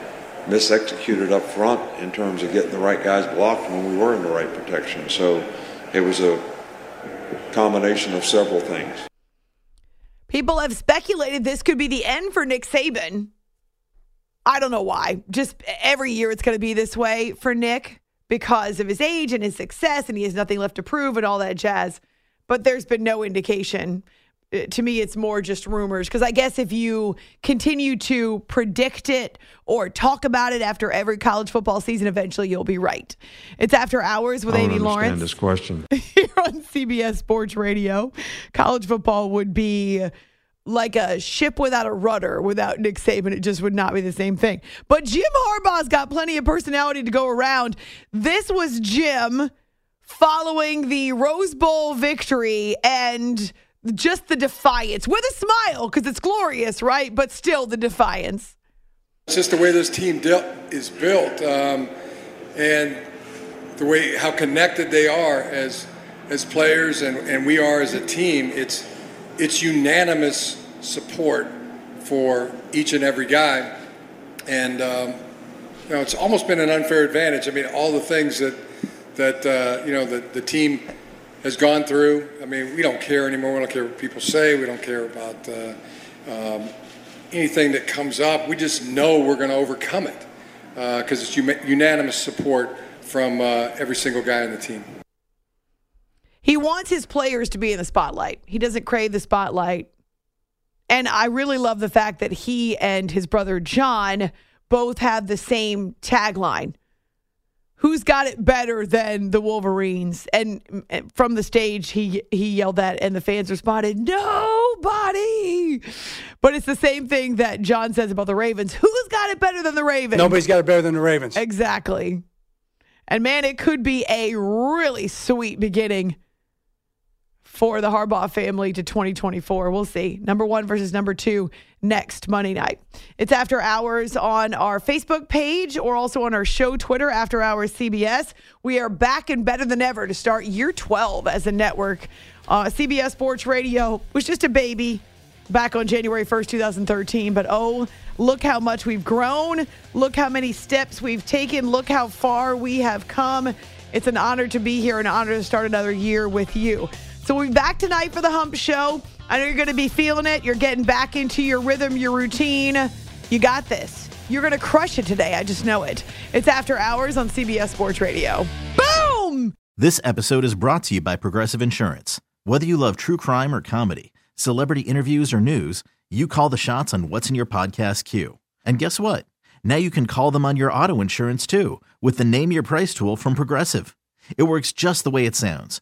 misexecuted 0.49 1.29
up 1.29 1.43
front 1.43 1.81
in 1.99 2.09
terms 2.09 2.41
of 2.41 2.53
getting 2.53 2.71
the 2.71 2.77
right 2.77 3.03
guys 3.03 3.27
blocked 3.35 3.69
when 3.69 3.85
we 3.89 3.97
were 3.97 4.15
in 4.15 4.23
the 4.23 4.29
right 4.29 4.47
protection. 4.53 5.09
So 5.09 5.45
it 5.93 5.99
was 5.99 6.21
a 6.21 6.41
combination 7.51 8.13
of 8.13 8.23
several 8.23 8.61
things. 8.61 8.95
People 10.29 10.59
have 10.59 10.73
speculated 10.73 11.43
this 11.43 11.63
could 11.63 11.77
be 11.77 11.89
the 11.89 12.05
end 12.05 12.31
for 12.31 12.45
Nick 12.45 12.65
Saban. 12.65 13.27
I 14.45 14.61
don't 14.61 14.71
know 14.71 14.83
why. 14.83 15.21
Just 15.29 15.61
every 15.81 16.13
year 16.13 16.31
it's 16.31 16.41
going 16.41 16.55
to 16.55 16.59
be 16.59 16.73
this 16.73 16.95
way 16.95 17.33
for 17.33 17.53
Nick 17.53 17.99
because 18.29 18.79
of 18.79 18.87
his 18.87 19.01
age 19.01 19.33
and 19.33 19.43
his 19.43 19.57
success, 19.57 20.07
and 20.07 20.17
he 20.17 20.23
has 20.23 20.33
nothing 20.33 20.59
left 20.59 20.75
to 20.75 20.83
prove 20.83 21.17
and 21.17 21.25
all 21.25 21.39
that 21.39 21.57
jazz. 21.57 21.99
But 22.47 22.63
there's 22.63 22.85
been 22.85 23.03
no 23.03 23.21
indication. 23.21 24.05
Uh, 24.53 24.65
to 24.71 24.81
me, 24.81 25.01
it's 25.01 25.17
more 25.17 25.41
just 25.41 25.67
rumors 25.67 26.07
because 26.07 26.21
I 26.21 26.31
guess 26.31 26.57
if 26.57 26.71
you 26.71 27.17
continue 27.43 27.97
to 27.97 28.39
predict 28.47 29.09
it 29.09 29.37
or 29.65 29.89
talk 29.89 30.23
about 30.23 30.53
it 30.53 30.61
after 30.61 30.89
every 30.89 31.17
college 31.17 31.51
football 31.51 31.81
season, 31.81 32.07
eventually 32.07 32.47
you'll 32.47 32.63
be 32.63 32.77
right. 32.77 33.13
It's 33.57 33.73
after 33.73 34.01
hours 34.01 34.45
with 34.45 34.55
Amy 34.55 34.79
Lawrence 34.79 35.19
this 35.19 35.33
question. 35.33 35.85
here 35.91 36.29
on 36.37 36.61
CBS 36.61 37.17
Sports 37.17 37.57
Radio. 37.57 38.13
College 38.53 38.85
football 38.85 39.31
would 39.31 39.53
be 39.53 40.07
like 40.65 40.95
a 40.95 41.19
ship 41.19 41.59
without 41.59 41.85
a 41.85 41.91
rudder 41.91 42.41
without 42.41 42.79
Nick 42.79 42.99
Saban. 42.99 43.33
It 43.33 43.41
just 43.41 43.61
would 43.61 43.75
not 43.75 43.93
be 43.93 44.01
the 44.01 44.11
same 44.13 44.37
thing. 44.37 44.61
But 44.87 45.03
Jim 45.03 45.23
Harbaugh's 45.35 45.87
got 45.89 46.09
plenty 46.09 46.37
of 46.37 46.45
personality 46.45 47.03
to 47.03 47.11
go 47.11 47.27
around. 47.27 47.75
This 48.13 48.49
was 48.49 48.79
Jim 48.79 49.49
following 50.01 50.87
the 50.87 51.11
Rose 51.13 51.53
Bowl 51.53 51.95
victory 51.95 52.75
and 52.83 53.51
just 53.95 54.27
the 54.27 54.35
defiance 54.35 55.07
with 55.07 55.23
a 55.23 55.33
smile 55.33 55.89
because 55.89 56.07
it's 56.09 56.19
glorious, 56.19 56.81
right? 56.81 57.13
But 57.13 57.31
still 57.31 57.65
the 57.65 57.77
defiance. 57.77 58.55
It's 59.27 59.35
just 59.35 59.51
the 59.51 59.57
way 59.57 59.71
this 59.71 59.89
team 59.89 60.21
is 60.71 60.89
built, 60.89 61.41
um, 61.41 61.89
and 62.55 62.97
the 63.75 63.85
way 63.85 64.15
how 64.15 64.31
connected 64.31 64.89
they 64.89 65.07
are 65.07 65.41
as 65.41 65.85
as 66.29 66.45
players, 66.45 67.01
and, 67.01 67.17
and 67.17 67.45
we 67.45 67.57
are 67.59 67.81
as 67.81 67.93
a 67.93 68.05
team. 68.05 68.51
It's 68.51 68.87
it's 69.37 69.61
unanimous 69.61 70.65
support 70.81 71.47
for 71.99 72.51
each 72.71 72.93
and 72.93 73.03
every 73.03 73.25
guy, 73.25 73.77
and 74.47 74.81
um, 74.81 75.13
you 75.87 75.95
know 75.95 76.01
it's 76.01 76.15
almost 76.15 76.47
been 76.47 76.59
an 76.59 76.69
unfair 76.69 77.03
advantage. 77.03 77.47
I 77.47 77.51
mean, 77.51 77.65
all 77.65 77.91
the 77.91 77.99
things 77.99 78.39
that 78.39 78.55
that 79.15 79.45
uh, 79.45 79.85
you 79.85 79.91
know 79.91 80.05
the, 80.05 80.19
the 80.19 80.41
team 80.41 80.79
has 81.47 81.55
gone 81.55 81.85
through. 81.85 82.29
I 82.41 82.45
mean, 82.45 82.75
we 82.75 82.81
don't 82.81 82.99
care 82.99 83.25
anymore. 83.25 83.53
We 83.53 83.59
don't 83.59 83.71
care 83.71 83.85
what 83.85 83.97
people 83.97 84.19
say. 84.19 84.59
We 84.59 84.65
don't 84.65 84.81
care 84.81 85.05
about 85.05 85.47
uh, 85.47 85.73
um, 86.29 86.69
anything 87.31 87.71
that 87.71 87.87
comes 87.87 88.19
up. 88.19 88.49
We 88.49 88.57
just 88.57 88.85
know 88.85 89.19
we're 89.19 89.37
going 89.37 89.49
to 89.49 89.55
overcome 89.55 90.07
it 90.07 90.25
because 90.75 91.23
it's 91.23 91.37
un- 91.37 91.65
unanimous 91.65 92.17
support 92.17 92.77
from 92.99 93.39
uh, 93.39 93.69
every 93.79 93.95
single 93.95 94.21
guy 94.21 94.43
on 94.43 94.51
the 94.51 94.57
team. 94.57 94.83
He 96.41 96.57
wants 96.57 96.89
his 96.89 97.05
players 97.05 97.47
to 97.49 97.57
be 97.57 97.71
in 97.71 97.77
the 97.77 97.85
spotlight. 97.85 98.41
He 98.45 98.59
doesn't 98.59 98.85
crave 98.85 99.13
the 99.13 99.19
spotlight. 99.21 99.89
And 100.89 101.07
I 101.07 101.25
really 101.25 101.57
love 101.57 101.79
the 101.79 101.89
fact 101.89 102.19
that 102.19 102.33
he 102.33 102.77
and 102.77 103.09
his 103.09 103.25
brother 103.25 103.61
John 103.61 104.31
both 104.67 104.97
have 104.97 105.27
the 105.27 105.37
same 105.37 105.95
tagline. 106.01 106.75
Who's 107.81 108.03
got 108.03 108.25
it 108.25 108.43
better 108.43 108.87
than 108.87 109.29
the 109.29 109.39
Wolverines? 109.39 110.27
And 110.33 110.61
from 111.13 111.35
the 111.35 111.43
stage, 111.43 111.91
he 111.91 112.23
he 112.31 112.55
yelled 112.55 112.77
that, 112.77 112.97
and 113.03 113.15
the 113.15 113.21
fans 113.21 113.51
responded, 113.51 113.99
"Nobody." 113.99 115.81
But 116.41 116.55
it's 116.55 116.65
the 116.65 116.75
same 116.75 117.07
thing 117.07 117.35
that 117.35 117.61
John 117.61 117.93
says 117.93 118.09
about 118.09 118.25
the 118.25 118.35
Ravens. 118.35 118.73
Who's 118.73 119.07
got 119.09 119.29
it 119.29 119.39
better 119.39 119.61
than 119.61 119.75
the 119.75 119.83
Ravens? 119.83 120.17
Nobody's 120.17 120.47
got 120.47 120.59
it 120.59 120.65
better 120.65 120.81
than 120.81 120.95
the 120.95 121.01
Ravens. 121.01 121.37
Exactly. 121.37 122.23
And 123.07 123.23
man, 123.23 123.45
it 123.45 123.59
could 123.59 123.83
be 123.83 124.05
a 124.09 124.35
really 124.35 125.07
sweet 125.07 125.59
beginning 125.59 126.15
for 127.43 127.79
the 127.79 127.89
Harbaugh 127.89 128.29
family 128.31 128.73
to 128.73 128.83
2024. 128.83 129.71
We'll 129.71 129.85
see. 129.85 130.19
Number 130.21 130.45
one 130.45 130.65
versus 130.65 130.93
number 130.93 131.13
two 131.13 131.51
next 131.81 132.27
Monday 132.27 132.53
night. 132.53 132.79
It's 133.17 133.31
after 133.31 133.61
hours 133.61 134.15
on 134.17 134.53
our 134.53 134.79
Facebook 134.79 135.27
page 135.27 135.77
or 135.77 135.95
also 135.95 136.23
on 136.23 136.33
our 136.33 136.45
show 136.45 136.75
Twitter, 136.77 137.09
After 137.09 137.41
Hours 137.41 137.73
CBS. 137.73 138.33
We 138.63 138.79
are 138.79 138.89
back 138.89 139.29
and 139.29 139.45
better 139.45 139.65
than 139.65 139.81
ever 139.81 140.07
to 140.07 140.13
start 140.13 140.45
year 140.45 140.71
12 140.71 141.27
as 141.27 141.47
a 141.47 141.51
network. 141.51 142.07
Uh, 142.47 142.65
CBS 142.65 143.11
Sports 143.11 143.45
Radio 143.45 144.01
was 144.13 144.23
just 144.23 144.43
a 144.43 144.49
baby 144.49 145.01
back 145.49 145.75
on 145.75 145.87
January 145.87 146.25
1st, 146.25 146.47
2013. 146.47 147.33
But 147.33 147.45
oh, 147.49 147.87
look 148.17 148.41
how 148.41 148.59
much 148.59 148.85
we've 148.85 149.03
grown. 149.03 149.67
Look 149.93 150.15
how 150.15 150.29
many 150.29 150.53
steps 150.53 151.01
we've 151.01 151.25
taken. 151.25 151.69
Look 151.69 151.87
how 151.87 152.07
far 152.07 152.55
we 152.55 152.79
have 152.79 153.07
come. 153.07 153.53
It's 153.93 154.07
an 154.07 154.17
honor 154.17 154.47
to 154.49 154.59
be 154.59 154.81
here, 154.81 154.99
an 154.99 155.07
honor 155.07 155.31
to 155.31 155.43
start 155.43 155.65
another 155.65 155.91
year 155.91 156.27
with 156.27 156.55
you. 156.55 156.89
So 157.23 157.35
we'll 157.35 157.47
be 157.47 157.53
back 157.53 157.79
tonight 157.79 158.13
for 158.13 158.21
the 158.21 158.31
Hump 158.31 158.55
Show. 158.55 159.01
I 159.29 159.39
know 159.39 159.45
you're 159.45 159.55
going 159.55 159.67
to 159.67 159.73
be 159.73 159.89
feeling 159.89 160.25
it. 160.25 160.45
You're 160.45 160.55
getting 160.55 160.85
back 160.85 161.15
into 161.15 161.41
your 161.43 161.59
rhythm, 161.59 161.97
your 161.97 162.13
routine. 162.13 162.89
You 163.29 163.39
got 163.39 163.67
this. 163.67 164.09
You're 164.29 164.41
going 164.41 164.53
to 164.53 164.59
crush 164.59 164.97
it 164.97 165.05
today. 165.05 165.33
I 165.35 165.43
just 165.43 165.65
know 165.65 165.83
it. 165.83 166.03
It's 166.33 166.47
After 166.47 166.77
Hours 166.77 167.17
on 167.17 167.29
CBS 167.29 167.69
Sports 167.69 167.99
Radio. 167.99 168.45
Boom! 168.77 169.53
This 169.75 169.99
episode 170.03 170.45
is 170.45 170.55
brought 170.55 170.83
to 170.83 170.95
you 170.95 171.01
by 171.01 171.17
Progressive 171.17 171.61
Insurance. 171.61 172.21
Whether 172.45 172.65
you 172.65 172.77
love 172.77 172.95
true 172.95 173.17
crime 173.17 173.53
or 173.53 173.61
comedy, 173.61 174.13
celebrity 174.35 174.81
interviews 174.81 175.33
or 175.33 175.41
news, 175.41 175.83
you 176.09 176.27
call 176.27 176.47
the 176.49 176.57
shots 176.57 176.93
on 176.93 177.09
what's 177.09 177.27
in 177.27 177.35
your 177.35 177.45
podcast 177.45 178.05
queue. 178.05 178.39
And 178.65 178.79
guess 178.79 178.97
what? 178.99 179.25
Now 179.63 179.75
you 179.75 179.91
can 179.91 180.05
call 180.07 180.31
them 180.31 180.45
on 180.45 180.55
your 180.55 180.71
auto 180.71 181.01
insurance 181.01 181.45
too 181.45 181.81
with 182.01 182.17
the 182.17 182.23
Name 182.25 182.53
Your 182.53 182.63
Price 182.63 182.93
tool 182.93 183.17
from 183.17 183.35
Progressive. 183.35 183.97
It 184.37 184.43
works 184.43 184.71
just 184.71 185.03
the 185.03 185.11
way 185.11 185.25
it 185.25 185.35
sounds. 185.35 185.81